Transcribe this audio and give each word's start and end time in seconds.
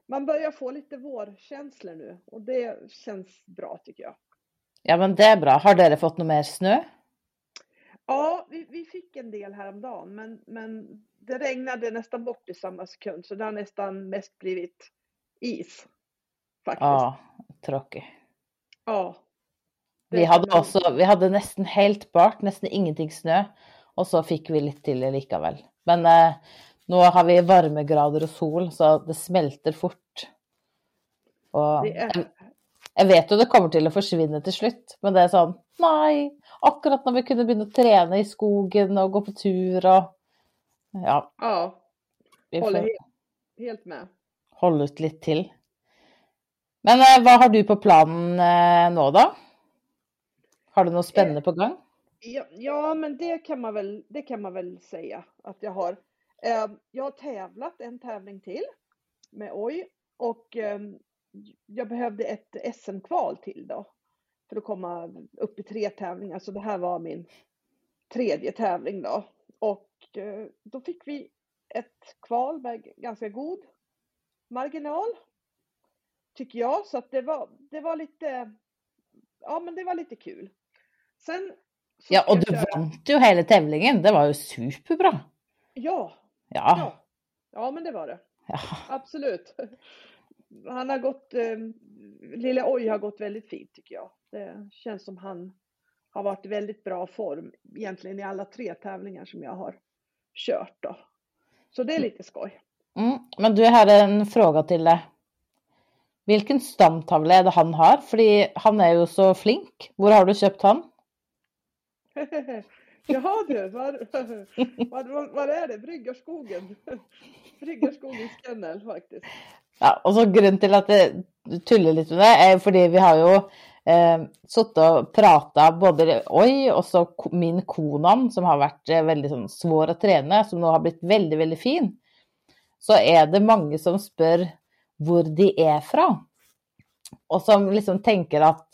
Man 0.08 0.26
börjar 0.26 0.52
få 0.52 0.72
lite 0.72 0.98
vårkänslor 0.98 1.96
nu 1.96 2.18
och 2.26 2.42
det 2.42 2.92
känns 2.92 3.46
bra 3.46 3.82
tycker 3.86 4.04
jag. 4.04 4.16
Ja 4.82 4.98
men 4.98 5.16
det 5.16 5.24
är 5.24 5.38
bra. 5.38 5.52
Har 5.52 5.76
dere 5.76 5.98
fått 5.98 6.18
något 6.18 6.28
mer 6.28 6.44
snö? 6.44 6.84
Ja, 8.06 8.48
vi, 8.50 8.66
vi 8.70 8.86
fick 8.86 9.16
en 9.16 9.32
del 9.32 9.54
häromdagen 9.54 10.16
men, 10.16 10.42
men 10.48 10.88
det 11.20 11.38
regnade 11.38 11.92
nästan 11.92 12.24
bort 12.24 12.50
i 12.50 12.54
samma 12.54 12.88
sekund 12.88 13.26
så 13.26 13.36
det 13.36 13.44
har 13.44 13.52
nästan 13.52 14.10
mest 14.10 14.40
blivit 14.40 14.92
is. 15.40 15.88
Faktiskt. 16.66 16.82
Ja, 16.82 17.18
tråkigt. 17.62 18.04
Ja. 18.86 19.16
Vi 20.10 20.24
hade 20.24 20.60
också, 20.60 20.94
vi 20.98 21.04
hade 21.04 21.30
nästan 21.30 21.66
helt 21.66 22.12
bart, 22.12 22.42
nästan 22.42 22.70
ingenting 22.70 23.12
snö 23.12 23.44
och 23.96 24.08
så 24.08 24.24
fick 24.24 24.50
vi 24.50 24.62
lite 24.62 24.82
till 24.82 25.00
likaväl. 25.00 25.66
Men 25.84 26.06
eh, 26.06 26.36
nu 26.86 26.96
har 26.96 27.24
vi 27.24 27.42
varmegrader 27.42 28.24
och 28.24 28.30
sol 28.30 28.72
så 28.72 28.98
det 29.00 29.14
smälter 29.14 29.72
fort. 29.72 30.28
Och 31.52 31.88
jag, 31.88 32.12
jag 32.94 33.06
vet 33.06 33.32
ju 33.32 33.36
det 33.38 33.46
kommer 33.46 33.70
till 33.70 33.88
att 33.88 33.94
försvinna 33.94 34.42
till 34.42 34.54
slut, 34.54 34.98
men 35.02 35.14
det 35.14 35.22
är 35.22 35.28
sån, 35.28 35.60
nej, 35.80 36.40
akkurat 36.62 37.06
när 37.06 37.12
vi 37.12 37.24
kunde 37.24 37.46
börja 37.46 37.66
träna 37.66 38.18
i 38.18 38.26
skogen 38.26 38.98
och 38.98 39.12
gå 39.12 39.22
på 39.22 39.32
tur 39.32 39.86
och 39.86 40.16
ja, 40.92 41.34
Ja, 41.42 41.82
håller 42.62 42.82
helt, 42.82 42.98
helt 43.58 43.86
med. 43.86 44.08
hålla 44.50 44.84
ut 44.84 45.00
lite 45.00 45.20
till. 45.20 45.52
Men 46.82 47.00
eh, 47.00 47.26
vad 47.26 47.42
har 47.42 47.50
du 47.50 47.64
på 47.64 47.76
planen 47.76 48.40
eh, 48.40 48.90
nu 49.04 49.12
då? 49.12 49.36
Har 50.72 50.86
du 50.86 50.92
något 50.92 51.06
spännande 51.06 51.42
på 51.42 51.52
gång? 51.52 51.78
Ja, 52.20 52.46
ja, 52.52 52.94
men 52.94 53.18
det 53.18 53.38
kan 53.38 53.62
man 53.62 53.74
väl, 53.74 54.04
det 54.10 54.22
kan 54.22 54.42
man 54.42 54.54
väl 54.54 54.80
säga 54.80 55.24
att 55.44 55.58
jag 55.60 55.72
har. 55.72 55.98
Eh, 56.44 56.68
jag 56.92 57.04
har 57.04 57.12
tävlat 57.12 57.82
en 57.82 58.00
tävling 58.00 58.40
till 58.40 58.64
med 59.30 59.52
OJ 59.54 59.86
och 60.18 60.58
eh, 60.58 60.80
jag 61.66 61.88
behövde 61.88 62.24
ett 62.24 62.76
SM-kval 62.76 63.38
till 63.38 63.68
då 63.68 63.92
för 64.50 64.56
att 64.56 64.64
komma 64.64 65.14
upp 65.38 65.60
i 65.60 65.64
tre 65.64 65.90
tävlingar. 65.90 66.40
Så 66.40 66.52
det 66.52 66.60
här 66.60 66.78
var 66.78 67.00
min 67.00 67.26
tredje 68.14 68.52
tävling 68.52 69.02
då. 69.02 69.24
Och 69.60 70.18
eh, 70.18 70.48
då 70.64 70.82
fick 70.82 71.08
vi 71.08 71.32
ett 71.70 72.16
kval 72.22 72.62
med 72.62 72.84
ganska 72.98 73.30
god 73.30 73.60
marginal. 74.48 75.08
Tycker 76.34 76.60
jag. 76.60 76.86
Så 76.86 76.98
att 76.98 77.12
det 77.12 77.22
var, 77.22 77.50
det 77.60 77.80
var 77.80 77.96
lite, 77.96 78.52
ja 79.40 79.60
men 79.60 79.76
det 79.76 79.84
var 79.84 79.96
lite 79.96 80.16
kul. 80.16 80.50
Sen 81.18 81.54
Ja, 82.10 82.26
och 82.28 82.40
du 82.40 82.56
vann 82.56 82.92
ju 83.06 83.20
hela 83.20 83.44
tävlingen. 83.44 84.02
Det 84.02 84.12
var 84.12 84.26
ju 84.28 84.34
superbra. 84.34 85.20
Ja, 85.74 86.14
Ja, 86.56 86.76
ja. 86.78 87.06
Ja, 87.52 87.72
men 87.72 87.84
det 87.84 87.92
var 87.92 88.08
det. 88.08 88.20
ja. 88.48 88.60
Absolut. 88.90 89.56
Han 90.68 90.90
har 90.90 91.00
gått, 91.00 91.34
eh, 91.34 91.58
lille 92.22 92.64
Oj 92.66 92.88
har 92.88 92.98
gått 92.98 93.22
väldigt 93.22 93.50
fint 93.50 93.74
tycker 93.74 93.96
jag. 93.96 94.12
Det 94.32 94.70
känns 94.72 95.06
som 95.06 95.18
han 95.18 95.54
har 96.10 96.24
varit 96.24 96.46
i 96.46 96.50
väldigt 96.50 96.84
bra 96.84 97.08
form 97.08 97.52
egentligen 97.76 98.20
i 98.20 98.24
alla 98.24 98.46
tre 98.46 98.74
tävlingar 98.74 99.26
som 99.26 99.44
jag 99.44 99.52
har 99.52 99.80
kört 100.34 100.78
då. 100.80 100.98
Så 101.72 101.84
det 101.84 101.96
är 101.96 102.00
lite 102.00 102.24
skoj. 102.24 102.62
Mm. 102.96 103.20
Men 103.38 103.56
du 103.56 103.66
har 103.66 103.88
en 103.88 104.26
fråga 104.26 104.64
till 104.64 104.84
dig. 104.84 105.06
Vilken 106.26 106.60
stamtavla 106.60 107.34
är 107.34 107.44
det 107.44 107.50
han 107.50 107.74
har? 107.74 107.98
För 107.98 108.48
han 108.60 108.82
är 108.82 108.94
ju 108.94 109.08
så 109.08 109.34
flink. 109.34 109.92
Var 109.96 110.12
har 110.12 110.26
du 110.26 110.36
köpt 110.36 110.62
han? 110.62 110.92
Jaha 113.08 113.46
du, 113.48 113.70
var, 113.70 113.92
var, 114.92 115.14
var, 115.14 115.34
var 115.36 115.48
är 115.48 115.68
det? 115.68 115.78
Bryggarskogen? 115.78 116.76
Bryggarskogens 117.60 118.32
kennel 118.46 118.82
faktiskt. 118.82 119.26
Ja, 119.80 120.02
och 120.04 120.14
så 120.14 120.26
grunden 120.26 120.58
till 120.58 120.74
att 120.74 120.88
det 120.88 121.14
tuller 121.66 121.94
lite 121.94 122.14
med 122.14 122.22
det 122.24 122.26
är 122.44 122.60
för 122.60 122.72
vi 122.72 122.98
har 122.98 123.16
ju 123.18 123.36
eh, 123.94 124.28
suttit 124.48 124.78
och 124.78 125.14
pratat 125.14 125.80
både 125.80 126.24
oj 126.26 126.72
och 126.72 126.86
så 126.86 127.06
ko- 127.06 127.36
min 127.36 127.62
konan 127.62 128.32
som 128.32 128.44
har 128.44 128.58
varit 128.58 128.90
eh, 128.90 129.04
väldigt 129.04 129.32
sån, 129.32 129.50
svår 129.50 129.88
att 129.88 130.02
träna 130.02 130.44
som 130.44 130.60
nu 130.62 130.66
har 130.68 130.80
blivit 130.80 131.04
väldigt, 131.04 131.40
väldigt 131.40 131.60
fin. 131.60 131.98
Så 132.80 132.94
är 132.94 133.28
det 133.28 133.40
många 133.40 133.78
som 133.78 134.00
frågar 134.00 134.50
var 134.98 135.24
de 135.24 135.54
är 135.64 135.78
ifrån. 135.78 136.18
Och 137.28 137.42
som 137.42 137.72
liksom 137.72 138.04
tänker 138.04 138.42
att 138.42 138.70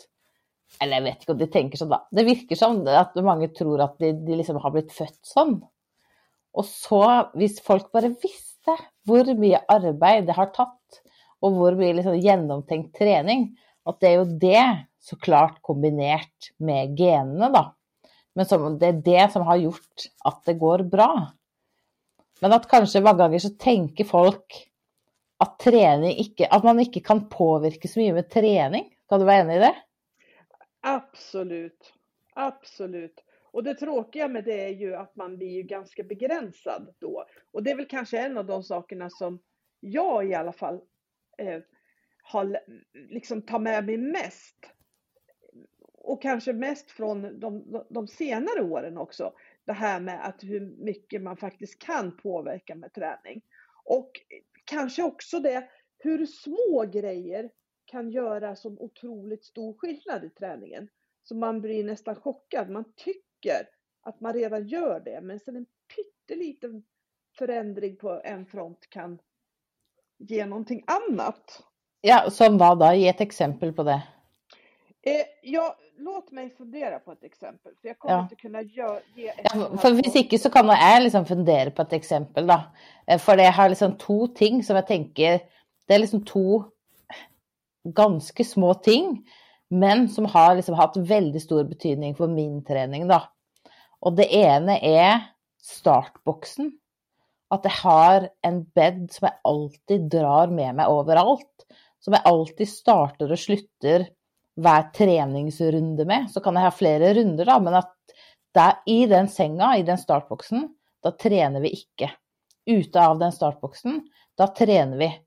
eller 0.80 0.94
jag 0.94 1.04
vet 1.04 1.20
inte 1.20 1.32
om 1.32 1.38
de 1.38 1.48
tänker 1.48 1.78
så 1.78 1.86
då. 1.86 2.08
Det 2.12 2.24
verkar 2.24 2.56
som 2.56 2.88
att 2.88 3.16
många 3.16 3.48
tror 3.48 3.82
att 3.82 4.00
de, 4.00 4.12
de 4.12 4.36
liksom 4.36 4.56
har 4.56 4.72
blivit 4.72 4.94
födda 4.94 5.12
sån. 5.22 5.66
Och 6.54 6.66
så, 6.66 7.22
om 7.34 7.50
folk 7.64 7.92
bara 7.92 8.08
visste 8.08 8.78
hur 9.06 9.36
mycket 9.36 9.66
arbete 9.68 10.22
det 10.22 10.32
har 10.32 10.46
tagit 10.46 11.04
och 11.40 11.52
hur 11.52 11.76
mycket 11.76 11.96
liksom 11.96 12.18
genomtänkt 12.18 12.98
träning, 12.98 13.58
att 13.84 14.00
det 14.00 14.08
är 14.08 14.12
ju 14.12 14.26
det 14.26 14.86
såklart 15.00 15.62
kombinerat 15.62 16.52
med 16.58 17.00
generna 17.00 17.50
då. 17.50 17.76
Men 18.34 18.46
som, 18.46 18.80
det 18.80 18.88
är 18.88 18.94
det 18.94 19.32
som 19.32 19.42
har 19.42 19.56
gjort 19.56 19.96
att 20.24 20.44
det 20.46 20.54
går 20.54 20.80
bra. 20.80 21.32
Men 22.40 22.54
att 22.54 22.68
kanske 22.68 23.02
många 23.02 23.14
gånger 23.14 23.40
så 23.40 23.50
tänker 23.50 24.04
folk 24.04 24.68
att 25.38 25.60
träning 25.60 26.12
inte, 26.12 26.46
att 26.46 26.64
man 26.64 26.80
inte 26.80 27.00
kan 27.00 27.30
påverka 27.30 27.88
så 27.88 28.00
mycket 28.00 28.16
med 28.16 28.30
träning. 28.30 28.84
Kan 29.10 29.20
du 29.20 29.26
vara 29.26 29.36
enig 29.36 29.56
i 29.56 29.60
det? 29.60 29.76
Absolut, 30.82 31.94
absolut. 32.34 33.24
Och 33.52 33.64
det 33.64 33.76
tråkiga 33.76 34.28
med 34.28 34.44
det 34.44 34.66
är 34.66 34.70
ju 34.70 34.96
att 34.96 35.16
man 35.16 35.38
blir 35.38 35.50
ju 35.50 35.64
ganska 35.64 36.04
begränsad 36.04 36.96
då. 37.00 37.26
Och 37.52 37.64
det 37.64 37.72
är 37.72 37.76
väl 37.76 37.86
kanske 37.88 38.20
en 38.20 38.38
av 38.38 38.46
de 38.46 38.64
sakerna 38.64 39.10
som 39.10 39.40
jag 39.80 40.30
i 40.30 40.34
alla 40.34 40.54
fall 40.54 40.82
eh, 41.38 41.62
har 42.24 42.60
liksom 42.94 43.42
tar 43.42 43.60
med 43.60 43.86
mig 43.86 43.98
mest. 43.98 44.72
Och 45.94 46.22
kanske 46.22 46.54
mest 46.54 46.92
från 46.92 47.40
de, 47.40 47.84
de 47.90 48.08
senare 48.08 48.62
åren 48.62 48.98
också. 48.98 49.34
Det 49.66 49.74
här 49.74 50.00
med 50.00 50.26
att 50.28 50.44
hur 50.44 50.84
mycket 50.86 51.22
man 51.22 51.38
faktiskt 51.38 51.82
kan 51.82 52.18
påverka 52.18 52.76
med 52.76 52.94
träning. 52.94 53.42
Och 53.86 54.12
kanske 54.66 55.04
också 55.04 55.40
det 55.40 55.70
hur 55.98 56.26
små 56.26 56.86
grejer 56.94 57.50
kan 57.92 58.10
göra 58.12 58.56
så 58.56 58.70
otroligt 58.80 59.46
stor 59.46 59.74
skillnad 59.74 60.24
i 60.24 60.30
träningen. 60.30 60.88
Så 61.24 61.36
man 61.36 61.62
blir 61.62 61.84
nästan 61.84 62.16
chockad. 62.16 62.70
Man 62.70 62.86
tycker 62.96 63.68
att 64.02 64.22
man 64.22 64.34
redan 64.34 64.68
gör 64.68 65.00
det, 65.00 65.22
men 65.22 65.40
sen 65.40 65.56
en 65.56 65.66
pytteliten 65.96 66.84
förändring 67.38 67.96
på 67.96 68.22
en 68.24 68.46
front 68.46 68.90
kan 68.90 69.20
ge 70.18 70.46
någonting 70.46 70.84
annat. 70.88 71.64
Ja, 72.02 72.30
som 72.30 72.58
vad 72.58 72.80
då? 72.80 72.94
Ge 72.94 73.08
ett 73.08 73.22
exempel 73.22 73.74
på 73.74 73.84
det. 73.84 74.02
Eh, 75.04 75.26
ja, 75.42 75.76
låt 75.98 76.32
mig 76.32 76.50
fundera 76.50 77.00
på 77.00 77.12
ett 77.12 77.24
exempel, 77.24 77.74
för 77.82 77.88
jag 77.88 78.00
kommer 78.00 78.16
Ja. 78.16 78.22
inte 78.24 78.36
kunna 78.36 78.62
ge 78.62 78.82
ett 78.82 79.04
Ja, 79.54 79.70
hvis 79.92 80.14
på- 80.14 80.20
ikke 80.20 80.38
så 80.40 80.50
kan 80.50 80.68
jeg 80.68 81.04
liksom 81.04 81.26
fundere 81.26 81.72
på 81.72 81.82
et 81.82 81.94
eksempel, 81.94 82.48
da. 82.48 82.62
Eh, 83.08 83.20
For 83.20 83.38
jeg 83.38 83.54
har 83.54 83.70
liksom 83.70 83.98
to 83.98 84.28
ting 84.28 84.64
som 84.64 84.76
jeg 84.76 84.88
tenker 84.88 85.40
Det 85.88 85.96
er 85.96 86.00
liksom 86.00 86.24
to 86.26 86.64
ganska 87.84 88.44
små 88.44 88.74
ting, 88.74 89.26
men 89.70 90.10
som 90.10 90.26
har 90.26 90.56
liksom 90.56 90.76
haft 90.76 90.98
väldigt 90.98 91.44
stor 91.44 91.64
betydning 91.64 92.16
för 92.16 92.28
min 92.28 92.64
träning. 92.64 93.08
Då. 93.08 93.24
Och 94.00 94.14
det 94.14 94.36
ena 94.36 94.80
är 94.80 95.20
startboxen. 95.62 96.80
Att 97.48 97.62
jag 97.64 97.72
har 97.72 98.30
en 98.42 98.64
bädd 98.64 99.12
som 99.12 99.26
jag 99.26 99.52
alltid 99.52 100.10
drar 100.10 100.48
med 100.48 100.76
mig 100.76 100.86
överallt. 100.90 101.66
Som 102.00 102.14
jag 102.14 102.22
alltid 102.26 102.70
startar 102.70 103.32
och 103.32 103.40
slutar 103.40 104.08
varje 104.56 104.84
träningsrunda 104.84 106.06
med. 106.06 106.32
Så 106.32 106.40
kan 106.40 106.56
jag 106.56 106.62
ha 106.62 106.72
flera 106.72 107.14
runder, 107.14 107.46
då, 107.46 107.60
men 107.60 107.74
att 107.74 107.96
där, 108.52 108.74
i 108.86 109.06
den 109.06 109.28
sängen, 109.28 109.76
i 109.76 109.84
den 109.84 109.98
startboxen, 109.98 110.76
då 111.04 111.12
tränar 111.12 111.62
vi 111.62 111.70
inte. 111.70 112.12
Ute 112.66 113.08
av 113.08 113.20
den 113.20 113.32
startboxen, 113.32 114.10
då 114.38 114.48
tränar 114.48 114.98
vi. 114.98 115.20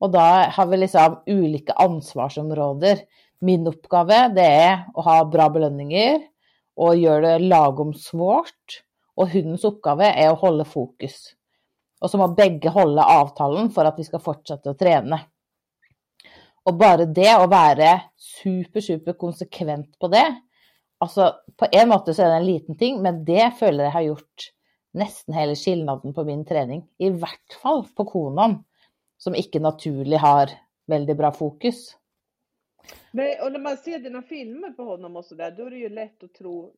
Och 0.00 0.10
då 0.10 0.18
har 0.18 0.66
vi 0.66 0.76
liksom 0.76 1.22
olika 1.26 1.72
ansvarsområden. 1.72 2.96
Min 3.38 3.66
uppgift 3.66 4.34
det 4.34 4.46
är 4.46 4.84
att 4.94 5.04
ha 5.04 5.24
bra 5.24 5.48
belöningar 5.48 6.20
och 6.76 6.96
göra 6.96 7.28
det 7.28 7.38
lagom 7.38 7.94
svårt. 7.94 8.82
Och 9.14 9.28
hundens 9.28 9.64
uppgift 9.64 10.00
är 10.00 10.30
att 10.30 10.40
hålla 10.40 10.64
fokus. 10.64 11.34
Och 12.00 12.10
så 12.10 12.18
måste 12.18 12.34
bägge 12.34 12.68
hålla 12.68 13.04
avtalen 13.04 13.70
för 13.70 13.84
att 13.84 13.98
vi 13.98 14.04
ska 14.04 14.18
fortsätta 14.18 14.70
att 14.70 14.78
träna. 14.78 15.20
Och 16.62 16.74
bara 16.74 17.04
det 17.04 17.36
att 17.36 17.50
vara 17.50 18.00
super, 18.42 18.80
super 18.80 19.12
konsekvent 19.12 19.98
på 19.98 20.08
det. 20.08 20.40
Alltså 20.98 21.34
på 21.56 21.66
en 21.72 21.88
måte 21.88 22.14
så 22.14 22.22
är 22.22 22.28
det 22.28 22.34
en 22.34 22.46
liten 22.46 22.78
ting, 22.78 23.02
men 23.02 23.24
det 23.24 23.50
följer 23.58 23.84
jag 23.84 23.92
har 23.92 24.00
gjort 24.00 24.52
nästan 24.92 25.34
hela 25.34 25.54
skillnaden 25.54 26.14
på 26.14 26.24
min 26.24 26.44
träning. 26.44 26.86
I 26.98 27.10
vart 27.10 27.52
fall 27.62 27.84
på 27.96 28.04
konan, 28.04 28.64
som 29.22 29.34
inte 29.34 29.58
naturligt 29.58 30.20
har 30.20 30.50
väldigt 30.86 31.16
bra 31.16 31.32
fokus. 31.32 31.96
Nej, 33.10 33.40
och 33.40 33.52
när 33.52 33.60
man 33.60 33.76
ser 33.76 33.98
dina 33.98 34.22
filmer 34.22 34.70
på 34.70 34.84
honom 34.84 35.16
och 35.16 35.24
sådär, 35.24 35.50
då 35.50 35.66
är 35.66 35.70
det 35.70 35.76
ju 35.76 35.88
lätt 35.88 36.22
att 36.22 36.34
tro 36.34 36.74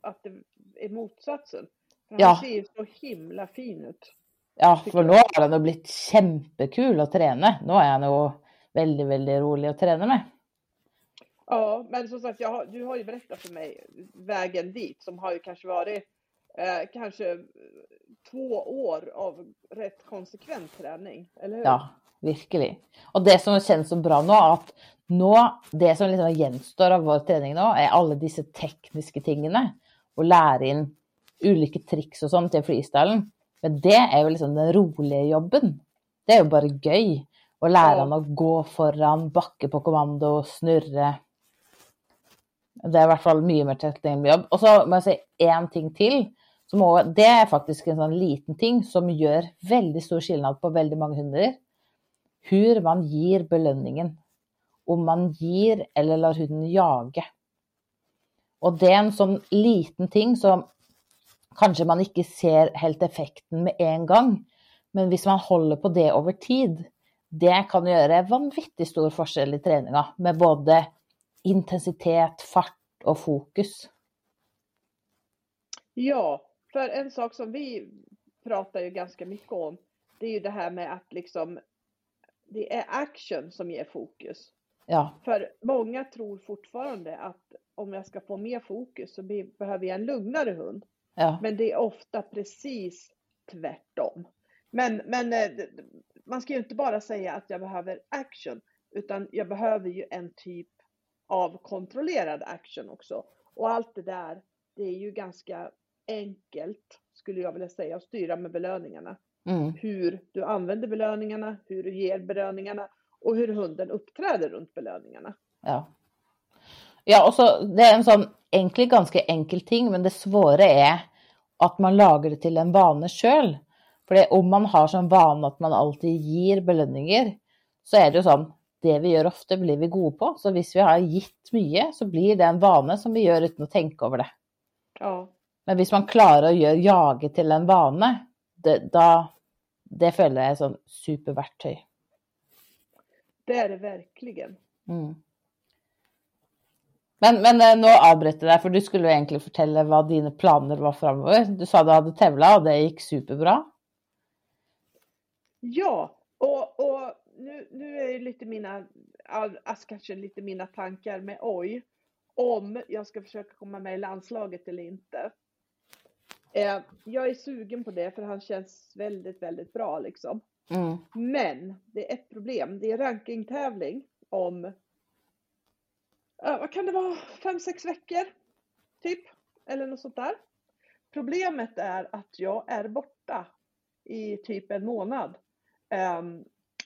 att 0.00 0.22
det 0.22 0.84
är 0.84 0.88
motsatsen. 0.88 1.66
För 2.08 2.20
Ja. 2.20 2.26
Han 2.26 2.36
ser 2.36 2.54
ju 2.54 2.64
så 2.76 2.86
himla 3.00 3.46
fin 3.46 3.84
ut. 3.84 4.14
Ja, 4.54 4.82
för 4.92 5.04
nu 5.04 5.12
har 5.12 5.40
han 5.40 5.52
ju 5.52 5.58
blivit 5.58 5.88
kämpekul 5.88 7.00
att 7.00 7.12
träna. 7.12 7.54
Nu 7.66 7.72
är 7.72 7.98
han 7.98 8.02
ju 8.02 8.30
väldigt, 8.72 9.06
väldigt 9.06 9.40
rolig 9.40 9.68
att 9.68 9.78
träna 9.78 10.06
med. 10.06 10.20
Ja, 11.46 11.86
men 11.90 12.08
som 12.08 12.20
sagt, 12.20 12.44
har, 12.44 12.66
du 12.66 12.84
har 12.84 12.96
ju 12.96 13.04
berättat 13.04 13.40
för 13.40 13.52
mig 13.52 13.86
vägen 14.14 14.72
dit 14.72 15.02
som 15.02 15.18
har 15.18 15.32
ju 15.32 15.38
kanske 15.38 15.68
varit 15.68 16.04
eh, 16.54 16.88
kanske 16.92 17.30
eh, 17.32 17.38
två 18.30 18.48
år 18.86 19.12
av 19.14 19.52
rätt 19.70 20.06
konsekvent 20.06 20.78
träning, 20.78 21.28
eller 21.40 21.56
hur? 21.56 21.64
Ja, 21.64 21.88
virkelig. 22.20 22.80
Och 23.12 23.24
det 23.24 23.38
som 23.38 23.60
känns 23.60 23.88
så 23.88 23.96
bra 23.96 24.22
nu, 24.22 24.32
att 24.32 24.72
nu, 25.06 25.34
det 25.70 25.96
som 25.96 26.08
liksom 26.08 26.32
gjenstår 26.32 26.90
av 26.90 27.02
vår 27.02 27.18
träning 27.18 27.54
nu, 27.54 27.60
är 27.60 27.88
alla 27.88 28.14
dessa 28.14 28.42
tekniska 28.42 29.20
tingene. 29.20 29.72
Och 30.14 30.24
lära 30.24 30.64
in 30.64 30.96
olika 31.44 31.78
tricks 31.78 32.22
och 32.22 32.30
sånt 32.30 32.52
till 32.52 32.62
freestylen. 32.62 33.32
Men 33.62 33.80
det 33.80 33.94
är 33.94 34.24
ju 34.24 34.30
liksom 34.30 34.54
den 34.54 34.72
roliga 34.72 35.22
jobben. 35.22 35.80
Det 36.26 36.32
är 36.32 36.44
ju 36.44 36.50
bara 36.50 36.66
göj. 36.66 37.26
Att 37.58 37.70
lära 37.70 37.96
Ja. 38.08 38.16
att 38.16 38.24
gå 38.26 38.64
föran, 38.64 39.30
backa 39.30 39.68
på 39.68 39.80
kommando, 39.80 40.42
snurra. 40.42 41.14
Det 42.74 42.98
är 42.98 43.02
i 43.02 43.04
alla 43.04 43.16
fall 43.16 43.42
mycket 43.42 43.66
mer 43.66 43.74
tacknämlig 43.74 44.30
jobb. 44.30 44.40
Och 44.50 44.60
så 44.60 44.86
må 44.86 44.96
jag 44.96 45.02
säga 45.02 45.16
en 45.38 45.70
ting 45.70 45.94
till. 45.94 46.34
Som 46.72 46.82
også, 46.82 47.12
det 47.16 47.24
är 47.24 47.46
faktiskt 47.46 47.86
en 47.86 47.96
sån 47.96 48.18
liten 48.18 48.56
ting 48.56 48.84
som 48.84 49.10
gör 49.10 49.48
väldigt 49.60 50.04
stor 50.04 50.20
skillnad 50.20 50.60
på 50.60 50.70
väldigt 50.70 50.98
många 50.98 51.16
hundar. 51.16 51.54
Hur 52.40 52.80
man 52.80 53.02
ger 53.02 53.44
belöningen. 53.44 54.18
Om 54.86 55.04
man 55.04 55.32
ger 55.32 55.86
eller 55.94 56.16
låter 56.16 56.40
hunden 56.40 56.70
jaga. 56.70 57.24
Och 58.58 58.78
det 58.78 58.92
är 58.92 58.98
en 58.98 59.12
sån 59.12 59.40
liten 59.50 60.08
ting 60.08 60.36
som 60.36 60.68
kanske 61.56 61.84
man 61.84 62.00
inte 62.00 62.24
ser 62.24 62.74
helt 62.74 63.02
effekten 63.02 63.62
med 63.62 63.74
en 63.78 64.06
gång. 64.06 64.44
Men 64.90 65.08
hvis 65.08 65.26
man 65.26 65.38
håller 65.38 65.76
på 65.76 65.88
det 65.88 66.08
över 66.08 66.32
tid, 66.32 66.84
det 67.28 67.66
kan 67.70 67.86
göra 67.86 68.22
vanvittigt 68.22 68.90
stor 68.90 69.10
skillnad 69.10 69.54
i 69.54 69.58
träningen 69.58 70.04
med 70.16 70.38
både 70.38 70.86
intensitet, 71.42 72.42
fart 72.42 73.04
och 73.04 73.18
fokus. 73.18 73.88
Ja, 75.94 76.40
för 76.72 76.88
en 76.88 77.10
sak 77.10 77.34
som 77.34 77.52
vi 77.52 77.90
pratar 78.44 78.80
ju 78.80 78.90
ganska 78.90 79.26
mycket 79.26 79.52
om, 79.52 79.76
det 80.18 80.26
är 80.26 80.30
ju 80.32 80.40
det 80.40 80.50
här 80.50 80.70
med 80.70 80.92
att 80.92 81.12
liksom 81.12 81.58
det 82.44 82.74
är 82.74 82.84
action 82.88 83.50
som 83.50 83.70
ger 83.70 83.84
fokus. 83.84 84.52
Ja, 84.86 85.20
För 85.24 85.52
många 85.62 86.04
tror 86.04 86.38
fortfarande 86.38 87.16
att 87.16 87.52
om 87.74 87.92
jag 87.92 88.06
ska 88.06 88.20
få 88.20 88.36
mer 88.36 88.60
fokus 88.60 89.14
så 89.14 89.22
be- 89.22 89.44
behöver 89.58 89.86
jag 89.86 89.94
en 89.94 90.06
lugnare 90.06 90.50
hund. 90.50 90.84
ja, 91.14 91.38
Men 91.42 91.56
det 91.56 91.72
är 91.72 91.76
ofta 91.76 92.22
precis 92.22 93.12
tvärtom. 93.50 94.28
Men, 94.70 94.96
men 95.06 95.32
eh, 95.32 95.64
man 96.24 96.42
ska 96.42 96.52
ju 96.52 96.58
inte 96.58 96.74
bara 96.74 97.00
säga 97.00 97.32
att 97.32 97.50
jag 97.50 97.60
behöver 97.60 98.00
action, 98.08 98.60
utan 98.90 99.28
jag 99.32 99.48
behöver 99.48 99.88
ju 99.90 100.04
en 100.10 100.32
typ 100.36 100.68
av 101.26 101.58
kontrollerad 101.62 102.42
action 102.42 102.90
också. 102.90 103.24
Och 103.54 103.70
allt 103.70 103.94
det 103.94 104.02
där, 104.02 104.42
det 104.76 104.82
är 104.82 104.98
ju 104.98 105.10
ganska 105.10 105.70
enkelt, 106.08 107.00
skulle 107.14 107.40
jag 107.40 107.52
vilja 107.52 107.68
säga, 107.68 107.96
att 107.96 108.02
styra 108.02 108.36
med 108.36 108.50
belöningarna. 108.50 109.16
mm, 109.48 109.72
Hur 109.74 110.20
du 110.32 110.44
använder 110.44 110.88
belöningarna, 110.88 111.56
hur 111.66 111.82
du 111.82 111.94
ger 111.94 112.18
belöningarna 112.18 112.88
och 113.20 113.36
hur 113.36 113.48
hunden 113.48 113.90
uppträder 113.90 114.48
runt 114.48 114.74
belöningarna. 114.74 115.34
ja. 115.60 115.92
Ja, 117.04 117.26
och 117.28 117.34
så 117.34 117.62
det 117.64 117.82
är 117.82 117.94
en 117.96 118.04
sån 118.04 118.26
egentligen 118.50 118.88
ganska 118.90 119.20
enkel 119.20 119.60
ting, 119.60 119.90
men 119.90 120.02
det 120.02 120.10
svåra 120.10 120.64
är 120.64 121.00
att 121.56 121.78
man 121.78 121.96
lagar 121.96 122.30
det 122.30 122.36
till 122.36 122.56
en 122.56 122.72
vana 122.72 123.08
själv. 123.08 123.54
För 124.08 124.32
om 124.32 124.48
man 124.48 124.66
har 124.66 124.86
som 124.86 125.08
vana 125.08 125.48
att 125.48 125.60
man 125.60 125.72
alltid 125.72 126.20
ger 126.20 126.60
belöningar, 126.60 127.38
så 127.84 127.96
är 127.96 128.10
det 128.10 128.16
ju 128.16 128.22
sån, 128.22 128.52
det 128.82 128.98
vi 128.98 129.08
gör 129.08 129.26
ofta 129.26 129.56
blir 129.56 129.76
vi 129.76 129.86
goda 129.86 130.16
på. 130.16 130.34
Så 130.38 130.48
om 130.48 130.54
vi 130.74 130.80
har 130.80 130.98
gett 130.98 131.52
mycket 131.52 131.94
så 131.94 132.06
blir 132.06 132.36
det 132.36 132.44
en 132.44 132.60
vana 132.60 132.96
som 132.96 133.12
vi 133.12 133.20
gör 133.20 133.42
utan 133.42 133.64
att 133.64 133.70
tänka 133.70 134.06
över 134.06 134.18
det. 134.18 134.30
Ja, 135.00 135.32
Men 135.64 135.78
om 135.78 135.86
man 135.92 136.06
klarar 136.06 136.42
att 136.42 136.56
göra 136.56 136.74
jaget 136.74 137.34
till 137.34 137.52
en 137.52 137.66
vana, 137.66 138.26
det, 138.54 138.78
då, 138.92 139.32
det 139.82 140.18
är 140.18 140.52
ett 140.52 140.58
sånt 140.58 140.80
superverktyg. 140.86 141.86
det 143.44 143.58
är 143.58 143.68
det 143.68 143.76
verkligen. 143.76 144.56
Mm. 144.88 145.14
Men, 147.18 147.42
men 147.42 147.60
eh, 147.60 147.76
nu 147.76 147.88
avbröt 148.12 148.42
jag 148.42 148.50
dig, 148.50 148.58
för 148.58 148.70
du 148.70 148.80
skulle 148.80 149.12
egentligen 149.12 149.40
fortälla 149.40 149.84
vad 149.84 150.08
dina 150.08 150.30
planer 150.30 150.76
var 150.76 150.92
framöver. 150.92 151.44
Du 151.44 151.66
sa 151.66 151.84
du 151.84 151.90
hade 151.90 152.12
tävlat 152.12 152.58
och 152.58 152.64
det 152.64 152.78
gick 152.78 153.00
superbra. 153.00 153.64
Ja, 155.60 156.18
och, 156.38 156.80
och 156.80 157.14
nu, 157.38 157.68
nu 157.70 157.98
är 157.98 158.08
ju 158.08 158.18
lite 158.18 158.44
mina, 158.46 158.86
all- 159.24 159.58
alltså 159.64 159.86
kanske 159.86 160.14
lite 160.14 160.42
mina 160.42 160.66
tankar 160.66 161.20
med 161.20 161.38
oj, 161.40 161.82
om 162.34 162.82
jag 162.88 163.06
ska 163.06 163.22
försöka 163.22 163.54
komma 163.54 163.78
med 163.78 163.94
i 163.94 163.98
landslaget 163.98 164.68
eller 164.68 164.82
inte. 164.82 165.30
Eh, 166.52 166.80
jag 167.04 167.28
är 167.30 167.34
sugen 167.34 167.84
på 167.84 167.90
det 167.90 168.14
för 168.14 168.22
han 168.22 168.40
känns 168.40 168.92
väldigt, 168.96 169.42
väldigt 169.42 169.72
bra 169.72 169.98
liksom. 169.98 170.40
Mm. 170.70 170.96
Men 171.14 171.74
det 171.86 172.10
är 172.10 172.14
ett 172.14 172.28
problem. 172.28 172.78
Det 172.78 172.90
är 172.90 172.98
rankingtävling 172.98 174.04
om, 174.28 174.72
ja, 176.42 176.58
vad 176.58 176.72
kan 176.72 176.86
det 176.86 176.92
vara, 176.92 177.16
fem, 177.42 177.60
sex 177.60 177.84
veckor? 177.84 178.24
Typ. 179.02 179.24
Eller 179.66 179.86
något 179.86 180.00
sånt 180.00 180.16
där. 180.16 180.34
Problemet 181.10 181.78
är 181.78 182.08
att 182.12 182.38
jag 182.38 182.64
är 182.66 182.88
borta 182.88 183.46
i 184.04 184.36
typ 184.36 184.70
en 184.70 184.84
månad. 184.84 185.36
Ehm, 185.88 186.44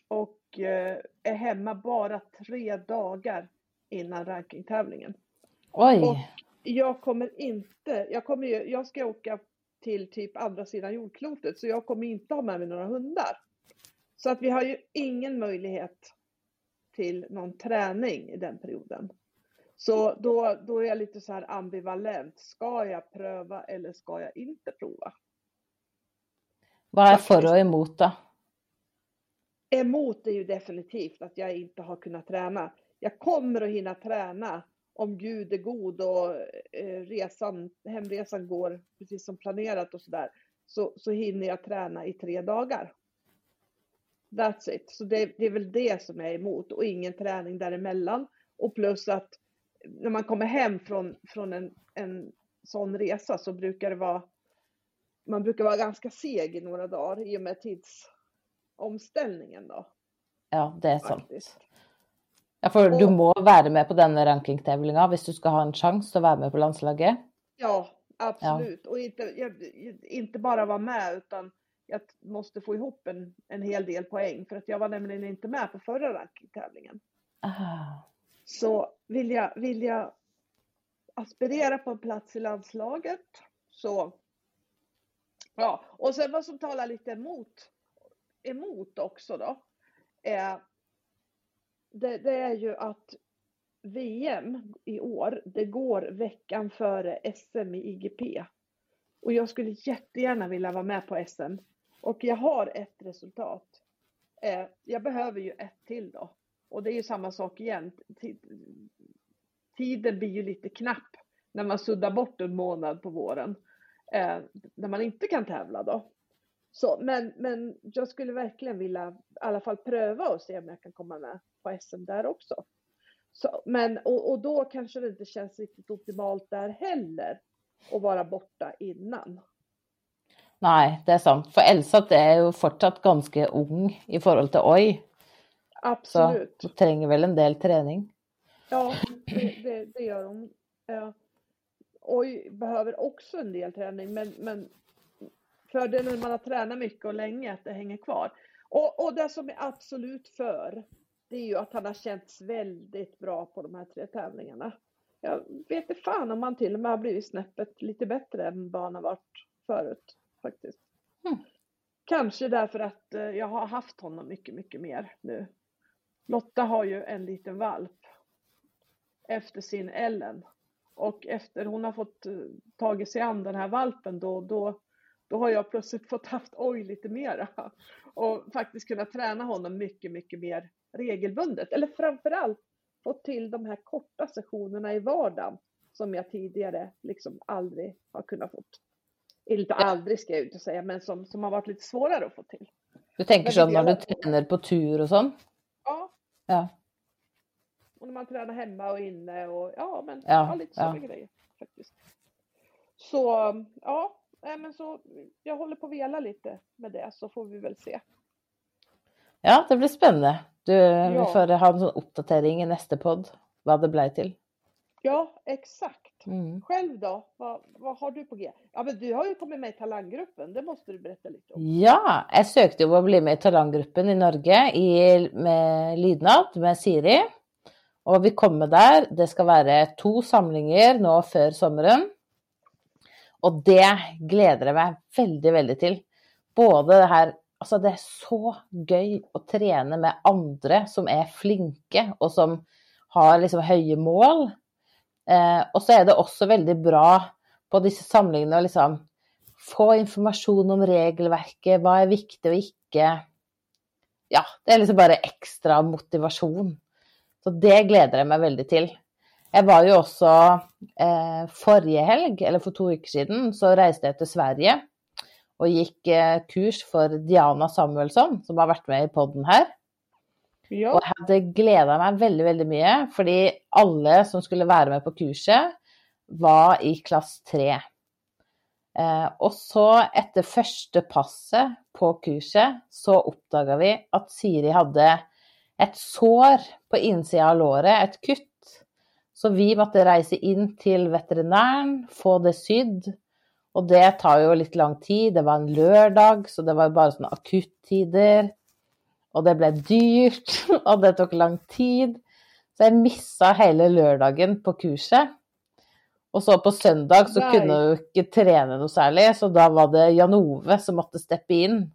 och 0.09 0.59
eh, 0.59 0.99
är 1.23 1.35
hemma 1.35 1.75
bara 1.75 2.21
tre 2.47 2.77
dagar 2.77 3.49
innan 3.89 4.25
rankingtävlingen. 4.25 5.15
Oj, 5.73 6.03
Och 6.03 6.17
jag 6.63 7.01
kommer 7.01 7.41
inte, 7.41 8.07
jag 8.11 8.25
kommer 8.25 8.47
ju, 8.47 8.71
jag 8.71 8.87
ska 8.87 9.05
åka 9.05 9.39
till 9.81 10.11
typ 10.11 10.37
andra 10.37 10.65
sidan 10.65 10.95
jordklotet 10.95 11.59
så 11.59 11.67
jag 11.67 11.87
kommer 11.87 12.07
inte 12.07 12.35
ha 12.35 12.43
med 12.43 12.59
mig 12.59 12.69
några 12.69 12.87
hundar. 12.87 13.39
Så 14.17 14.31
att 14.31 14.43
vi 14.43 14.51
har 14.51 14.63
ju 14.63 14.77
ingen 14.93 15.39
möjlighet 15.39 16.13
till 16.95 17.27
någon 17.31 17.59
träning 17.59 18.29
i 18.29 18.37
den 18.37 18.59
perioden. 18.59 19.13
Så 19.77 20.15
då, 20.15 20.59
då 20.67 20.79
är 20.79 20.85
jag 20.85 20.99
lite 20.99 21.21
så 21.21 21.33
här 21.33 21.51
ambivalent. 21.51 22.39
Ska 22.39 22.87
jag 22.87 23.13
pröva 23.13 23.63
eller 23.63 23.93
ska 23.93 24.21
jag 24.21 24.37
inte 24.37 24.73
prova? 24.73 25.13
vad 26.97 27.09
är 27.09 27.17
för 27.17 27.47
och 27.47 27.59
emot 27.59 27.99
då? 27.99 28.13
Emot 29.71 30.27
är 30.27 30.31
ju 30.31 30.45
definitivt 30.45 31.23
att 31.23 31.39
jag 31.39 31.57
inte 31.57 31.83
har 31.83 31.97
kunnat 31.97 32.27
träna. 32.27 32.73
Jag 32.99 33.19
kommer 33.19 33.61
att 33.61 33.69
hinna 33.69 33.95
träna 33.95 34.63
om 34.97 35.19
Gud 35.19 35.53
är 35.53 35.59
god 35.59 36.01
och 36.01 36.37
eh, 36.73 37.01
resan, 37.01 37.71
hemresan 37.85 38.47
går 38.47 38.81
precis 38.99 39.25
som 39.25 39.37
planerat 39.37 39.95
och 39.95 40.03
sådär. 40.03 40.31
Så, 40.67 40.93
så 40.97 41.11
hinner 41.11 41.47
jag 41.47 41.65
träna 41.65 42.07
i 42.07 42.13
tre 42.13 42.43
dagar. 42.43 42.93
That's 44.31 44.71
it. 44.71 44.91
Så 44.91 45.05
det, 45.05 45.35
det 45.39 45.47
är 45.47 45.51
väl 45.51 45.73
det 45.73 46.03
som 46.03 46.21
jag 46.21 46.31
är 46.31 46.35
emot 46.35 46.73
och 46.73 46.85
ingen 46.85 47.13
träning 47.13 47.59
däremellan. 47.59 48.27
Och 48.57 48.75
plus 48.75 49.09
att 49.09 49.29
när 49.85 50.11
man 50.11 50.25
kommer 50.25 50.47
hem 50.47 50.79
från, 50.79 51.17
från 51.29 51.53
en, 51.53 51.75
en 51.95 52.33
sån 52.63 52.99
resa 52.99 53.39
så 53.39 53.53
brukar 53.53 53.91
det 53.91 53.97
vara 53.97 54.23
man 55.27 55.43
brukar 55.43 55.65
vara 55.65 55.77
ganska 55.77 56.11
seg 56.11 56.57
i 56.57 56.61
några 56.61 56.87
dagar 56.87 57.27
i 57.27 57.37
och 57.37 57.43
med 57.43 57.61
tidsomställningen 57.61 59.69
då. 59.69 59.87
Ja, 60.51 60.79
det 60.83 60.89
är 60.89 60.99
sant. 60.99 61.21
Faktiskt. 61.21 61.59
Ja, 62.67 62.71
för 62.71 62.91
du 62.91 63.11
må 63.11 63.33
vara 63.33 63.71
med 63.71 63.89
på 63.89 63.95
denna 63.95 64.27
rankingtävlingen 64.27 65.03
om 65.03 65.11
du 65.11 65.33
ska 65.33 65.49
ha 65.49 65.63
en 65.63 65.73
chans 65.73 66.17
att 66.17 66.23
vara 66.23 66.37
med 66.37 66.53
på 66.53 66.59
landslaget. 66.59 67.19
Ja, 67.57 67.89
absolut. 68.17 68.87
Och 68.87 68.99
inte, 68.99 69.53
inte 70.03 70.39
bara 70.39 70.67
vara 70.67 70.79
med 70.79 71.17
utan 71.17 71.51
jag 71.87 72.01
måste 72.21 72.61
få 72.61 72.75
ihop 72.75 73.07
en, 73.07 73.35
en 73.49 73.63
hel 73.63 73.85
del 73.85 74.05
poäng 74.05 74.47
för 74.49 74.57
att 74.57 74.69
jag 74.69 74.79
var 74.79 74.89
nämligen 74.89 75.25
inte 75.25 75.49
med 75.49 75.73
på 75.73 75.79
förra 75.79 76.15
rankingtävlingen. 76.15 77.01
Ah, 77.41 77.51
Så 78.45 78.89
vill 79.07 79.31
jag, 79.31 79.53
vill 79.57 79.83
jag 79.83 80.13
aspirera 81.15 81.79
på 81.79 81.91
en 81.91 81.99
plats 81.99 82.37
i 82.37 82.41
landslaget 82.41 83.43
så 83.71 84.13
Ja, 85.55 85.85
och 85.89 86.15
sen 86.15 86.33
vad 86.33 86.45
som 86.45 86.59
talar 86.59 86.87
lite 86.87 87.11
emot, 87.11 87.71
emot 88.43 88.99
också 88.99 89.37
då. 89.37 89.63
Är, 90.23 90.61
det, 92.01 92.19
det 92.19 92.37
är 92.37 92.55
ju 92.55 92.77
att 92.77 93.15
VM 93.83 94.75
i 94.85 95.01
år, 95.01 95.43
det 95.45 95.65
går 95.65 96.03
veckan 96.03 96.71
före 96.71 97.33
SM 97.35 97.75
i 97.75 97.89
IGP. 97.89 98.45
Och 99.23 99.33
jag 99.33 99.49
skulle 99.49 99.71
jättegärna 99.71 100.49
vilja 100.49 100.73
vara 100.73 100.83
med 100.83 101.07
på 101.07 101.25
SM. 101.27 101.57
Och 102.01 102.25
jag 102.25 102.37
har 102.37 102.73
ett 102.75 102.97
resultat. 102.99 103.67
Eh, 104.43 104.67
jag 104.85 105.03
behöver 105.03 105.41
ju 105.41 105.51
ett 105.51 105.85
till 105.85 106.11
då. 106.11 106.37
Och 106.69 106.83
det 106.83 106.91
är 106.91 106.95
ju 106.95 107.03
samma 107.03 107.33
sak 107.33 107.61
igen. 107.61 107.93
Tiden 109.77 110.19
blir 110.19 110.29
ju 110.29 110.43
lite 110.43 110.69
knapp 110.69 111.17
när 111.53 111.65
man 111.65 111.79
suddar 111.79 112.11
bort 112.11 112.41
en 112.41 112.57
månad 112.57 113.03
på 113.03 113.11
våren. 113.11 113.57
Eh, 114.13 114.39
när 114.75 114.89
man 114.89 115.03
inte 115.03 115.27
kan 115.27 115.45
tävla 115.45 115.83
då. 115.83 116.13
Så, 116.77 116.99
men, 117.01 117.33
men 117.37 117.77
jag 117.83 118.09
skulle 118.09 118.33
verkligen 118.33 118.79
vilja 118.79 119.09
i 119.11 119.15
alla 119.41 119.61
fall 119.61 119.77
pröva 119.77 120.29
och 120.29 120.43
se 120.43 120.59
om 120.59 120.69
jag 120.69 120.83
kan 120.83 120.93
komma 120.93 121.19
med 121.19 121.41
på 121.63 121.79
SM 121.81 122.05
där 122.05 122.27
också. 122.27 122.65
Så, 123.33 123.63
men, 123.67 123.99
och, 123.99 124.31
och 124.31 124.39
då 124.41 124.65
kanske 124.65 125.01
det 125.01 125.09
inte 125.09 125.25
känns 125.25 125.59
riktigt 125.59 125.91
optimalt 125.91 126.51
där 126.51 126.69
heller 126.69 127.41
att 127.93 128.03
vara 128.03 128.25
borta 128.25 128.73
innan. 128.79 129.41
Nej, 130.59 131.03
det 131.07 131.13
är 131.13 131.19
sant. 131.19 131.55
För 131.55 131.61
Elsa 131.61 132.07
är 132.11 132.37
ju 132.37 132.53
fortsatt 132.53 133.03
ganska 133.03 133.47
ung 133.47 134.03
i 134.07 134.21
förhållande 134.21 134.53
till 134.53 134.61
Oj. 134.65 135.03
Absolut. 135.83 136.57
Så 136.61 136.69
hon 136.69 136.75
tränger 136.75 137.09
väl 137.09 137.25
en 137.25 137.37
del 137.37 137.55
träning. 137.55 138.13
Ja, 138.71 138.95
det, 139.27 139.63
det, 139.63 139.85
det 139.85 140.03
gör 140.03 140.25
hon. 140.25 140.51
Ja. 140.87 141.13
Oj 142.01 142.49
behöver 142.51 143.01
också 143.01 143.37
en 143.37 143.53
del 143.53 143.73
träning, 143.73 144.15
men, 144.15 144.29
men 144.39 144.69
fördelen 145.73 146.15
när 146.15 146.23
man 146.23 146.31
har 146.31 146.39
tränat 146.39 146.79
mycket 146.79 147.05
och 147.05 147.15
länge 147.15 147.53
att 147.53 147.65
det 147.65 147.73
hänger 147.73 147.97
kvar. 147.97 148.33
Och, 148.69 149.05
och 149.05 149.15
det 149.15 149.29
som 149.29 149.49
är 149.49 149.57
absolut 149.59 150.29
för, 150.29 150.85
det 151.29 151.37
är 151.37 151.47
ju 151.47 151.57
att 151.57 151.73
han 151.73 151.85
har 151.85 151.95
känts 151.95 152.41
väldigt 152.41 153.19
bra 153.19 153.47
på 153.47 153.63
de 153.63 153.75
här 153.75 153.85
tre 153.85 154.07
tävlingarna. 154.07 154.73
Jag 155.21 155.45
vet 155.69 155.91
inte 155.91 156.03
fan 156.03 156.31
om 156.31 156.43
han 156.43 156.57
till 156.57 156.75
och 156.75 156.81
med 156.81 156.91
har 156.91 156.99
blivit 156.99 157.29
snäppet 157.29 157.83
lite 157.83 158.07
bättre 158.07 158.49
än 158.49 158.71
vad 158.71 158.83
han 158.83 158.95
har 158.95 159.03
varit 159.03 159.47
förut 159.67 160.17
faktiskt. 160.43 160.81
Mm. 161.25 161.39
Kanske 162.05 162.49
därför 162.49 162.81
att 162.81 163.15
eh, 163.15 163.31
jag 163.31 163.49
har 163.49 163.67
haft 163.67 164.01
honom 164.01 164.29
mycket, 164.29 164.55
mycket 164.55 164.81
mer 164.81 165.15
nu. 165.21 165.47
Lotta 166.27 166.63
har 166.63 166.85
ju 166.85 167.03
en 167.03 167.27
liten 167.27 167.59
valp 167.59 168.07
efter 169.29 169.61
sin 169.61 169.89
Ellen 169.89 170.45
och 170.95 171.27
efter 171.27 171.65
hon 171.65 171.85
har 171.85 171.93
fått 171.93 172.27
eh, 172.27 172.39
tagit 172.77 173.11
sig 173.11 173.23
an 173.23 173.43
den 173.43 173.55
här 173.55 173.69
valpen 173.69 174.21
då, 174.21 174.41
då, 174.41 174.81
då 175.29 175.39
har 175.39 175.51
jag 175.51 175.71
plötsligt 175.71 176.09
fått 176.09 176.27
haft 176.27 176.55
oj 176.57 176.85
lite 176.85 177.09
mera 177.09 177.49
och 178.15 178.53
faktiskt 178.53 178.89
kunnat 178.89 179.13
träna 179.13 179.45
honom 179.45 179.79
mycket, 179.79 180.13
mycket 180.13 180.41
mer 180.41 180.71
regelbundet. 180.93 181.73
Eller 181.73 181.87
framförallt 181.87 182.61
fått 183.05 183.25
till 183.25 183.51
de 183.51 183.67
här 183.67 183.79
korta 183.85 184.27
sessionerna 184.27 184.95
i 184.95 184.99
vardagen 184.99 185.59
som 185.93 186.15
jag 186.15 186.31
tidigare 186.31 186.93
liksom 187.03 187.39
aldrig 187.47 187.97
har 188.13 188.23
kunnat 188.23 188.51
få. 188.51 188.63
Inte 189.45 189.75
aldrig 189.75 190.21
ska 190.21 190.33
jag 190.33 190.45
inte 190.45 190.59
säga, 190.59 190.83
men 190.83 191.01
som, 191.01 191.27
som 191.27 191.43
har 191.45 191.51
varit 191.51 191.67
lite 191.67 191.83
svårare 191.83 192.27
att 192.27 192.35
få 192.35 192.43
till. 192.43 192.71
Du 193.17 193.25
tänker 193.25 193.51
så 193.51 193.67
när 193.67 193.85
du 193.85 193.95
tränar 193.95 194.43
på 194.43 194.59
tur 194.59 195.01
och 195.01 195.09
sånt? 195.09 195.35
Ja. 195.85 196.13
ja. 196.47 196.69
Och 198.01 198.07
när 198.07 198.15
man 198.15 198.27
tränar 198.27 198.55
hemma 198.55 198.91
och 198.91 199.01
inne 199.01 199.47
och 199.47 199.75
ja, 199.77 200.03
men 200.07 200.23
ja, 200.27 200.49
ja 200.49 200.55
lite 200.55 200.75
sådana 200.75 200.97
ja. 200.97 201.07
grejer 201.07 201.29
faktiskt. 201.59 201.95
Så 202.97 203.27
ja, 203.83 204.21
men 204.57 204.73
så 204.73 205.01
jag 205.43 205.57
håller 205.57 205.77
på 205.77 205.87
att 205.87 205.93
vela 205.93 206.21
lite 206.21 206.59
med 206.77 206.93
det 206.93 207.11
så 207.13 207.29
får 207.29 207.45
vi 207.45 207.59
väl 207.59 207.77
se. 207.77 208.01
Ja, 209.41 209.67
det 209.69 209.77
blir 209.77 209.89
spännande. 209.89 210.39
Du, 210.65 210.73
ja. 210.73 211.09
Vi 211.09 211.33
får 211.33 211.59
ha 211.59 211.69
en 211.69 211.81
sån 211.81 211.93
uppdatering 211.95 212.63
i 212.63 212.67
nästa 212.67 212.97
podd 212.97 213.29
vad 213.63 213.81
det 213.81 213.89
blev 213.89 214.09
till. 214.09 214.35
Ja, 215.03 215.33
exakt. 215.45 216.27
Mm. 216.27 216.63
Själv 216.63 216.99
då? 216.99 217.27
Vad, 217.37 217.61
vad, 217.79 217.99
har 217.99 218.11
du 218.11 218.25
på 218.25 218.37
G? 218.37 218.53
Ja, 218.73 218.83
men 218.83 218.99
du 218.99 219.15
har 219.15 219.27
ju 219.27 219.35
kommit 219.35 219.61
med 219.61 219.71
i 219.71 219.73
talanggruppen. 219.73 220.53
Det 220.53 220.63
måste 220.63 220.93
du 220.93 220.99
berätta 220.99 221.29
lite 221.29 221.55
om. 221.55 221.63
Ja, 221.63 222.27
jag 222.33 222.47
sökte 222.47 222.83
ju 222.83 222.97
att 222.97 223.05
bli 223.05 223.21
med 223.21 223.35
i 223.35 223.37
talanggruppen 223.37 224.09
i 224.09 224.15
Norge 224.15 224.73
i, 224.75 225.31
med 225.33 225.99
lydnad 225.99 226.47
med 226.55 226.79
Siri. 226.79 227.23
Och 228.03 228.25
vi 228.25 228.31
kommer 228.31 228.67
där. 228.67 229.07
Det 229.11 229.27
ska 229.27 229.45
vara 229.45 229.87
två 229.87 230.23
samlingar 230.23 230.95
nu 230.95 231.23
för 231.23 231.51
sommaren. 231.51 232.11
Och 233.47 233.63
det 233.63 233.99
gläder 234.21 234.67
jag 234.67 234.75
mig 234.75 234.95
väldigt, 235.17 235.53
väldigt 235.53 235.81
till. 235.81 236.01
Både 236.55 236.97
det 236.97 237.07
här 237.07 237.35
Alltså 237.59 237.79
det 237.79 237.89
är 237.89 237.99
så 238.29 238.57
gøy 238.71 239.23
att 239.35 239.49
träna 239.49 239.97
med 239.97 240.15
andra 240.25 240.87
som 240.87 241.09
är 241.09 241.25
flinke 241.25 242.13
och 242.19 242.33
som 242.33 242.65
har 243.09 243.39
liksom 243.39 243.61
höga 243.61 243.97
mål. 243.97 244.51
Eh, 245.31 245.65
och 245.75 245.83
så 245.83 245.93
är 245.93 246.05
det 246.05 246.15
också 246.15 246.47
väldigt 246.47 246.77
bra 246.77 247.25
på 247.71 247.81
dessa 247.81 248.05
samlingarna 248.05 248.57
att 248.57 248.63
liksom 248.63 249.09
få 249.59 249.95
information 249.95 250.71
om 250.71 250.87
regelverket, 250.87 251.81
vad 251.81 252.01
är 252.01 252.07
viktigt 252.07 252.47
och 252.47 252.55
inte. 252.55 253.21
Ja, 254.29 254.45
det 254.65 254.73
är 254.73 254.79
liksom 254.79 254.97
bara 254.97 255.15
extra 255.15 255.83
motivation. 255.83 256.81
Så 257.45 257.51
det 257.51 257.83
gläder 257.83 258.19
jag 258.19 258.27
mig 258.27 258.39
väldigt 258.39 258.69
till. 258.69 258.99
Jag 259.57 259.63
var 259.63 259.85
ju 259.85 259.97
också 259.97 260.27
eh, 261.01 261.47
förra 261.49 262.01
helg, 262.01 262.45
eller 262.45 262.59
för 262.59 262.71
två 262.71 262.87
veckor 262.87 263.07
sedan, 263.07 263.55
så 263.55 263.77
reste 263.77 264.07
jag 264.07 264.19
till 264.19 264.27
Sverige 264.27 264.81
och 265.57 265.69
gick 265.69 266.07
eh, 266.07 266.41
kurs 266.49 266.85
för 266.85 267.09
Diana 267.09 267.69
Samuelsson 267.69 268.43
som 268.43 268.59
har 268.59 268.67
varit 268.67 268.87
med 268.87 269.05
i 269.05 269.09
podden 269.09 269.45
här. 269.45 269.67
Ja. 270.69 270.93
Och 270.93 271.01
jag 271.03 271.09
hade 271.17 271.41
glädjat 271.41 271.99
mig 271.99 272.15
väldigt, 272.17 272.47
väldigt 272.47 272.67
mycket 272.67 273.15
för 273.15 273.51
alla 273.69 274.25
som 274.25 274.43
skulle 274.43 274.65
vara 274.65 274.91
med 274.91 275.05
på 275.05 275.13
kurset 275.13 275.73
var 276.27 276.83
i 276.83 276.95
klass 276.95 277.43
3. 277.43 277.71
Eh, 278.99 279.31
och 279.39 279.53
så 279.53 280.03
efter 280.15 280.43
första 280.43 281.01
passet 281.01 281.69
på 281.99 282.15
kurset 282.15 282.75
så 282.91 283.21
uppdagade 283.21 283.79
vi 283.79 284.07
att 284.11 284.31
Siri 284.31 284.71
hade 284.71 285.21
ett 285.83 285.97
sår 285.97 286.61
på 286.91 286.97
insidan 286.97 287.49
av 287.49 287.57
låret, 287.57 288.11
ett 288.11 288.21
kutt. 288.21 288.49
Så 289.47 289.51
vi 289.53 289.77
måste 289.77 290.05
resa 290.05 290.37
in 290.37 290.77
till 290.77 291.09
veterinären, 291.09 292.07
få 292.11 292.39
det 292.39 292.53
sydd 292.53 293.13
och 293.73 293.87
det 293.87 294.11
tar 294.11 294.39
ju 294.39 294.55
lite 294.55 294.79
lång 294.79 295.01
tid. 295.01 295.35
Det 295.35 295.43
var 295.43 295.55
en 295.55 295.73
lördag, 295.73 296.51
så 296.51 296.63
det 296.63 296.75
var 296.75 296.91
bara 296.91 297.13
sådana 297.13 297.29
akuttider. 297.29 298.51
Och 299.33 299.45
det 299.45 299.55
blev 299.55 299.83
dyrt, 299.83 300.67
och 300.85 301.01
det 301.01 301.13
tog 301.13 301.33
lång 301.33 301.59
tid. 301.59 302.15
Så 302.77 302.83
jag 302.83 302.93
missade 302.93 303.55
hela 303.55 303.89
lördagen 303.89 304.63
på 304.63 304.73
kurset. 304.73 305.29
Och 306.31 306.43
så 306.43 306.59
på 306.59 306.73
söndag 306.73 307.29
så 307.29 307.41
Nej. 307.41 307.59
kunde 307.59 307.75
jag 307.75 307.99
inte 308.15 308.31
träna 308.31 308.79
något 308.79 308.93
särskilt, 308.93 309.37
så 309.37 309.49
då 309.49 309.69
var 309.69 309.89
det 309.89 310.11
Jan-Ove 310.11 310.79
som 310.79 310.97
måste 310.97 311.19
steppa 311.19 311.55
in. 311.55 311.95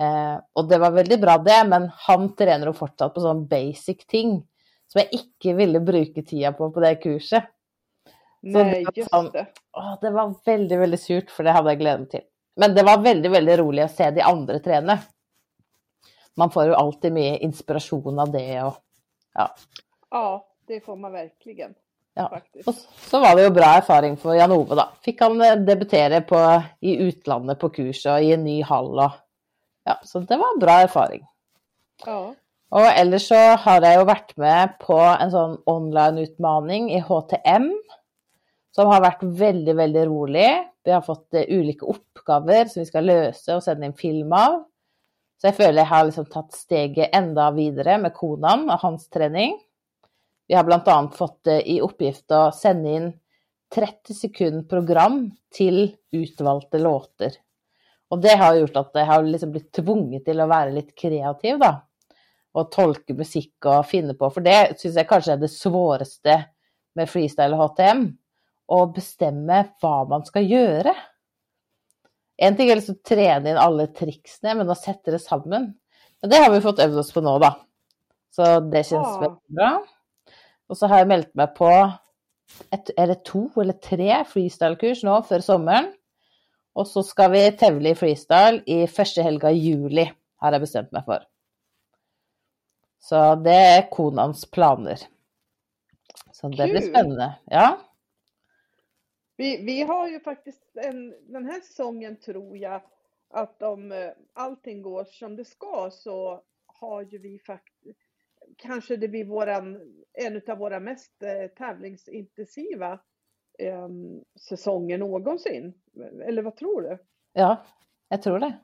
Eh, 0.00 0.40
och 0.52 0.68
det 0.68 0.78
var 0.78 0.90
väldigt 0.90 1.20
bra 1.20 1.38
det, 1.38 1.64
men 1.68 1.90
han 1.94 2.34
tränar 2.34 2.72
fortsatt 2.72 3.14
på 3.14 3.20
sån 3.20 3.46
basic 3.46 4.06
ting 4.06 4.46
som 4.94 5.00
jag 5.00 5.12
inte 5.12 5.52
ville 5.52 5.80
bruka 5.80 6.22
tiden 6.22 6.54
på 6.54 6.70
på 6.70 6.80
det 6.80 6.94
kurset. 6.94 7.44
Nej, 8.40 8.84
det 8.84 8.96
just 8.96 9.10
sån, 9.10 9.30
det. 9.32 9.46
Åh, 9.72 9.98
det 10.00 10.10
var 10.10 10.34
väldigt, 10.44 10.78
väldigt 10.78 11.02
surt 11.02 11.30
för 11.30 11.44
det 11.44 11.50
hade 11.50 11.70
jag 11.70 11.78
glädje 11.78 12.06
till. 12.06 12.20
Men 12.56 12.74
det 12.74 12.82
var 12.82 12.98
väldigt, 12.98 13.32
väldigt 13.32 13.58
roligt 13.58 13.84
att 13.84 13.96
se 13.96 14.10
de 14.10 14.20
andra 14.20 14.58
träna. 14.58 14.98
Man 16.34 16.50
får 16.50 16.64
ju 16.64 16.74
alltid 16.74 17.12
med 17.12 17.40
inspiration 17.40 18.18
av 18.18 18.32
det 18.32 18.62
och 18.62 18.76
ja. 19.34 19.54
Ja, 20.10 20.48
det 20.66 20.80
får 20.80 20.96
man 20.96 21.12
verkligen. 21.12 21.74
Ja. 22.14 22.40
Och 22.66 22.74
så 22.96 23.20
var 23.20 23.36
det 23.36 23.42
ju 23.42 23.50
bra 23.50 23.64
erfarenhet 23.64 24.20
för 24.20 24.34
Jan-Ove 24.34 24.74
då. 24.74 24.88
Fick 25.02 25.20
han 25.20 25.40
eh, 25.40 25.56
debutera 25.56 26.20
på, 26.20 26.62
i 26.80 26.96
utlandet 26.96 27.58
på 27.58 27.70
kurs 27.70 28.06
och 28.06 28.20
i 28.20 28.32
en 28.32 28.44
ny 28.44 28.62
hall 28.62 28.98
och 28.98 29.10
ja, 29.84 30.00
så 30.04 30.18
det 30.18 30.36
var 30.36 30.60
bra 30.60 30.72
erfarenhet. 30.72 31.28
Ja. 32.06 32.34
Och 32.74 32.86
ellers 32.86 33.28
så 33.28 33.34
har 33.34 33.82
jag 33.82 33.98
ju 33.98 34.04
varit 34.04 34.36
med 34.36 34.78
på 34.78 34.98
en 34.98 35.30
sån 35.30 35.62
online 35.66 36.18
utmaning 36.18 36.92
i 36.92 37.00
HTM 37.00 37.82
som 38.70 38.86
har 38.86 39.00
varit 39.00 39.22
väldigt, 39.22 39.76
väldigt 39.76 40.04
rolig. 40.06 40.50
Vi 40.84 40.90
har 40.90 41.00
fått 41.00 41.34
eh, 41.34 41.40
uh, 41.40 41.60
olika 41.60 41.86
uppgifter 41.86 42.64
som 42.64 42.80
vi 42.80 42.86
ska 42.86 43.00
lösa 43.00 43.56
och 43.56 43.62
sända 43.62 43.86
en 43.86 43.94
film 43.94 44.32
av. 44.32 44.64
Så 45.40 45.46
jag 45.46 45.56
känner 45.56 45.70
att 45.70 45.76
jag 45.76 45.84
har 45.84 46.04
liksom 46.04 46.26
tagit 46.26 46.52
steget 46.52 47.10
ända 47.12 47.50
vidare 47.50 47.98
med 47.98 48.14
konan 48.14 48.70
och 48.70 48.80
hans 48.80 49.10
träning. 49.10 49.58
Vi 50.46 50.54
har 50.54 50.64
bland 50.64 50.88
annat 50.88 51.16
fått 51.16 51.46
uh, 51.46 51.58
i 51.58 51.80
uppgift 51.80 52.30
att 52.30 52.56
sända 52.56 52.90
in 52.90 53.12
30 53.74 54.14
sekunder 54.14 54.68
program 54.68 55.30
till 55.50 55.96
utvalda 56.10 56.78
låtar. 56.78 57.30
Och 58.08 58.18
det 58.18 58.36
har 58.36 58.54
gjort 58.54 58.76
att 58.76 58.90
jag 58.94 59.06
har 59.06 59.22
liksom 59.22 59.50
blivit 59.50 59.72
tvungen 59.72 60.24
till 60.24 60.40
att 60.40 60.48
vara 60.48 60.66
lite 60.66 60.92
kreativ 60.92 61.58
då. 61.58 61.80
Och 62.54 62.70
tolka 62.72 63.14
musik 63.14 63.64
och 63.64 63.86
finna 63.86 64.14
på, 64.14 64.30
för 64.30 64.40
det 64.40 64.80
syns 64.80 64.96
jag 64.96 65.08
kanske 65.08 65.32
är 65.32 65.36
det 65.36 65.48
svåraste 65.48 66.44
med 66.94 67.10
freestyle 67.10 67.54
och 67.54 67.58
HTM 67.58 68.16
och 68.66 68.92
bestämma 68.92 69.64
vad 69.80 70.08
man 70.08 70.24
ska 70.24 70.40
göra. 70.40 70.94
En 72.36 72.56
ting 72.56 72.70
er 72.70 72.78
liksom 72.78 72.96
å 72.98 73.06
trene 73.06 73.52
inn 73.52 73.60
alle 73.60 73.86
triksene, 73.94 74.56
men 74.58 74.70
å 74.70 74.74
sette 74.78 75.12
det 75.14 75.22
sammen 75.22 75.74
Men 76.22 76.30
det 76.30 76.38
har 76.40 76.52
vi 76.54 76.62
fått 76.64 76.80
øvd 76.80 76.98
oss 76.98 77.12
på 77.12 77.20
nå, 77.20 77.34
da. 77.38 77.50
Så 78.32 78.46
det 78.72 78.86
kjennes 78.88 79.18
veldig 79.20 79.58
bra. 79.58 79.68
Og 80.72 80.78
så 80.78 80.88
har 80.88 81.02
jeg 81.02 81.10
meldt 81.10 81.34
meg 81.36 81.52
på 81.58 81.68
et, 82.72 82.90
er 82.96 83.10
det 83.12 83.18
to 83.28 83.44
eller 83.60 83.76
tre 83.82 84.22
freestyle-kurs 84.30 85.04
nå 85.04 85.18
før 85.28 85.44
sommeren. 85.44 85.90
Og 86.74 86.88
så 86.88 87.04
skal 87.06 87.34
vi 87.34 87.44
tevle 87.60 87.92
i 87.92 87.98
freestyle 87.98 88.64
i 88.64 88.86
første 88.90 89.22
helga 89.26 89.52
i 89.52 89.60
juli, 89.60 90.08
har 90.40 90.56
jeg 90.56 90.64
bestemt 90.64 90.96
meg 90.96 91.04
for. 91.06 91.22
Så 93.04 93.34
det 93.34 93.54
er 93.54 93.90
konans 93.90 94.50
planer. 94.50 94.98
Så 96.32 96.48
det 96.48 96.64
blir 96.64 96.80
Kul. 96.80 96.88
spennende. 96.88 97.34
Ja. 97.44 97.80
Vi, 99.36 99.64
vi 99.64 99.82
har 99.82 100.08
ju 100.08 100.20
faktiskt 100.20 100.76
en, 100.76 101.14
den 101.32 101.44
här 101.44 101.60
säsongen 101.60 102.16
tror 102.16 102.56
jag 102.58 102.82
att 103.28 103.62
om 103.62 103.92
eh, 103.92 104.10
allting 104.32 104.82
går 104.82 105.04
som 105.04 105.36
det 105.36 105.44
ska 105.44 105.90
så 105.92 106.42
har 106.66 107.02
ju 107.02 107.18
vi 107.18 107.38
faktiskt 107.38 108.00
kanske 108.56 108.96
det 108.96 109.08
blir 109.08 109.24
våran, 109.24 109.80
en 110.12 110.42
av 110.48 110.58
våra 110.58 110.80
mest 110.80 111.22
eh, 111.22 111.46
tävlingsintensiva 111.46 113.00
eh, 113.58 113.88
säsonger 114.48 114.98
någonsin. 114.98 115.74
Eller 116.24 116.42
vad 116.42 116.56
tror 116.56 116.82
du? 116.82 116.98
ja, 117.32 117.64
jeg 118.08 118.22
tror 118.22 118.38
det. 118.38 118.58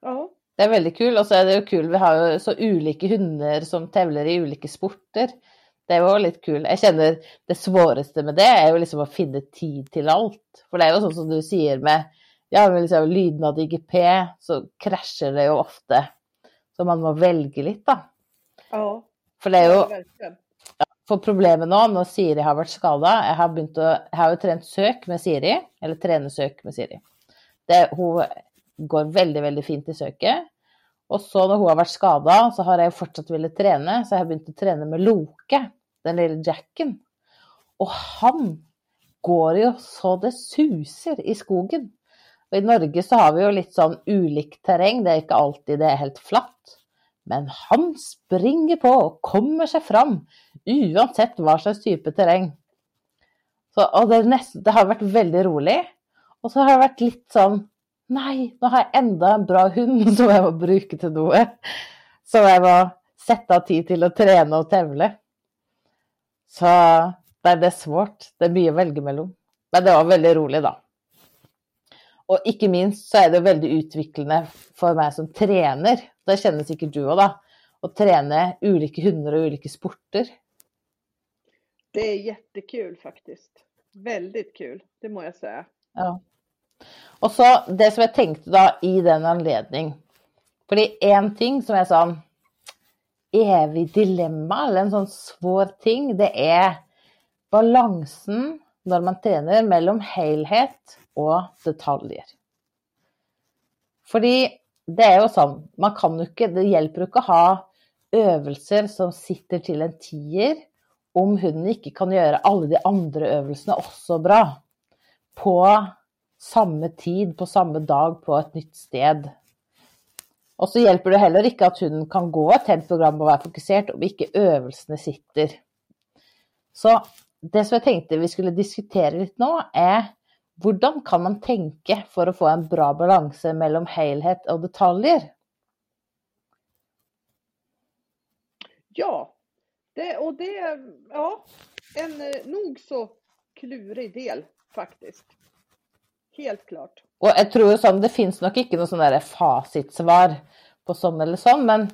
Ja, 0.00 0.34
Det 0.60 0.66
er 0.66 0.74
veldig 0.74 0.90
kul. 0.92 1.14
Og 1.16 1.24
så 1.24 1.38
er 1.38 1.46
det 1.48 1.54
jo 1.54 1.68
kul, 1.70 1.86
vi 1.88 1.98
har 2.02 2.18
jo 2.18 2.40
så 2.44 2.52
ulike 2.52 3.08
hunder 3.08 3.64
som 3.64 3.86
tevler 3.92 4.28
i 4.28 4.36
ulike 4.44 4.68
sporter. 4.68 5.32
Det 5.88 5.96
er 5.96 6.04
jo 6.04 6.18
litt 6.20 6.36
kul. 6.44 6.58
Jeg 6.60 6.82
kjenner 6.82 7.16
det 7.48 7.56
svåreste 7.56 8.22
med 8.26 8.36
det 8.36 8.44
er 8.44 8.66
jo 8.68 8.82
liksom 8.82 9.00
å 9.00 9.08
finne 9.08 9.40
tid 9.56 9.88
til 9.94 10.10
alt. 10.12 10.60
For 10.68 10.76
det 10.76 10.86
er 10.86 10.92
jo 10.92 11.00
sånn 11.06 11.16
som 11.16 11.30
du 11.32 11.38
sier 11.42 11.80
med 11.80 12.04
ja, 12.52 12.66
med 12.68 12.82
liksom 12.82 13.08
lyden 13.08 13.46
av 13.46 13.58
IGP, 13.62 13.96
så 14.42 14.58
krasjer 14.82 15.32
det 15.32 15.46
jo 15.48 15.56
ofte. 15.62 16.02
Så 16.76 16.84
man 16.84 17.00
må 17.00 17.14
velge 17.16 17.64
litt, 17.64 17.82
da. 17.88 17.96
ja, 18.68 18.84
For 19.40 19.54
det 19.54 19.64
er 19.64 19.72
jo. 19.72 20.30
For 21.08 21.22
problemet 21.24 21.70
nå, 21.70 21.80
når 21.94 22.06
Siri 22.06 22.42
har 22.44 22.54
vært 22.54 22.70
skada 22.70 23.16
Jeg 23.24 23.34
har 23.40 23.48
begynt 23.50 23.78
å 23.82 23.86
Jeg 23.88 24.18
har 24.20 24.28
jo 24.30 24.36
trent 24.44 24.66
søk 24.68 25.08
med 25.10 25.18
Siri, 25.22 25.56
eller 25.82 25.98
trenesøk 25.98 26.60
med 26.68 26.76
Siri. 26.76 27.00
Det, 27.66 27.80
hun 27.96 28.20
går 28.88 29.12
veldig, 29.14 29.42
veldig 29.44 29.64
fint 29.66 29.90
i 29.90 29.96
søket. 29.96 30.48
Og 31.10 31.22
så 31.24 31.44
når 31.48 31.58
hun 31.58 31.70
har 31.72 31.78
vært 31.80 31.92
skada, 31.92 32.40
så 32.54 32.64
har 32.68 32.82
jeg 32.84 32.96
fortsatt 32.96 33.30
villet 33.34 33.54
trene, 33.58 34.00
så 34.04 34.14
jeg 34.14 34.22
har 34.22 34.28
begynt 34.28 34.50
å 34.52 34.58
trene 34.58 34.88
med 34.88 35.02
Loke, 35.02 35.62
den 36.06 36.20
lille 36.20 36.38
Jacken. 36.46 36.94
Og 37.82 37.90
han 37.90 38.52
går 39.26 39.58
jo 39.60 39.72
så 39.82 40.14
det 40.22 40.32
suser 40.36 41.18
i 41.20 41.34
skogen. 41.36 41.90
Og 42.50 42.58
i 42.58 42.66
Norge 42.66 43.02
så 43.06 43.18
har 43.20 43.34
vi 43.34 43.44
jo 43.44 43.50
litt 43.54 43.74
sånn 43.74 43.98
ulikt 44.10 44.60
terreng, 44.66 45.04
det 45.04 45.12
er 45.12 45.24
ikke 45.24 45.38
alltid 45.38 45.82
det 45.82 45.90
er 45.90 46.00
helt 46.00 46.22
flatt. 46.22 46.76
Men 47.30 47.46
han 47.68 47.92
springer 48.00 48.80
på 48.80 48.90
og 48.90 49.20
kommer 49.26 49.68
seg 49.70 49.84
fram, 49.86 50.22
uansett 50.66 51.38
hva 51.38 51.58
slags 51.62 51.82
type 51.84 52.10
terreng. 52.16 52.50
Så, 53.74 53.84
og 53.84 54.10
det, 54.10 54.24
nesten, 54.26 54.64
det 54.66 54.74
har 54.74 54.88
vært 54.90 55.04
veldig 55.06 55.44
rolig. 55.46 55.78
Og 56.42 56.50
så 56.50 56.64
har 56.64 56.74
det 56.74 56.84
vært 56.86 57.04
litt 57.04 57.26
sånn 57.30 57.60
Nei, 58.10 58.56
nå 58.58 58.70
har 58.72 58.86
jeg 58.86 59.02
enda 59.04 59.34
en 59.36 59.46
bra 59.46 59.68
hund 59.70 60.08
som 60.18 60.32
jeg 60.32 60.42
må 60.42 60.50
bruke 60.58 60.98
til 60.98 61.12
noe. 61.14 61.44
Som 62.26 62.46
jeg 62.48 62.62
må 62.64 62.74
sette 63.20 63.56
av 63.56 63.66
tid 63.68 63.86
til 63.90 64.06
å 64.06 64.12
trene 64.16 64.58
og 64.58 64.70
tevle. 64.70 65.12
Så 66.50 66.70
det 67.46 67.56
er 67.56 67.74
svårt. 67.74 68.32
Det 68.38 68.48
er 68.48 68.56
mye 68.56 68.72
å 68.72 68.78
velge 68.78 69.04
mellom. 69.04 69.30
Men 69.70 69.86
det 69.86 69.94
var 69.94 70.08
veldig 70.10 70.32
rolig, 70.40 70.62
da. 70.66 70.74
Og 72.30 72.46
ikke 72.46 72.70
minst 72.70 73.08
så 73.10 73.24
er 73.24 73.32
det 73.32 73.42
veldig 73.46 73.70
utviklende 73.76 74.42
for 74.50 74.98
meg 74.98 75.14
som 75.14 75.30
trener. 75.34 76.02
Det 76.26 76.38
kjenner 76.38 76.66
sikkert 76.66 76.94
du 76.94 77.04
òg, 77.04 77.16
da. 77.18 77.28
Å 77.80 77.90
trene 77.96 78.42
ulike 78.66 79.02
hunder 79.06 79.38
og 79.38 79.50
ulike 79.50 79.70
sporter. 79.72 80.26
Det 81.90 82.00
är 82.00 82.14
jättekul 82.14 82.96
faktiskt. 82.96 83.50
Väldigt 83.94 84.56
kul, 84.56 84.82
det 85.00 85.08
må 85.08 85.24
jag 85.24 85.34
säga. 85.34 85.66
Ja. 85.94 86.20
Og 87.20 87.32
så 87.34 87.48
det 87.68 87.90
som 87.92 88.04
jeg 88.06 88.14
tenkte 88.16 88.52
da 88.52 88.64
i 88.86 89.00
den 89.04 89.26
anledning 89.28 89.92
Fordi 90.70 90.86
én 91.04 91.32
ting 91.36 91.60
som 91.66 91.76
er 91.76 91.88
sånn 91.88 92.14
evig 93.34 93.92
dilemma, 93.94 94.64
eller 94.66 94.84
en 94.84 94.92
sånn 94.94 95.10
svår 95.10 95.74
ting, 95.82 96.16
det 96.18 96.32
er 96.34 96.80
balansen 97.54 98.56
når 98.90 99.04
man 99.06 99.18
trener 99.22 99.66
mellom 99.66 100.00
helhet 100.02 100.96
og 101.18 101.50
detaljer. 101.62 102.24
Fordi 104.10 104.48
det 104.90 105.06
er 105.06 105.20
jo 105.20 105.28
sånn, 105.30 105.54
man 105.78 105.94
kan 105.94 106.16
jo 106.18 106.26
ikke 106.26 106.48
Det 106.50 106.66
hjelper 106.66 107.04
jo 107.04 107.10
ikke 107.10 107.22
å 107.22 107.28
ha 107.28 107.44
øvelser 108.16 108.88
som 108.90 109.12
sitter 109.14 109.62
til 109.62 109.84
en 109.86 109.94
tier, 110.02 110.56
om 111.14 111.36
hunden 111.38 111.66
ikke 111.70 111.92
kan 111.94 112.12
gjøre 112.14 112.42
alle 112.46 112.68
de 112.70 112.78
andre 112.86 113.30
øvelsene 113.38 113.76
også 113.78 114.18
bra. 114.22 114.42
På 115.38 115.54
samme 116.40 116.88
tid, 116.88 117.38
på 117.38 117.46
samme 117.46 117.78
dag, 117.78 118.22
på 118.22 118.38
ett 118.38 118.54
nytt 118.54 118.76
sted. 118.76 119.30
Och 120.56 120.68
så 120.68 120.78
hjälper 120.78 121.10
det 121.10 121.18
heller 121.18 121.42
inte 121.42 121.66
att 121.66 121.78
hunden 121.78 122.08
kan 122.08 122.32
gå 122.32 122.52
ett 122.52 122.66
helt 122.66 122.88
program 122.88 123.14
och 123.14 123.26
vara 123.26 123.40
fokuserad 123.40 123.90
om 123.90 124.02
inte 124.02 124.26
övningarna 124.34 124.96
sitter. 124.98 125.50
Så 126.72 127.02
det 127.40 127.64
som 127.64 127.74
jag 127.74 127.84
tänkte 127.84 128.16
vi 128.16 128.28
skulle 128.28 128.50
diskutera 128.50 129.10
lite 129.10 129.34
nu 129.36 129.60
är 129.72 130.04
hur 130.62 131.04
kan 131.04 131.22
man 131.22 131.40
tänka 131.40 132.02
för 132.08 132.26
att 132.26 132.38
få 132.38 132.48
en 132.48 132.68
bra 132.68 132.94
balans 132.94 133.44
mellan 133.44 133.86
helhet 133.86 134.46
och 134.46 134.60
detaljer? 134.60 135.32
Ja, 138.88 139.34
det, 139.92 140.16
och 140.16 140.34
det 140.34 140.58
är 140.58 140.92
ja, 141.10 141.44
en 141.94 142.20
eh, 142.20 142.46
nog 142.46 142.80
så 142.80 143.10
klurig 143.54 144.14
del 144.14 144.44
faktiskt. 144.74 145.24
Helt 146.38 146.62
klart. 146.66 147.02
Og 147.20 147.32
jeg 147.36 147.50
tror 147.52 147.74
sånn, 147.80 148.00
det 148.00 148.12
fins 148.14 148.40
nok 148.40 148.56
ikke 148.62 148.78
noe 148.80 148.88
sånn 148.88 149.02
der 149.02 149.18
fasitsvar 149.24 150.38
på 150.86 150.96
sånn 150.96 151.20
eller 151.20 151.40
sånn, 151.40 151.66
men, 151.68 151.88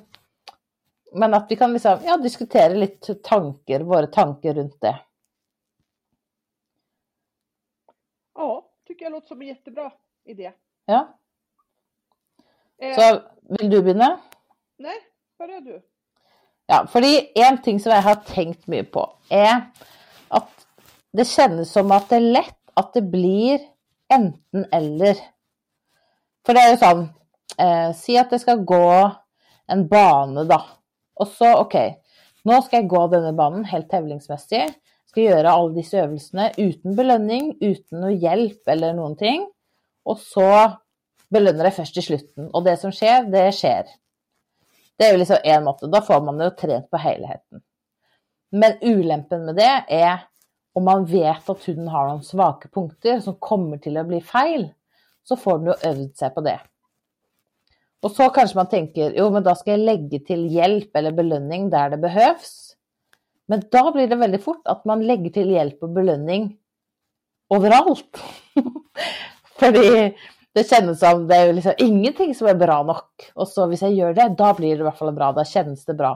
men 1.17 1.35
at 1.35 1.51
vi 1.51 1.57
kan 1.59 1.73
liksom 1.75 2.05
ja, 2.07 2.15
diskutere 2.21 2.77
litt 2.77 3.09
tanker, 3.25 3.83
våre 3.87 4.07
tanker 4.13 4.55
rundt 4.59 4.77
det. 4.85 4.95
Ja, 8.37 8.51
tycker 8.87 9.09
jag 9.09 9.17
låter 9.17 9.33
som 9.33 9.41
en 9.41 9.47
jättebra 9.47 9.91
idé. 10.29 10.53
Ja, 10.87 11.01
Eh, 12.81 12.95
så 12.95 13.21
vil 13.41 13.69
du 13.69 13.81
begynne? 13.81 14.17
Nej, 14.77 14.97
börja 15.37 15.59
du. 15.59 15.81
Ja, 16.65 16.87
fordi 16.89 17.31
en 17.35 17.61
ting 17.61 17.79
som 17.79 17.91
jeg 17.91 18.03
har 18.03 18.15
tenkt 18.27 18.67
mye 18.67 18.83
på, 18.83 19.05
er 19.29 19.69
at 20.27 20.67
det 21.15 21.25
kjennes 21.29 21.71
som 21.71 21.91
at 21.95 22.09
det 22.11 22.19
er 22.19 22.31
lett 22.35 22.55
at 22.77 22.91
det 22.93 23.05
blir 23.09 23.63
enten-eller. 24.13 25.19
For 26.45 26.55
det 26.55 26.63
er 26.63 26.73
jo 26.73 26.81
sånn 26.81 27.05
eh, 27.59 27.89
Si 27.97 28.15
at 28.19 28.31
det 28.31 28.39
skal 28.43 28.63
gå 28.67 28.87
en 29.67 29.83
bane, 29.91 30.45
da. 30.47 30.61
Og 31.19 31.31
så, 31.33 31.51
OK, 31.59 31.75
nå 32.47 32.59
skal 32.63 32.81
jeg 32.81 32.91
gå 32.91 33.03
denne 33.11 33.33
banen 33.35 33.65
helt 33.67 33.89
tevlingsmessig. 33.91 34.65
Skal 35.07 35.23
gjøre 35.25 35.53
alle 35.53 35.75
disse 35.75 35.99
øvelsene 35.99 36.49
uten 36.55 36.95
belønning, 36.95 37.53
uten 37.59 38.03
noe 38.03 38.15
hjelp 38.15 38.71
eller 38.71 38.95
noen 38.95 39.17
ting. 39.19 39.47
Og 40.07 40.19
så 40.23 40.49
belønner 41.33 41.67
jeg 41.67 41.77
først 41.81 41.99
i 41.99 42.05
slutten. 42.05 42.49
Og 42.53 42.63
det 42.67 42.77
som 42.79 42.93
skjer, 42.95 43.27
det 43.31 43.49
skjer. 43.57 43.89
Det 44.97 45.07
er 45.07 45.13
jo 45.13 45.21
liksom 45.21 45.43
én 45.43 45.65
måte. 45.65 45.89
Da 45.91 46.01
får 46.05 46.23
man 46.25 46.39
jo 46.41 46.53
trent 46.57 46.87
på 46.91 47.01
helheten. 47.01 47.61
Men 48.55 48.77
ulempen 48.81 49.43
med 49.49 49.59
det 49.59 49.73
er 49.91 50.23
om 50.77 50.85
man 50.85 51.05
vet 51.09 51.49
at 51.49 51.63
hunden 51.65 51.89
har 51.89 52.09
noen 52.11 52.25
svake 52.25 52.69
punkter 52.73 53.21
som 53.23 53.39
kommer 53.41 53.81
til 53.81 53.97
å 53.97 54.05
bli 54.05 54.19
feil, 54.21 54.67
så 55.25 55.37
får 55.39 55.59
den 55.59 55.71
jo 55.71 55.77
øvd 55.89 56.11
seg 56.19 56.35
på 56.35 56.43
det. 56.45 56.59
Og 58.05 58.13
så 58.13 58.27
kanskje 58.33 58.59
man 58.59 58.69
tenker 58.69 59.15
jo, 59.17 59.31
men 59.33 59.45
da 59.45 59.55
skal 59.57 59.73
jeg 59.73 59.87
legge 59.87 60.21
til 60.27 60.45
hjelp 60.53 60.95
eller 60.99 61.15
belønning 61.17 61.71
der 61.73 61.95
det 61.95 62.01
behøves. 62.03 62.53
Men 63.49 63.63
da 63.73 63.83
blir 63.95 64.09
det 64.11 64.19
veldig 64.21 64.39
fort 64.43 64.69
at 64.69 64.85
man 64.87 65.01
legger 65.07 65.33
til 65.39 65.49
hjelp 65.55 65.83
og 65.87 65.95
belønning 65.97 66.51
overalt. 67.53 68.21
Fordi 69.59 69.89
det 70.57 70.65
kjennes 70.67 71.01
som 71.01 71.25
det 71.29 71.41
jo 71.41 71.57
liksom 71.57 71.81
ingenting 71.81 72.37
som 72.37 72.51
er 72.51 72.59
bra 72.59 72.79
nok. 72.85 73.31
Og 73.33 73.49
så 73.49 73.65
hvis 73.71 73.81
jeg 73.87 73.97
gjør 73.97 74.17
det, 74.17 74.29
da 74.37 74.53
blir 74.57 74.75
det 74.75 74.83
i 74.83 74.87
hvert 74.87 74.99
fall 75.01 75.15
bra. 75.15 75.31
Da 75.33 75.47
kjennes 75.47 75.81
det 75.87 75.97
bra. 75.97 76.13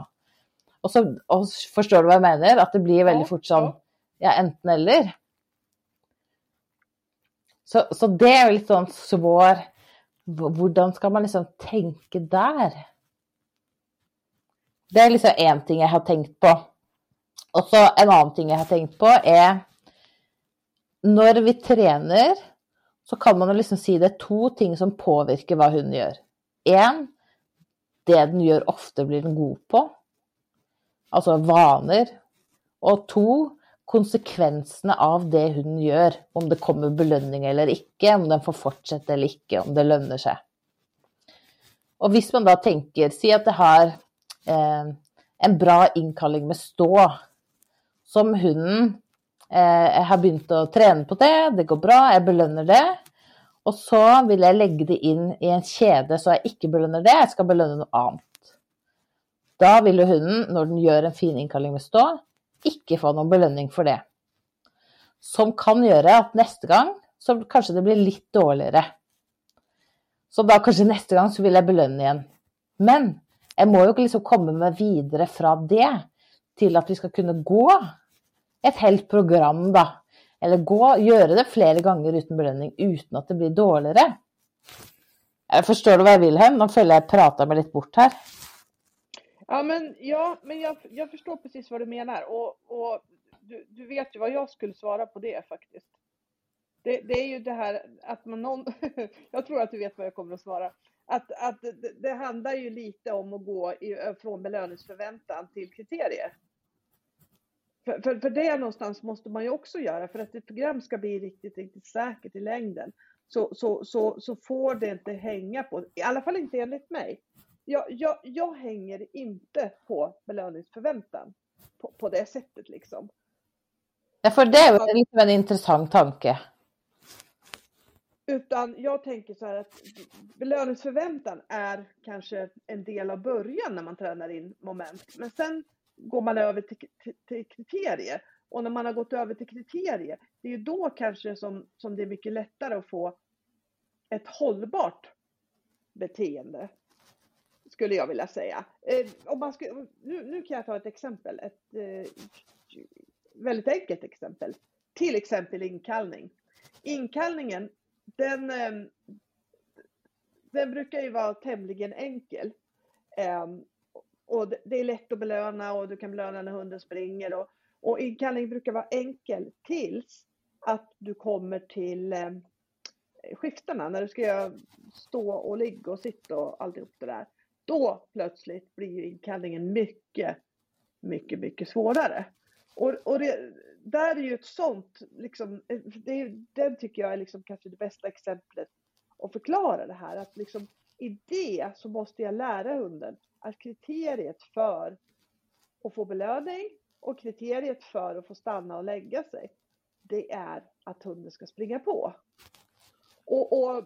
Og 0.82 0.90
så 0.90 1.04
og 1.30 1.46
forstår 1.74 2.02
du 2.02 2.10
hva 2.10 2.20
jeg 2.20 2.28
mener? 2.28 2.62
At 2.62 2.74
det 2.74 2.82
blir 2.84 3.08
veldig 3.08 3.26
Ja, 3.26 3.30
fort 3.30 3.48
sånn 3.48 3.72
ja. 4.22 4.32
enten 4.38 4.70
eller. 4.70 5.10
Så, 7.64 7.86
så 7.90 8.06
det 8.06 8.30
er 8.30 8.46
jo 8.46 8.56
litt 8.58 8.70
sånn 8.70 8.90
svår 8.92 9.68
Hvordan 10.22 10.92
skal 10.94 11.10
man 11.10 11.24
liksom 11.24 11.48
tenke 11.58 12.20
der? 12.30 12.76
Det 14.92 15.00
er 15.02 15.10
liksom 15.10 15.40
én 15.40 15.62
ting 15.66 15.80
jeg 15.82 15.90
har 15.90 16.04
tenkt 16.06 16.36
på. 16.38 16.52
Og 17.58 17.66
så 17.66 17.80
en 17.88 18.12
annen 18.12 18.30
ting 18.36 18.52
jeg 18.52 18.60
har 18.60 18.68
tenkt 18.70 18.94
på, 19.00 19.08
er 19.10 19.64
når 21.02 21.40
vi 21.42 21.56
trener 21.58 22.38
så 23.02 23.16
kan 23.16 23.38
man 23.38 23.48
ju 23.48 23.54
liksom 23.54 23.78
si 23.78 23.98
det 23.98 24.06
är 24.06 24.18
två 24.18 24.50
ting 24.50 24.76
som 24.76 24.96
påverkar 24.96 25.56
vad 25.56 25.72
hunden 25.72 25.92
gör. 25.92 26.16
En, 26.64 27.06
det 28.04 28.26
den 28.26 28.40
gör 28.40 28.70
ofta 28.70 29.04
blir 29.04 29.22
den 29.22 29.34
god 29.34 29.68
på. 29.68 29.90
Alltså 31.08 31.36
vanor. 31.36 32.06
Och 32.80 33.08
två, 33.08 33.56
konsekvenserna 33.92 34.94
av 34.94 35.30
det 35.30 35.48
hunden 35.48 35.78
gör. 35.78 36.14
Om 36.32 36.48
det 36.48 36.56
kommer 36.56 36.90
belöning 36.90 37.44
eller 37.44 37.66
inte, 37.66 38.14
om 38.14 38.28
den 38.28 38.40
får 38.40 38.52
fortsätta 38.52 39.12
eller 39.12 39.32
inte, 39.32 39.60
om 39.68 39.74
det 39.74 39.82
lönar 39.82 40.16
sig. 40.16 40.36
Och 41.98 42.06
om 42.06 42.22
man 42.32 42.44
då 42.44 42.56
tänker, 42.56 43.10
säg 43.10 43.32
att 43.32 43.44
det 43.44 43.50
har 43.50 43.86
eh, 44.46 44.84
en 45.38 45.58
bra 45.58 45.88
inkalling 45.94 46.46
med 46.46 46.56
stå, 46.56 47.12
som 48.04 48.34
hunden 48.34 48.96
eh, 49.50 50.02
har 50.04 50.16
börjat 50.16 50.72
träna 50.72 51.04
på 51.04 51.14
det, 51.14 51.50
det 51.50 51.64
går 51.64 51.76
bra, 51.76 52.12
jag 52.12 52.24
belönar 52.24 52.64
det. 52.64 52.98
Och 53.62 53.74
så 53.74 54.26
vill 54.26 54.40
jag 54.40 54.56
lägga 54.56 54.84
det 54.86 54.96
in 54.96 55.36
i 55.40 55.48
en 55.48 55.62
kedja 55.62 56.18
så 56.18 56.30
jag 56.30 56.40
inte 56.44 56.68
belönar 56.68 57.02
det, 57.02 57.10
jag 57.10 57.30
ska 57.30 57.44
belöna 57.44 57.74
något 57.74 57.88
annat. 57.92 58.20
Då 59.56 59.84
vill 59.84 60.00
hunden, 60.00 60.54
när 60.54 60.64
den 60.64 60.78
gör 60.78 61.02
en 61.02 61.12
fin 61.12 61.36
inkalling 61.36 61.72
med 61.72 61.82
stå, 61.82 62.18
inte 62.62 62.96
få 62.96 63.12
någon 63.12 63.30
belöning 63.30 63.70
för 63.70 63.84
det. 63.84 64.02
Som 65.20 65.52
kan 65.52 65.84
göra 65.84 66.16
att 66.16 66.34
nästa 66.34 66.66
gång 66.66 66.94
så 67.18 67.44
kanske 67.44 67.72
det 67.72 67.82
blir 67.82 67.96
lite 67.96 68.38
dårligere. 68.38 68.84
Så 70.30 70.42
då 70.42 70.58
kanske 70.58 70.84
nästa 70.84 71.16
gång 71.16 71.30
så 71.30 71.42
vill 71.42 71.54
jag 71.54 71.66
belöna 71.66 72.02
igen. 72.02 72.22
Men 72.76 73.20
jag 73.56 73.68
måste 73.68 74.00
ju 74.00 74.04
liksom 74.04 74.20
komma 74.20 74.52
meg 74.52 74.78
vidare 74.78 75.26
från 75.26 75.66
det 75.66 75.98
till 76.58 76.76
att 76.76 76.90
vi 76.90 76.94
ska 76.94 77.08
kunna 77.08 77.32
gå 77.32 77.70
ett 78.62 78.76
helt 78.76 79.08
program 79.08 79.72
då. 79.72 79.88
Eller 80.40 80.56
gå, 80.56 80.98
göra 80.98 81.34
det 81.34 81.44
flera 81.44 81.80
gånger 81.80 82.12
utan 82.12 82.36
belöning 82.36 82.72
utan 82.78 83.18
att 83.18 83.28
det 83.28 83.34
blir 83.34 83.50
dårligere. 83.50 84.12
Jeg 85.52 85.66
förstår 85.66 85.98
du 85.98 86.04
vad 86.04 86.12
jag 86.12 86.18
vill 86.18 86.38
hem? 86.38 86.58
Nu 86.58 86.68
följer 86.68 86.94
jag 86.94 87.08
pratar 87.08 87.46
mig 87.46 87.56
litt 87.56 87.72
bort 87.72 87.96
här. 87.96 88.12
Ja, 89.52 89.62
men, 89.62 89.96
ja, 90.00 90.38
men 90.42 90.60
jag, 90.60 90.76
jag 90.90 91.10
förstår 91.10 91.36
precis 91.36 91.70
vad 91.70 91.80
du 91.80 91.86
menar 91.86 92.22
och, 92.22 92.56
och 92.66 93.04
du, 93.40 93.66
du 93.68 93.86
vet 93.86 94.16
ju 94.16 94.20
vad 94.20 94.32
jag 94.32 94.50
skulle 94.50 94.74
svara 94.74 95.06
på 95.06 95.18
det 95.18 95.48
faktiskt. 95.48 95.88
Det, 96.82 97.00
det 97.00 97.14
är 97.14 97.26
ju 97.26 97.38
det 97.38 97.52
här 97.52 97.82
att 98.02 98.24
man 98.24 98.42
någon, 98.42 98.64
jag 99.30 99.46
tror 99.46 99.60
att 99.60 99.70
du 99.70 99.78
vet 99.78 99.98
vad 99.98 100.06
jag 100.06 100.14
kommer 100.14 100.34
att 100.34 100.40
svara. 100.40 100.72
Att, 101.06 101.32
att 101.32 101.60
det, 101.62 101.92
det 102.02 102.12
handlar 102.12 102.54
ju 102.54 102.70
lite 102.70 103.12
om 103.12 103.32
att 103.32 103.44
gå 103.44 103.72
i, 103.72 104.14
från 104.20 104.42
belöningsförväntan 104.42 105.48
till 105.54 105.72
kriterier. 105.72 106.36
För, 107.84 108.00
för, 108.00 108.20
för 108.20 108.30
det 108.30 108.58
någonstans 108.58 109.02
måste 109.02 109.28
man 109.28 109.42
ju 109.42 109.50
också 109.50 109.78
göra 109.78 110.08
för 110.08 110.18
att 110.18 110.34
ett 110.34 110.46
program 110.46 110.80
ska 110.80 110.98
bli 110.98 111.18
riktigt, 111.18 111.58
riktigt 111.58 111.86
säkert 111.86 112.36
i 112.36 112.40
längden. 112.40 112.92
Så, 113.28 113.54
så, 113.54 113.84
så, 113.84 114.20
så 114.20 114.36
får 114.36 114.74
det 114.74 114.90
inte 114.90 115.12
hänga 115.12 115.62
på, 115.62 115.84
i 115.94 116.02
alla 116.02 116.22
fall 116.22 116.36
inte 116.36 116.58
enligt 116.58 116.90
mig. 116.90 117.20
Jag, 117.64 117.84
jag, 117.88 118.18
jag 118.22 118.52
hänger 118.52 119.06
inte 119.12 119.72
på 119.86 120.14
belöningsförväntan 120.24 121.34
på, 121.78 121.92
på 121.98 122.08
det 122.08 122.28
sättet 122.28 122.68
liksom. 122.68 123.08
Ja, 124.22 124.30
för 124.30 124.46
det 124.46 124.58
är 124.58 124.94
liksom 124.94 125.18
en 125.18 125.30
intressant 125.30 125.92
tanke. 125.92 126.40
Utan 128.26 128.74
jag 128.78 129.04
tänker 129.04 129.34
så 129.34 129.46
här 129.46 129.56
att 129.56 129.82
belöningsförväntan 130.34 131.42
är 131.48 131.84
kanske 132.02 132.48
en 132.66 132.84
del 132.84 133.10
av 133.10 133.18
början 133.18 133.74
när 133.74 133.82
man 133.82 133.96
tränar 133.96 134.28
in 134.28 134.54
moment. 134.58 135.18
Men 135.18 135.30
sen 135.30 135.64
går 135.96 136.20
man 136.20 136.38
över 136.38 136.60
till, 136.60 136.76
till, 136.98 137.14
till 137.24 137.44
kriterier. 137.44 138.22
Och 138.48 138.62
när 138.62 138.70
man 138.70 138.86
har 138.86 138.92
gått 138.92 139.12
över 139.12 139.34
till 139.34 139.48
kriterier, 139.48 140.18
det 140.40 140.48
är 140.48 140.52
ju 140.52 140.58
då 140.58 140.90
kanske 140.90 141.36
som, 141.36 141.66
som 141.76 141.96
det 141.96 142.02
är 142.02 142.06
mycket 142.06 142.32
lättare 142.32 142.74
att 142.74 142.88
få 142.88 143.16
ett 144.10 144.26
hållbart 144.26 145.12
beteende. 145.92 146.68
Skulle 147.82 147.94
jag 147.94 148.06
vilja 148.06 148.26
säga. 148.26 148.64
Eh, 148.82 149.10
om 149.24 149.38
man 149.38 149.52
skulle, 149.52 149.86
nu, 150.02 150.24
nu 150.24 150.42
kan 150.42 150.56
jag 150.56 150.66
ta 150.66 150.76
ett 150.76 150.86
exempel, 150.86 151.38
ett 151.38 151.74
eh, 151.74 152.10
väldigt 153.34 153.68
enkelt 153.68 154.04
exempel. 154.04 154.54
Till 154.92 155.14
exempel 155.14 155.62
inkallning. 155.62 156.30
Inkallningen, 156.82 157.70
den, 158.04 158.50
eh, 158.50 158.72
den 160.50 160.70
brukar 160.70 161.02
ju 161.02 161.10
vara 161.10 161.34
tämligen 161.34 161.92
enkel. 161.92 162.52
Eh, 163.16 163.46
och 164.26 164.48
det 164.64 164.80
är 164.80 164.84
lätt 164.84 165.12
att 165.12 165.18
belöna 165.18 165.72
och 165.72 165.88
du 165.88 165.96
kan 165.96 166.10
belöna 166.10 166.42
när 166.42 166.52
hunden 166.52 166.80
springer. 166.80 167.34
Och, 167.34 167.46
och 167.80 167.98
inkallning 167.98 168.48
brukar 168.48 168.72
vara 168.72 168.88
enkel 168.90 169.52
tills 169.66 170.26
att 170.60 170.94
du 170.98 171.14
kommer 171.14 171.58
till 171.58 172.12
eh, 172.12 172.30
skiftena 173.34 173.88
när 173.88 174.02
du 174.02 174.08
ska 174.08 174.52
stå 174.94 175.30
och 175.30 175.58
ligga 175.58 175.92
och 175.92 176.00
sitta 176.00 176.36
och 176.36 176.62
alltihop 176.62 176.94
det 176.98 177.06
där. 177.06 177.26
Då 177.64 178.06
plötsligt 178.12 178.76
blir 178.76 178.90
ju 178.90 179.06
inkallningen 179.06 179.72
mycket, 179.72 180.36
mycket, 181.00 181.38
mycket 181.38 181.68
svårare. 181.68 182.24
Och, 182.74 182.94
och 183.04 183.18
det, 183.18 183.52
där 183.84 184.16
är 184.16 184.22
ju 184.22 184.34
ett 184.34 184.44
sånt, 184.44 184.98
liksom, 185.10 185.62
det 185.94 186.28
den 186.52 186.76
tycker 186.76 187.02
jag 187.02 187.12
är 187.12 187.16
liksom 187.16 187.42
kanske 187.42 187.68
det 187.68 187.78
bästa 187.78 188.08
exemplet 188.08 188.68
att 189.18 189.32
förklara 189.32 189.86
det 189.86 189.94
här. 189.94 190.16
Att 190.16 190.36
liksom, 190.36 190.66
i 190.98 191.18
det 191.24 191.72
så 191.76 191.88
måste 191.88 192.22
jag 192.22 192.34
lära 192.34 192.74
hunden 192.74 193.16
att 193.38 193.58
kriteriet 193.58 194.42
för 194.42 194.98
att 195.84 195.94
få 195.94 196.04
belöning 196.04 196.70
och 197.00 197.18
kriteriet 197.18 197.82
för 197.82 198.16
att 198.16 198.26
få 198.26 198.34
stanna 198.34 198.76
och 198.76 198.84
lägga 198.84 199.22
sig, 199.22 199.52
det 200.02 200.32
är 200.32 200.64
att 200.84 201.02
hunden 201.02 201.30
ska 201.30 201.46
springa 201.46 201.78
på. 201.78 202.14
Och, 203.24 203.62
och 203.62 203.84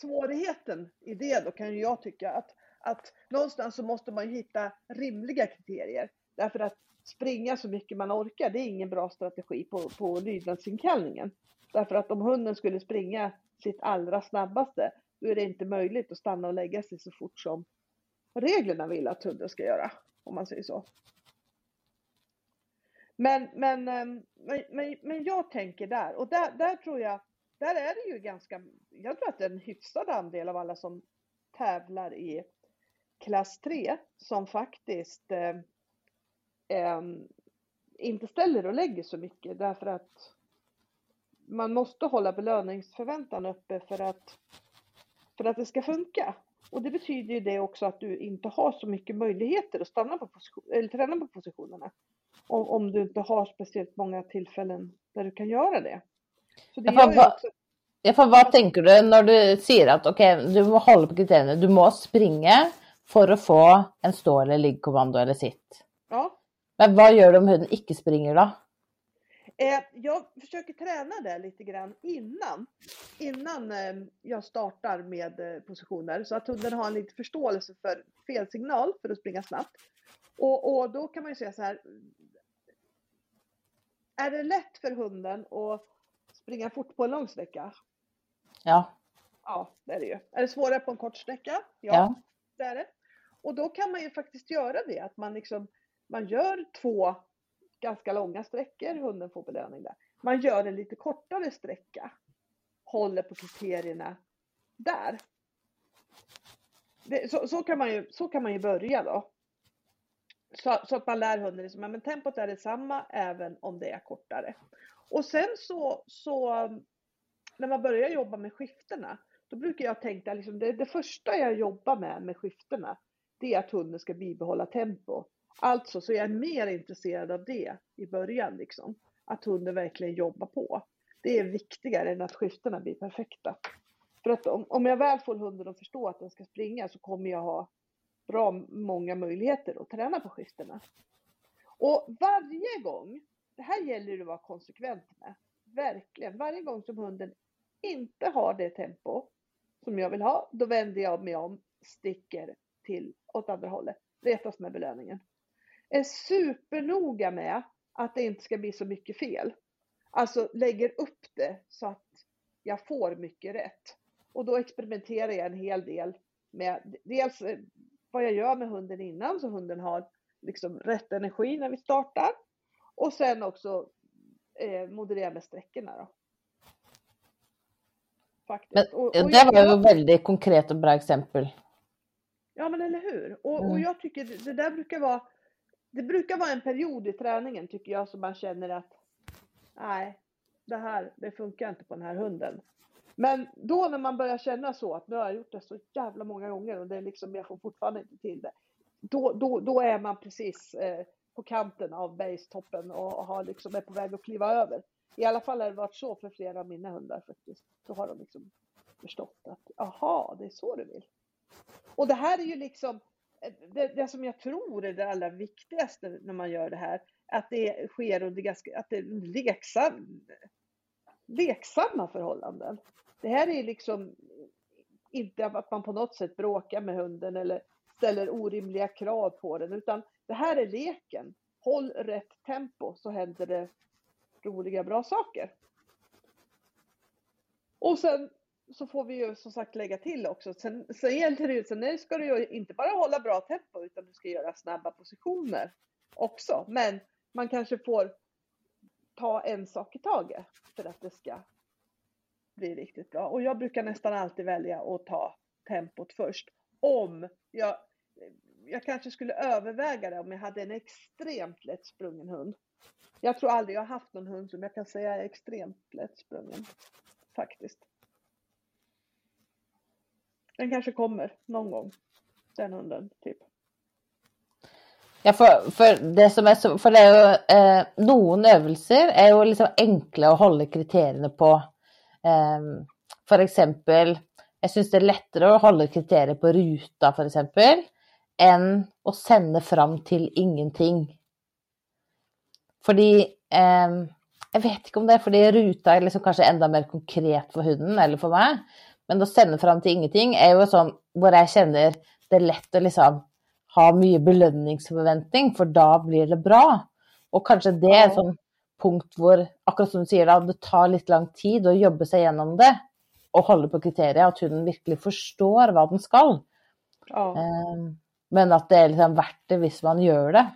svårigheten 0.00 0.90
i 1.00 1.14
det 1.14 1.44
då 1.44 1.50
kan 1.50 1.74
ju 1.74 1.80
jag 1.80 2.02
tycka 2.02 2.32
att, 2.32 2.50
att 2.78 3.12
någonstans 3.30 3.74
så 3.74 3.82
måste 3.82 4.12
man 4.12 4.28
hitta 4.28 4.72
rimliga 4.88 5.46
kriterier. 5.46 6.10
Därför 6.36 6.58
att 6.58 6.78
springa 7.04 7.56
så 7.56 7.68
mycket 7.68 7.98
man 7.98 8.12
orkar, 8.12 8.50
det 8.50 8.58
är 8.58 8.66
ingen 8.66 8.90
bra 8.90 9.08
strategi 9.08 9.64
på, 9.64 9.78
på 9.98 10.20
lydnadsinkallningen. 10.20 11.30
Därför 11.72 11.94
att 11.94 12.10
om 12.10 12.20
hunden 12.20 12.54
skulle 12.54 12.80
springa 12.80 13.32
sitt 13.62 13.82
allra 13.82 14.22
snabbaste, 14.22 14.92
då 15.20 15.28
är 15.28 15.34
det 15.34 15.42
inte 15.42 15.64
möjligt 15.64 16.12
att 16.12 16.18
stanna 16.18 16.48
och 16.48 16.54
lägga 16.54 16.82
sig 16.82 16.98
så 16.98 17.10
fort 17.10 17.38
som 17.38 17.64
reglerna 18.34 18.86
vill 18.86 19.08
att 19.08 19.24
hunden 19.24 19.48
ska 19.48 19.62
göra, 19.62 19.92
om 20.24 20.34
man 20.34 20.46
säger 20.46 20.62
så. 20.62 20.84
Men, 23.16 23.48
men, 23.54 23.88
eh, 23.88 24.04
men, 24.34 24.62
men, 24.70 24.96
men 25.02 25.24
jag 25.24 25.50
tänker 25.50 25.86
där, 25.86 26.14
och 26.14 26.28
där, 26.28 26.52
där 26.58 26.76
tror 26.76 27.00
jag, 27.00 27.20
där 27.58 27.74
är 27.74 27.94
det 27.94 28.14
ju 28.14 28.18
ganska, 28.18 28.62
jag 28.90 29.18
tror 29.18 29.28
att 29.28 29.38
det 29.38 29.44
är 29.44 29.50
en 29.50 29.58
hyfsad 29.58 30.08
andel 30.08 30.48
av 30.48 30.56
alla 30.56 30.76
som 30.76 31.02
tävlar 31.58 32.14
i 32.14 32.44
klass 33.18 33.60
3 33.60 33.96
som 34.16 34.46
faktiskt 34.46 35.32
eh, 35.32 35.56
eh, 36.68 37.02
inte 37.98 38.26
ställer 38.26 38.66
och 38.66 38.74
lägger 38.74 39.02
så 39.02 39.16
mycket 39.16 39.58
därför 39.58 39.86
att 39.86 40.36
man 41.46 41.74
måste 41.74 42.06
hålla 42.06 42.32
belöningsförväntan 42.32 43.46
uppe 43.46 43.80
för 43.80 44.00
att, 44.00 44.38
för 45.36 45.44
att 45.44 45.56
det 45.56 45.66
ska 45.66 45.82
funka. 45.82 46.34
Och 46.70 46.82
det 46.82 46.90
betyder 46.90 47.34
ju 47.34 47.40
det 47.40 47.60
också 47.60 47.86
att 47.86 48.00
du 48.00 48.16
inte 48.18 48.48
har 48.48 48.72
så 48.72 48.86
mycket 48.86 49.16
möjligheter 49.16 49.80
att 49.80 49.88
stanna 49.88 50.18
på 50.18 50.26
position, 50.26 50.64
eller 50.72 50.88
träna 50.88 51.16
på 51.16 51.28
positionerna. 51.28 51.90
Om, 52.46 52.68
om 52.68 52.92
du 52.92 53.02
inte 53.02 53.20
har 53.20 53.46
speciellt 53.46 53.96
många 53.96 54.22
tillfällen 54.22 54.92
där 55.12 55.24
du 55.24 55.30
kan 55.30 55.48
göra 55.48 55.80
det. 55.80 56.00
Ja, 58.02 58.12
för 58.12 58.26
vad 58.26 58.52
tänker 58.52 58.82
du 58.82 59.02
när 59.02 59.22
du 59.22 59.62
säger 59.62 59.86
att 59.86 60.06
okay, 60.06 60.46
du 60.46 60.64
måste 60.64 60.90
hålla 60.90 61.06
på 61.06 61.16
kriterierna, 61.16 61.54
du 61.54 61.68
måste 61.68 62.08
springa 62.08 62.72
för 63.06 63.28
att 63.28 63.44
få 63.44 63.84
en 64.02 64.12
stå 64.12 64.40
eller 64.40 64.58
liggkommando 64.58 65.18
eller 65.18 65.34
sitt? 65.34 65.84
Ja. 66.08 66.40
Men 66.78 66.94
vad 66.94 67.14
gör 67.14 67.32
du 67.32 67.38
om 67.38 67.48
hunden 67.48 67.70
inte 67.70 67.94
springer 67.94 68.34
då? 68.34 68.50
Eh, 69.58 69.80
jag 69.92 70.26
försöker 70.40 70.72
träna 70.72 71.20
det 71.24 71.38
lite 71.38 71.64
grann 71.64 71.94
innan, 72.02 72.66
innan 73.18 73.70
eh, 73.70 73.94
jag 74.22 74.44
startar 74.44 75.02
med 75.02 75.40
eh, 75.40 75.62
positioner 75.62 76.24
så 76.24 76.34
att 76.34 76.48
hunden 76.48 76.72
har 76.72 76.86
en 76.86 76.94
liten 76.94 77.16
förståelse 77.16 77.74
för 77.82 78.04
fel 78.26 78.50
signal 78.50 78.92
för 79.02 79.08
att 79.08 79.18
springa 79.18 79.42
snabbt. 79.42 79.76
Och, 80.38 80.76
och 80.76 80.90
då 80.90 81.08
kan 81.08 81.22
man 81.22 81.32
ju 81.32 81.36
säga 81.36 81.52
så 81.52 81.62
här. 81.62 81.80
Är 84.16 84.30
det 84.30 84.42
lätt 84.42 84.78
för 84.80 84.90
hunden 84.90 85.40
att 85.40 85.95
springa 86.46 86.70
fort 86.70 86.96
på 86.96 87.04
en 87.04 87.10
lång 87.10 87.28
sträcka? 87.28 87.72
Ja. 88.64 88.98
Ja, 89.42 89.74
det 89.84 89.92
är 89.92 90.00
det 90.00 90.06
ju. 90.06 90.18
Är 90.32 90.42
det 90.42 90.48
svårare 90.48 90.80
på 90.80 90.90
en 90.90 90.96
kort 90.96 91.16
sträcka? 91.16 91.62
Ja, 91.80 91.94
ja. 91.94 92.22
det 92.56 92.64
är 92.64 92.74
det. 92.74 92.86
Och 93.42 93.54
då 93.54 93.68
kan 93.68 93.90
man 93.90 94.00
ju 94.00 94.10
faktiskt 94.10 94.50
göra 94.50 94.78
det, 94.86 95.00
att 95.00 95.16
man 95.16 95.34
liksom, 95.34 95.66
man 96.06 96.26
gör 96.26 96.64
två 96.80 97.14
ganska 97.80 98.12
långa 98.12 98.44
sträckor, 98.44 98.94
hunden 98.94 99.30
får 99.30 99.42
belöning 99.42 99.82
där. 99.82 99.94
Man 100.22 100.40
gör 100.40 100.64
en 100.64 100.76
lite 100.76 100.96
kortare 100.96 101.50
sträcka, 101.50 102.12
håller 102.84 103.22
på 103.22 103.34
kriterierna 103.34 104.16
där. 104.76 105.18
Det, 107.04 107.30
så, 107.30 107.48
så, 107.48 107.62
kan 107.62 107.78
man 107.78 107.92
ju, 107.92 108.06
så 108.10 108.28
kan 108.28 108.42
man 108.42 108.52
ju 108.52 108.58
börja 108.58 109.02
då. 109.02 109.30
Så, 110.62 110.80
så 110.88 110.96
att 110.96 111.06
man 111.06 111.18
lär 111.18 111.38
hunden 111.38 111.62
liksom, 111.62 111.80
men 111.80 112.00
tempot 112.00 112.38
är 112.38 112.46
detsamma 112.46 113.06
även 113.10 113.56
om 113.60 113.78
det 113.78 113.90
är 113.90 114.00
kortare. 114.00 114.54
Och 115.08 115.24
sen 115.24 115.48
så, 115.56 116.04
så 116.06 116.50
när 117.58 117.68
man 117.68 117.82
börjar 117.82 118.08
jobba 118.08 118.36
med 118.36 118.52
skiftena, 118.52 119.18
då 119.48 119.56
brukar 119.56 119.84
jag 119.84 120.00
tänka 120.00 120.34
liksom 120.34 120.58
det, 120.58 120.72
det 120.72 120.86
första 120.86 121.36
jag 121.36 121.58
jobbar 121.58 121.96
med 121.96 122.22
med 122.22 122.36
skiftena, 122.36 122.98
det 123.38 123.54
är 123.54 123.58
att 123.58 123.70
hunden 123.70 124.00
ska 124.00 124.14
bibehålla 124.14 124.66
tempo. 124.66 125.24
Alltså 125.60 126.00
så 126.00 126.12
jag 126.12 126.24
är 126.24 126.28
mer 126.28 126.66
intresserad 126.66 127.30
av 127.30 127.44
det 127.44 127.76
i 127.96 128.06
början 128.06 128.56
liksom. 128.56 128.94
Att 129.24 129.44
hunden 129.44 129.74
verkligen 129.74 130.14
jobbar 130.14 130.46
på. 130.46 130.82
Det 131.20 131.38
är 131.38 131.44
viktigare 131.44 132.12
än 132.12 132.22
att 132.22 132.34
skiftena 132.34 132.80
blir 132.80 132.94
perfekta. 132.94 133.56
För 134.22 134.30
att 134.30 134.46
om, 134.46 134.66
om 134.68 134.86
jag 134.86 134.96
väl 134.96 135.18
får 135.18 135.34
hunden 135.36 135.68
att 135.68 135.78
förstå 135.78 136.08
att 136.08 136.18
den 136.18 136.30
ska 136.30 136.44
springa 136.44 136.88
så 136.88 136.98
kommer 136.98 137.30
jag 137.30 137.42
ha 137.42 137.70
bra 138.28 138.52
många 138.68 139.14
möjligheter 139.14 139.82
att 139.82 139.90
träna 139.90 140.20
på 140.20 140.28
skiftena. 140.28 140.80
Och 141.78 142.06
varje 142.20 142.82
gång, 142.82 143.20
det 143.56 143.62
här 143.62 143.82
gäller 143.82 144.16
det 144.16 144.22
att 144.22 144.26
vara 144.26 144.38
konsekvent 144.38 145.04
med, 145.20 145.34
verkligen, 145.64 146.38
varje 146.38 146.62
gång 146.62 146.82
som 146.82 146.98
hunden 146.98 147.34
inte 147.82 148.28
har 148.28 148.54
det 148.54 148.70
tempo 148.70 149.28
som 149.84 149.98
jag 149.98 150.10
vill 150.10 150.22
ha, 150.22 150.50
då 150.52 150.66
vänder 150.66 151.02
jag 151.02 151.24
mig 151.24 151.36
om, 151.36 151.62
sticker 151.82 152.54
till 152.84 153.14
åt 153.34 153.48
andra 153.48 153.68
hållet, 153.68 153.96
retas 154.20 154.58
med 154.58 154.72
belöningen. 154.72 155.18
Är 155.88 156.02
supernoga 156.02 157.30
med 157.30 157.62
att 157.92 158.14
det 158.14 158.22
inte 158.22 158.42
ska 158.42 158.58
bli 158.58 158.72
så 158.72 158.84
mycket 158.84 159.18
fel. 159.18 159.54
Alltså 160.10 160.48
lägger 160.54 161.00
upp 161.00 161.26
det 161.34 161.56
så 161.68 161.86
att 161.86 162.06
jag 162.62 162.86
får 162.86 163.16
mycket 163.16 163.54
rätt. 163.54 163.96
Och 164.32 164.44
då 164.44 164.56
experimenterar 164.56 165.32
jag 165.32 165.46
en 165.46 165.58
hel 165.58 165.84
del 165.84 166.18
med 166.50 166.96
dels 167.04 167.42
eh, 167.42 167.58
vad 168.10 168.24
jag 168.24 168.32
gör 168.32 168.56
med 168.56 168.68
hunden 168.68 169.00
innan 169.00 169.40
så 169.40 169.48
hunden 169.48 169.80
har 169.80 170.08
liksom 170.40 170.78
rätt 170.78 171.12
energi 171.12 171.56
när 171.56 171.70
vi 171.70 171.76
startar. 171.76 172.30
Och 172.96 173.12
sen 173.12 173.42
också 173.42 173.88
eh, 174.54 174.88
moderera 174.88 175.30
med 175.30 175.44
sträckorna 175.44 175.96
då. 175.96 176.08
Faktiskt. 178.46 178.92
Men, 178.92 179.00
och, 179.00 179.06
och 179.06 179.30
det 179.30 179.44
var 179.44 179.62
ju 179.62 179.80
ett 179.80 179.86
väldigt 179.86 180.24
konkret 180.24 180.70
och 180.70 180.76
bra 180.76 180.94
exempel. 180.94 181.48
Ja 182.54 182.68
men 182.68 182.80
eller 182.80 183.00
hur. 183.00 183.38
Och, 183.42 183.58
mm. 183.58 183.70
och 183.70 183.80
jag 183.80 184.00
tycker 184.00 184.24
det, 184.24 184.44
det 184.44 184.52
där 184.52 184.70
brukar 184.70 185.00
vara 185.00 185.20
det 185.90 186.02
brukar 186.02 186.36
vara 186.36 186.50
en 186.50 186.60
period 186.60 187.08
i 187.08 187.12
träningen 187.12 187.68
tycker 187.68 187.92
jag 187.92 188.08
som 188.08 188.20
man 188.20 188.34
känner 188.34 188.68
att 188.68 188.92
nej, 189.74 190.18
det 190.64 190.76
här, 190.76 191.12
det 191.16 191.30
funkar 191.30 191.68
inte 191.68 191.84
på 191.84 191.94
den 191.94 192.04
här 192.04 192.14
hunden. 192.14 192.60
Men 193.14 193.48
då 193.56 193.88
när 193.88 193.98
man 193.98 194.16
börjar 194.16 194.38
känna 194.38 194.72
så 194.72 194.94
att 194.94 195.08
nu 195.08 195.16
har 195.16 195.24
jag 195.24 195.34
gjort 195.34 195.52
det 195.52 195.60
så 195.60 195.78
jävla 195.94 196.24
många 196.24 196.48
gånger 196.48 196.78
och 196.78 196.86
det 196.86 196.96
är 196.96 197.02
liksom, 197.02 197.34
jag 197.34 197.46
får 197.46 197.56
fortfarande 197.56 198.00
inte 198.00 198.16
till 198.16 198.40
det. 198.40 198.50
Då, 199.00 199.32
då, 199.32 199.60
då 199.60 199.80
är 199.80 199.98
man 199.98 200.16
precis 200.16 200.74
eh, 200.74 201.06
på 201.36 201.42
kanten 201.42 201.94
av 201.94 202.16
bergstoppen 202.16 202.90
och, 202.90 203.26
har 203.26 203.44
liksom, 203.44 203.74
är 203.74 203.80
på 203.80 203.92
väg 203.92 204.14
att 204.14 204.22
kliva 204.22 204.52
över. 204.52 204.82
I 205.16 205.24
alla 205.24 205.40
fall 205.40 205.60
har 205.60 205.70
det 205.70 205.76
varit 205.76 205.94
så 205.94 206.14
för 206.16 206.30
flera 206.30 206.60
av 206.60 206.68
mina 206.68 206.90
hundar 206.90 207.22
faktiskt. 207.26 207.64
Då 207.86 207.94
har 207.94 208.08
de 208.08 208.18
liksom 208.18 208.50
förstått 209.00 209.40
att, 209.48 209.70
aha, 209.76 210.36
det 210.38 210.44
är 210.44 210.50
så 210.50 210.76
du 210.76 210.84
vill. 210.84 211.04
Och 211.94 212.08
det 212.08 212.14
här 212.14 212.38
är 212.38 212.42
ju 212.42 212.56
liksom, 212.56 213.00
eh, 213.40 213.52
det, 213.72 213.86
det, 213.86 214.08
som 214.08 214.24
jag 214.24 214.38
tror 214.38 214.84
är 214.84 214.92
det 214.92 215.10
allra 215.10 215.30
viktigaste 215.30 216.18
när 216.22 216.32
man 216.32 216.50
gör 216.50 216.70
det 216.70 216.76
här, 216.76 217.02
att 217.26 217.46
det 217.50 217.90
sker 217.90 218.22
under 218.22 218.42
ganska, 218.42 218.78
att 218.78 218.90
det 218.90 218.96
är 218.96 219.32
leksam, 219.32 220.20
leksamma 221.26 222.08
förhållanden. 222.08 222.78
Det 223.20 223.28
här 223.28 223.48
är 223.48 223.62
liksom 223.62 224.16
inte 225.10 225.46
att 225.46 225.70
man 225.70 225.82
på 225.82 225.92
något 225.92 226.14
sätt 226.14 226.36
bråkar 226.36 226.80
med 226.80 226.96
hunden 226.96 227.36
eller 227.36 227.62
ställer 227.96 228.30
orimliga 228.30 228.88
krav 228.88 229.30
på 229.30 229.58
den, 229.58 229.72
utan 229.72 230.02
det 230.26 230.34
här 230.34 230.56
är 230.56 230.66
leken. 230.66 231.34
Håll 231.60 231.90
rätt 231.90 232.42
tempo 232.46 232.94
så 232.94 233.10
händer 233.10 233.46
det 233.46 233.68
roliga, 234.42 234.84
bra 234.84 235.02
saker. 235.02 235.52
Och 237.78 237.98
sen 237.98 238.30
så 238.74 238.86
får 238.86 239.04
vi 239.04 239.14
ju 239.14 239.34
som 239.34 239.52
sagt 239.52 239.74
lägga 239.74 239.98
till 239.98 240.26
också. 240.26 240.54
Sen, 240.54 240.86
sen 241.00 241.16
gäller 241.16 241.48
det 241.48 241.54
ju, 241.54 241.64
sen 241.64 241.98
ska 241.98 242.18
du 242.18 242.24
ju 242.24 242.46
inte 242.46 242.74
bara 242.74 242.90
hålla 242.90 243.20
bra 243.20 243.40
tempo 243.40 243.84
utan 243.84 244.06
du 244.06 244.12
ska 244.12 244.28
göra 244.28 244.54
snabba 244.54 244.90
positioner 244.90 245.72
också. 246.14 246.64
Men 246.68 247.00
man 247.32 247.48
kanske 247.48 247.78
får 247.78 248.14
ta 249.14 249.40
en 249.40 249.66
sak 249.66 249.96
i 249.96 249.98
taget 249.98 250.46
för 250.76 250.84
att 250.84 251.00
det 251.00 251.10
ska 251.10 251.42
bli 252.54 252.74
riktigt 252.74 253.10
bra. 253.10 253.28
Och 253.28 253.42
jag 253.42 253.58
brukar 253.58 253.82
nästan 253.82 254.12
alltid 254.12 254.44
välja 254.44 254.94
att 254.94 255.06
ta 255.06 255.36
tempot 255.68 256.12
först. 256.12 256.50
Om 256.80 257.28
jag, 257.50 257.76
jag 258.66 258.84
kanske 258.84 259.10
skulle 259.10 259.34
överväga 259.34 260.10
det 260.10 260.18
om 260.18 260.32
jag 260.32 260.38
hade 260.38 260.62
en 260.62 260.70
extremt 260.70 261.64
lättsprungen 261.64 262.28
hund. 262.28 262.54
Jag 263.20 263.38
tror 263.38 263.50
aldrig 263.50 263.76
jag 263.76 263.80
har 263.80 263.86
haft 263.86 264.12
någon 264.12 264.26
hund 264.26 264.50
som 264.50 264.62
jag 264.62 264.74
kan 264.74 264.84
säga 264.84 265.14
är 265.14 265.24
extremt 265.24 265.94
lättsprungen. 265.94 266.66
Faktiskt. 267.36 267.78
Den 270.56 270.70
kanske 270.70 270.92
kommer 270.92 271.34
någon 271.46 271.70
gång. 271.70 271.92
Den 272.56 272.72
hunden, 272.72 273.10
typ. 273.24 273.38
Ja, 275.22 275.32
för, 275.32 275.70
för 275.70 275.96
det 275.96 276.30
som 276.30 276.46
är 276.46 276.54
så, 276.54 276.78
för 276.78 276.90
det 276.90 276.98
är 276.98 277.14
ju 277.14 277.56
eh, 277.56 277.86
noen 277.96 278.44
øvelser 278.46 279.08
er 279.08 279.32
jo 279.32 279.42
liksom 279.44 279.66
enkle 279.76 280.30
å 280.30 280.38
holde 280.38 280.66
kriteriene 280.66 281.28
på. 281.28 281.50
Eh, 282.24 282.68
for 283.28 283.42
eksempel, 283.42 284.14
jeg 284.62 284.70
syns 284.70 284.92
det 284.92 285.00
er 285.00 285.08
lettere 285.10 285.50
å 285.50 285.58
holde 285.62 285.88
kriterier 285.90 286.38
på 286.38 286.52
ruta, 286.54 287.12
for 287.12 287.26
eksempel, 287.26 287.82
enn 288.42 288.84
å 289.06 289.14
sende 289.16 289.62
fram 289.64 289.98
til 290.06 290.28
ingenting. 290.36 291.06
Fordi 292.86 293.10
eh, 293.22 293.94
Jeg 294.56 294.62
vet 294.64 294.88
ikke 294.88 295.00
om 295.00 295.08
det 295.08 295.16
er 295.16 295.24
fordi 295.24 295.40
ruta 295.52 295.96
er 295.96 296.04
liksom 296.06 296.22
kanskje 296.24 296.46
enda 296.48 296.68
mer 296.72 296.86
konkret 296.88 297.50
for 297.52 297.66
hunden 297.66 297.98
eller 298.00 298.20
for 298.20 298.32
meg, 298.32 298.62
men 299.08 299.20
å 299.20 299.28
sende 299.28 299.58
fram 299.60 299.82
til 299.84 299.98
ingenting 299.98 300.32
er 300.38 300.54
jo 300.54 300.68
sånn 300.70 300.94
hvor 301.16 301.34
jeg 301.36 301.50
kjenner 301.52 301.98
det 302.30 302.38
er 302.38 302.46
lett 302.46 302.78
å 302.78 302.82
liksom 302.82 303.18
ha 303.76 303.86
mye 303.92 304.20
belønningsforventning, 304.24 305.52
for 305.58 305.68
da 305.68 305.90
blir 306.02 306.30
det 306.30 306.38
bra. 306.42 306.64
Og 307.36 307.44
kanskje 307.46 307.74
det 307.82 307.92
er 307.92 308.08
et 308.08 308.38
punkt 308.80 309.18
hvor, 309.20 309.42
akkurat 309.68 309.92
som 309.92 310.06
du 310.06 310.10
sier, 310.10 310.28
da, 310.28 310.38
det 310.40 310.56
tar 310.64 310.88
litt 310.92 311.12
lang 311.12 311.28
tid 311.36 311.68
å 311.68 311.76
jobbe 311.76 312.08
seg 312.08 312.24
gjennom 312.24 312.56
det 312.60 312.72
og 313.36 313.44
holde 313.50 313.68
på 313.68 313.82
kriteriet, 313.84 314.24
at 314.24 314.40
hunden 314.40 314.64
virkelig 314.64 314.96
forstår 315.04 315.74
hva 315.76 315.84
den 315.90 316.00
skal. 316.00 316.38
Ja. 317.10 317.26
Um, 317.36 317.82
men 318.28 318.52
att 318.52 318.68
det 318.68 318.76
är 318.76 318.88
liksom 318.88 319.14
värt 319.14 319.42
det 319.46 319.56
om 319.56 319.70
man 319.82 320.02
gör 320.02 320.32
det. 320.32 320.50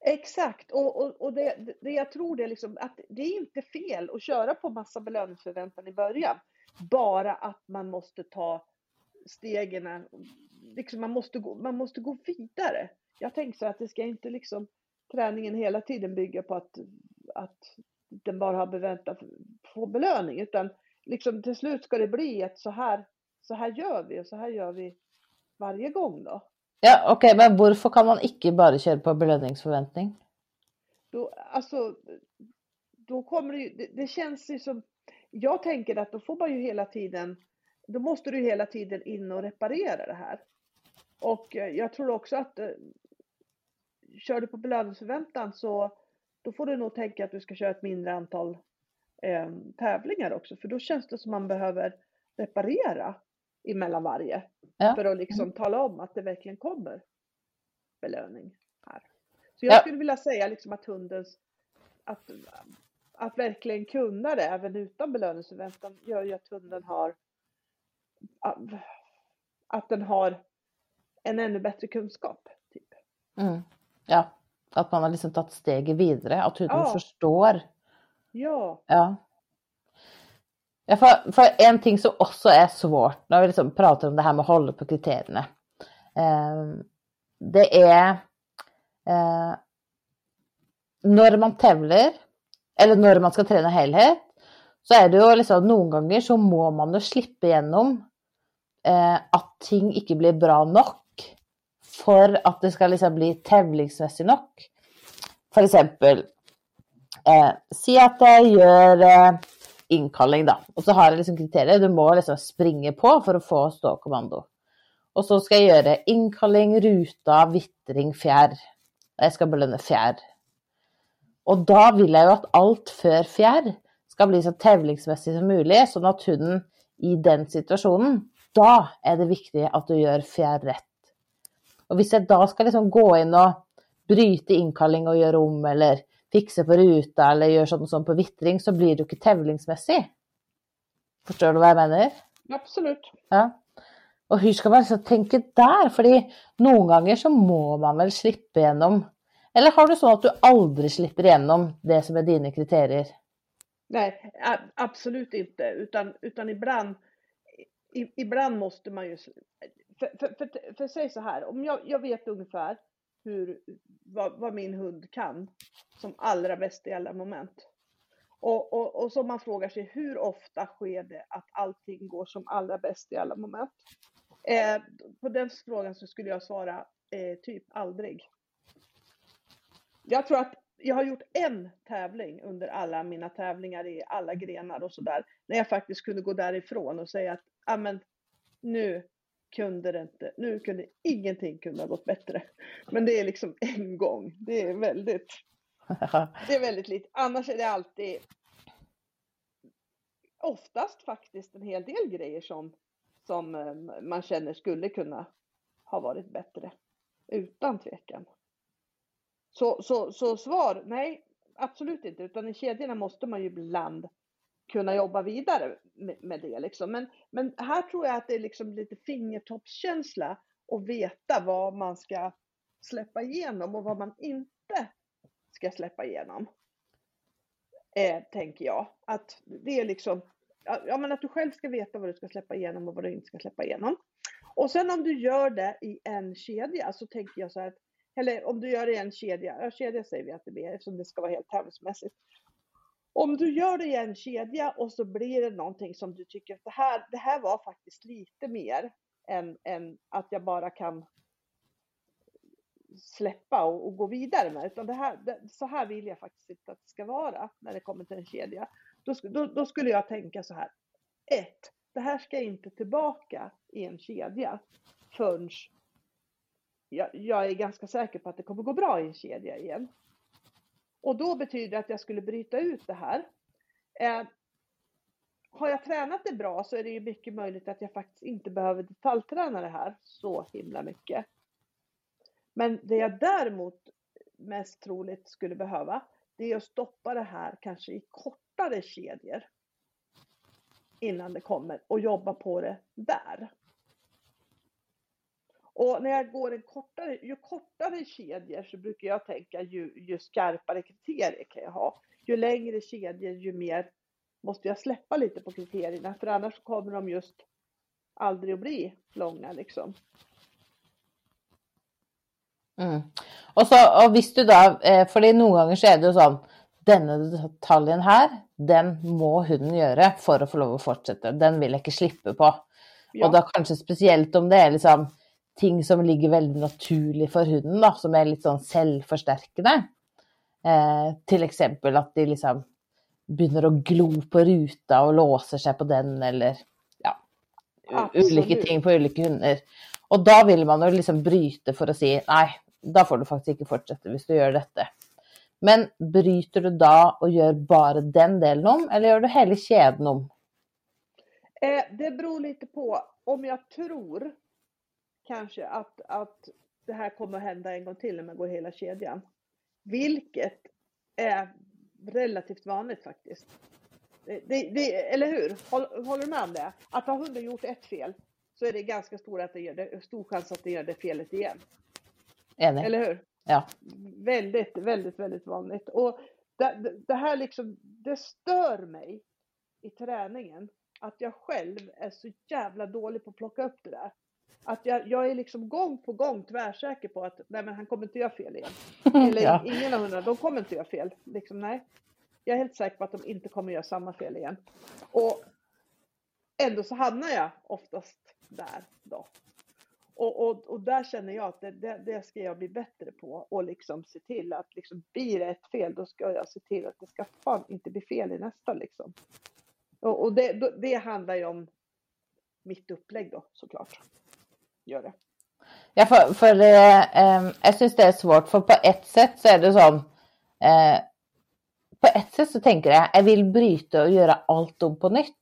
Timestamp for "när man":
91.02-91.56, 92.96-93.32, 358.16-358.36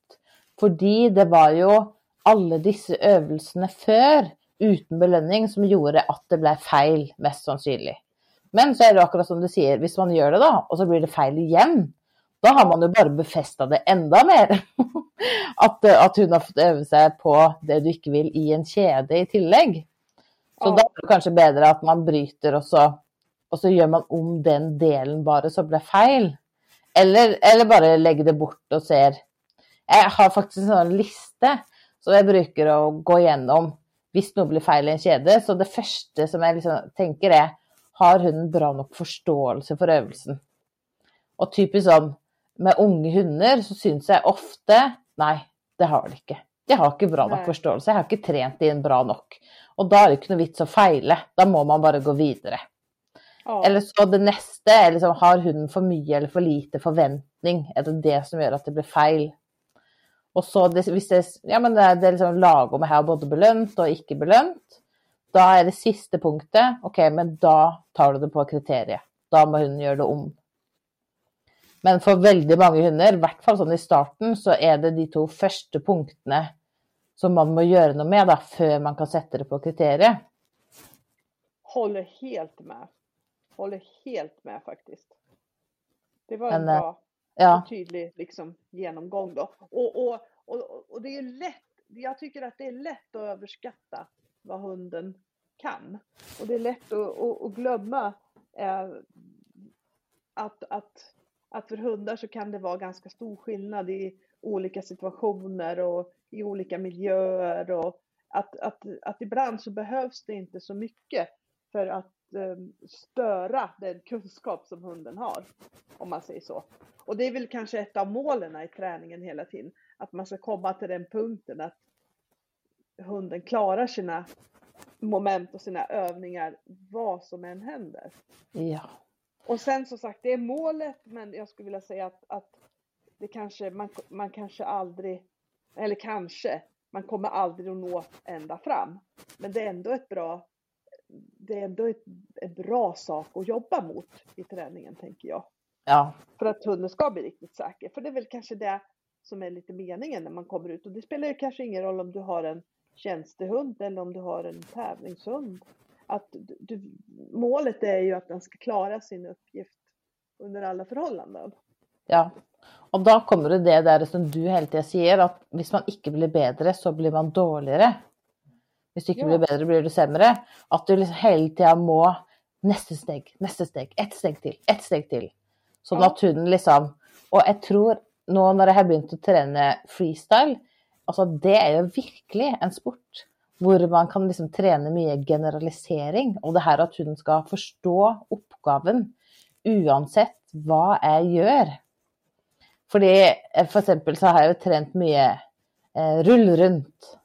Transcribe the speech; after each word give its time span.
För 0.59 0.69
det 0.69 1.25
var 1.25 1.49
ju 1.49 1.85
alla 2.23 2.57
dessa 2.57 2.95
övningarna 2.95 3.67
för 3.67 4.29
utan 4.59 4.99
belöning 4.99 5.49
som 5.49 5.65
gjorde 5.65 6.01
att 6.01 6.25
det 6.27 6.37
blev 6.37 6.55
fel 6.55 7.13
mest 7.17 7.43
sannolikt. 7.43 8.01
Men 8.51 8.75
så 8.75 8.83
är 8.83 8.93
det 8.93 9.03
akkurat 9.03 9.27
som 9.27 9.41
du 9.41 9.47
säger, 9.47 9.77
om 9.77 10.07
man 10.07 10.15
gör 10.15 10.31
det 10.31 10.37
då 10.37 10.65
och 10.69 10.77
så 10.77 10.85
blir 10.85 10.99
det 10.99 11.07
fel 11.07 11.37
igen, 11.37 11.93
då 12.45 12.51
har 12.51 12.65
man 12.65 12.81
ju 12.81 12.87
bara 12.87 13.09
befästat 13.09 13.69
det 13.69 13.77
ända 13.77 14.23
mer. 14.25 14.61
att, 15.55 15.85
att 15.85 16.17
hon 16.17 16.31
har 16.31 16.39
fått 16.39 16.57
öva 16.57 16.85
sig 16.85 17.17
på 17.17 17.53
det 17.61 17.79
du 17.79 17.89
inte 17.89 18.09
vill 18.09 18.31
i 18.33 18.53
en 18.53 18.65
kedja 18.65 19.17
i 19.17 19.25
tillägg. 19.25 19.87
Så 20.63 20.69
då 20.69 20.77
är 20.77 21.01
det 21.01 21.07
kanske 21.07 21.31
bättre 21.31 21.69
att 21.69 21.81
man 21.81 22.05
bryter 22.05 22.55
och 22.55 22.65
så, 22.65 22.99
och 23.49 23.59
så 23.59 23.69
gör 23.69 23.87
man 23.87 24.03
om 24.09 24.43
den 24.43 24.77
delen 24.77 25.23
bara 25.23 25.49
så 25.49 25.63
blir 25.63 25.79
fel. 25.79 26.37
Eller, 26.99 27.37
eller 27.53 27.65
bara 27.65 27.97
lägger 27.97 28.23
det 28.23 28.33
bort 28.33 28.73
och 28.73 28.83
ser. 28.83 29.15
Jag 29.85 30.09
har 30.09 30.29
faktiskt 30.29 30.69
en 30.69 30.97
lista 30.97 31.57
som 31.99 32.13
jag 32.13 32.25
brukar 32.25 32.91
gå 33.01 33.19
igenom 33.19 33.77
hvis 34.15 34.31
noe 34.35 34.47
blir 34.47 34.63
feil 34.63 34.87
i 34.87 34.93
en 34.93 35.01
kjede. 35.01 35.41
Så 35.43 35.57
det 35.59 35.67
første 35.67 36.27
som 36.31 36.43
jeg 36.45 36.59
liksom 36.59 36.91
tenker 36.95 37.33
er 37.35 37.49
har 37.99 38.19
hunden 38.23 38.51
bra 38.51 38.71
nok 38.73 38.95
forståelse 38.95 39.75
for 39.79 39.91
øvelsen? 39.91 40.39
Og 41.39 41.51
typisk 41.51 41.89
sånn 41.89 42.13
med 42.59 42.79
unge 42.79 43.11
hunder 43.11 43.61
så 43.65 43.75
syns 43.77 44.09
jeg 44.09 44.23
ofte 44.27 44.77
nei, 45.21 45.35
det 45.79 45.89
har 45.91 46.07
de 46.09 46.19
ikke. 46.19 46.37
De 46.67 46.77
har 46.79 46.93
ikke 46.93 47.11
bra 47.11 47.27
nok 47.29 47.45
forståelse. 47.45 47.89
Jeg 47.91 47.97
har 47.97 48.07
ikke 48.07 48.25
trent 48.25 48.63
inn 48.65 48.81
bra 48.81 49.01
nok. 49.05 49.37
Og 49.77 49.89
da 49.91 50.01
er 50.01 50.11
det 50.11 50.19
ikke 50.19 50.31
noe 50.33 50.41
vits 50.41 50.63
å 50.63 50.69
feile. 50.69 51.17
Da 51.37 51.45
må 51.49 51.61
man 51.67 51.83
bare 51.83 52.01
gå 52.01 52.15
videre. 52.17 52.57
Ja. 53.45 53.59
Eller 53.67 53.83
så 53.85 54.07
det 54.09 54.23
neste 54.23 54.73
er 54.73 54.95
liksom 54.95 55.13
har 55.19 55.43
hunden 55.43 55.67
for 55.69 55.85
mye 55.85 56.15
eller 56.17 56.31
for 56.31 56.41
lite 56.41 56.81
forventning? 56.81 57.67
Er 57.75 57.85
det 57.85 57.99
det 58.01 58.21
som 58.25 58.41
gjør 58.41 58.57
at 58.57 58.65
det 58.65 58.73
blir 58.73 58.87
feil? 58.89 59.27
Och 60.35 60.43
så 60.43 60.67
det, 60.67 60.87
hvis 60.91 61.07
det, 61.07 61.25
ja, 61.43 61.59
men 61.59 61.75
det, 61.77 61.83
det 62.01 62.07
er 62.07 62.15
liksom 62.17 62.39
lagom 62.43 62.83
ha 62.83 63.03
både 63.03 63.29
belönt 63.29 63.79
och 63.79 63.89
icke 63.89 64.15
belönt. 64.15 64.81
Då 65.33 65.39
är 65.39 65.63
det 65.63 65.71
sista 65.71 66.17
punkten. 66.17 66.75
Ok, 66.83 66.97
men 66.97 67.35
då 67.35 67.85
tar 67.93 68.13
du 68.13 68.19
det 68.19 68.29
på 68.29 68.45
kriteriet. 68.45 69.01
Då 69.31 69.45
måste 69.45 69.63
hunden 69.63 69.79
göra 69.79 69.95
det 69.95 70.03
om. 70.03 70.35
Men 71.85 71.99
för 71.99 72.15
väldigt 72.15 72.59
många 72.59 72.81
hundar, 72.81 73.13
i 73.13 73.17
hvert 73.21 73.43
fall 73.45 73.57
sånn 73.57 73.73
i 73.73 73.77
starten, 73.77 74.31
så 74.37 74.51
är 74.51 74.77
det 74.81 74.91
de 74.91 75.03
två 75.07 75.27
första 75.27 75.79
punkterna 75.79 76.47
som 77.15 77.33
man 77.33 77.51
måste 77.53 77.69
göra 77.69 77.93
något 77.93 78.07
med 78.09 78.27
da, 78.27 78.37
før 78.37 78.79
man 78.79 78.95
kan 78.95 79.07
sätta 79.07 79.37
det 79.37 79.45
på 79.45 79.59
kriteriet. 79.59 80.17
Håller 81.61 82.01
helt 82.21 82.59
med. 82.59 82.87
Håller 83.55 83.83
helt 84.05 84.43
med 84.43 84.63
faktiskt. 84.65 85.13
Det 86.25 86.37
var 86.37 86.51
en 86.51 86.65
Men, 86.65 86.79
bra 86.79 86.99
ja. 87.35 87.61
tydlig 87.69 88.13
liksom, 88.15 88.55
genomgång. 88.69 89.33
Då. 89.33 89.53
Och, 89.59 90.07
och, 90.07 90.19
och, 90.45 90.89
och 90.89 91.01
det 91.01 91.17
är 91.17 91.21
lätt, 91.21 91.69
jag 91.87 92.17
tycker 92.17 92.41
att 92.41 92.57
det 92.57 92.67
är 92.67 92.83
lätt 92.83 93.15
att 93.15 93.21
överskatta 93.21 94.07
vad 94.41 94.61
hunden 94.61 95.13
kan. 95.57 95.97
Och 96.41 96.47
det 96.47 96.55
är 96.55 96.59
lätt 96.59 96.93
att, 96.93 97.19
att, 97.19 97.41
att 97.41 97.53
glömma 97.53 98.13
eh, 98.57 98.89
att, 100.33 100.63
att, 100.69 101.15
att 101.49 101.67
för 101.67 101.77
hundar 101.77 102.15
så 102.15 102.27
kan 102.27 102.51
det 102.51 102.59
vara 102.59 102.77
ganska 102.77 103.09
stor 103.09 103.35
skillnad 103.35 103.89
i 103.89 104.17
olika 104.41 104.81
situationer 104.81 105.79
och 105.79 106.13
i 106.29 106.43
olika 106.43 106.77
miljöer 106.77 107.71
och 107.71 108.01
att, 108.27 108.55
att, 108.59 108.83
att 109.01 109.21
ibland 109.21 109.61
så 109.61 109.71
behövs 109.71 110.23
det 110.23 110.33
inte 110.33 110.59
så 110.59 110.73
mycket 110.73 111.29
för 111.71 111.87
att 111.87 112.33
ehm, 112.35 112.73
störa 112.87 113.69
den 113.77 113.99
kunskap 113.99 114.65
som 114.65 114.83
hunden 114.83 115.17
har, 115.17 115.43
om 115.97 116.09
man 116.09 116.21
säger 116.21 116.41
så. 116.41 116.63
Och 116.97 117.17
det 117.17 117.23
är 117.23 117.31
väl 117.31 117.47
kanske 117.47 117.79
ett 117.79 117.97
av 117.97 118.11
målen 118.11 118.61
i 118.61 118.67
träningen 118.67 119.21
hela 119.21 119.45
tiden, 119.45 119.71
att 119.97 120.11
man 120.11 120.25
ska 120.25 120.37
komma 120.37 120.73
till 120.73 120.89
den 120.89 121.05
punkten 121.05 121.61
att 121.61 121.77
hunden 122.97 123.41
klarar 123.41 123.87
sina 123.87 124.25
moment 124.99 125.53
och 125.53 125.61
sina 125.61 125.85
övningar 125.85 126.57
vad 126.89 127.23
som 127.23 127.45
än 127.45 127.61
händer. 127.61 128.11
Ja. 128.51 128.89
Och 129.45 129.61
sen 129.61 129.85
som 129.85 129.97
sagt, 129.97 130.19
det 130.23 130.33
är 130.33 130.37
målet, 130.37 130.95
men 131.03 131.33
jag 131.33 131.49
skulle 131.49 131.65
vilja 131.65 131.81
säga 131.81 132.05
att, 132.05 132.23
att 132.27 132.49
det 133.17 133.27
kanske, 133.27 133.69
man, 133.69 133.89
man 134.07 134.29
kanske 134.29 134.65
aldrig, 134.65 135.23
eller 135.75 135.95
kanske, 135.95 136.61
man 136.89 137.03
kommer 137.03 137.29
aldrig 137.29 137.69
att 137.69 137.77
nå 137.77 138.03
ända 138.23 138.57
fram. 138.57 138.99
Men 139.37 139.51
det 139.51 139.61
är 139.61 139.65
ändå 139.65 139.91
ett 139.91 140.09
bra, 140.09 140.47
det 141.37 141.59
är 141.59 141.63
ändå 141.65 141.87
ett, 141.87 142.03
en 142.35 142.53
bra 142.53 142.93
sak 142.95 143.27
att 143.33 143.47
jobba 143.47 143.81
mot 143.81 144.09
i 144.35 144.43
träningen, 144.43 144.95
tänker 144.95 145.27
jag. 145.27 145.45
Ja. 145.85 146.13
För 146.39 146.45
att 146.45 146.65
hunden 146.65 146.89
ska 146.89 147.11
bli 147.11 147.21
riktigt 147.21 147.55
säker. 147.55 147.89
För 147.89 148.01
det 148.01 148.09
är 148.09 148.13
väl 148.13 148.25
kanske 148.25 148.55
det 148.55 148.81
som 149.21 149.43
är 149.43 149.51
lite 149.51 149.73
meningen 149.73 150.23
när 150.23 150.31
man 150.31 150.45
kommer 150.45 150.69
ut. 150.69 150.85
Och 150.85 150.91
det 150.91 151.01
spelar 151.01 151.27
ju 151.27 151.33
kanske 151.33 151.63
ingen 151.63 151.83
roll 151.83 151.99
om 151.99 152.11
du 152.11 152.19
har 152.19 152.43
en 152.43 152.63
tjänstehund 152.95 153.81
eller 153.81 154.01
om 154.01 154.13
du 154.13 154.19
har 154.19 154.43
en 154.43 154.61
tävlingshund. 154.61 155.65
Att 156.07 156.35
du, 156.59 156.81
målet 157.31 157.83
är 157.83 157.97
ju 157.97 158.13
att 158.13 158.27
den 158.27 158.41
ska 158.41 158.57
klara 158.57 159.01
sin 159.01 159.25
uppgift 159.25 159.79
under 160.39 160.61
alla 160.61 160.85
förhållanden. 160.85 161.51
Ja, 162.07 162.31
och 162.91 163.01
då 163.01 163.19
kommer 163.19 163.49
det 163.49 163.57
det 163.57 163.81
där 163.81 164.05
som 164.05 164.31
du 164.31 164.39
hela 164.39 164.67
tiden 164.67 164.83
säger 164.83 165.17
att 165.17 165.41
om 165.49 165.63
man 165.71 165.83
inte 165.87 166.11
blir 166.11 166.27
bättre 166.27 166.73
så 166.73 166.91
blir 166.91 167.11
man 167.11 167.31
dåligare. 167.31 167.85
Om 168.95 169.01
du 169.05 169.11
inte 169.11 169.21
ja. 169.21 169.27
blir 169.27 169.37
bättre 169.37 169.65
blir 169.65 169.81
du 169.81 169.89
sämre. 169.89 170.35
Att 170.67 170.87
du 170.87 170.95
liksom 170.95 171.15
hela 171.15 171.49
tiden 171.49 171.79
må 171.79 172.15
nästa 172.59 172.95
steg, 172.95 173.35
nästa 173.39 173.65
steg, 173.65 173.93
ett 173.97 174.13
steg 174.13 174.41
till, 174.41 174.57
ett 174.67 174.83
steg 174.83 175.09
till. 175.09 175.29
Sånn 175.85 176.03
at 176.03 176.21
hunden 176.21 176.49
liksom 176.49 176.93
Og 177.35 177.41
jeg 177.45 177.57
tror 177.65 177.99
nå 178.31 178.43
når 178.55 178.69
jeg 178.69 178.77
har 178.77 178.91
å 178.95 179.17
trene 179.21 179.63
freestyle, 179.91 180.55
altså 181.09 181.25
det 181.43 181.55
er 181.57 181.71
jo 181.79 181.89
virkelig 181.97 182.51
en 182.61 182.71
sport 182.73 183.25
hvor 183.63 183.85
man 183.91 184.09
kan 184.11 184.27
liksom 184.27 184.49
trene 184.53 184.91
mye 184.93 185.17
generalisering. 185.27 186.35
Og 186.43 186.55
det 186.55 186.65
her 186.65 186.83
at 186.83 186.97
hun 186.99 187.15
skal 187.19 187.45
forstå 187.49 187.99
oppgaven 188.35 189.07
uansett 189.65 190.37
hva 190.65 190.97
jeg 191.01 191.31
gjør. 191.39 191.73
Fordi 192.91 193.13
eh, 193.15 193.67
for 193.67 193.81
eksempel 193.81 194.17
så 194.19 194.31
har 194.31 194.43
jeg 194.43 194.53
jo 194.53 194.61
trent 194.67 194.97
mye 194.99 195.25
eh, 195.31 196.19
rull 196.27 196.51
rundt. 196.59 197.15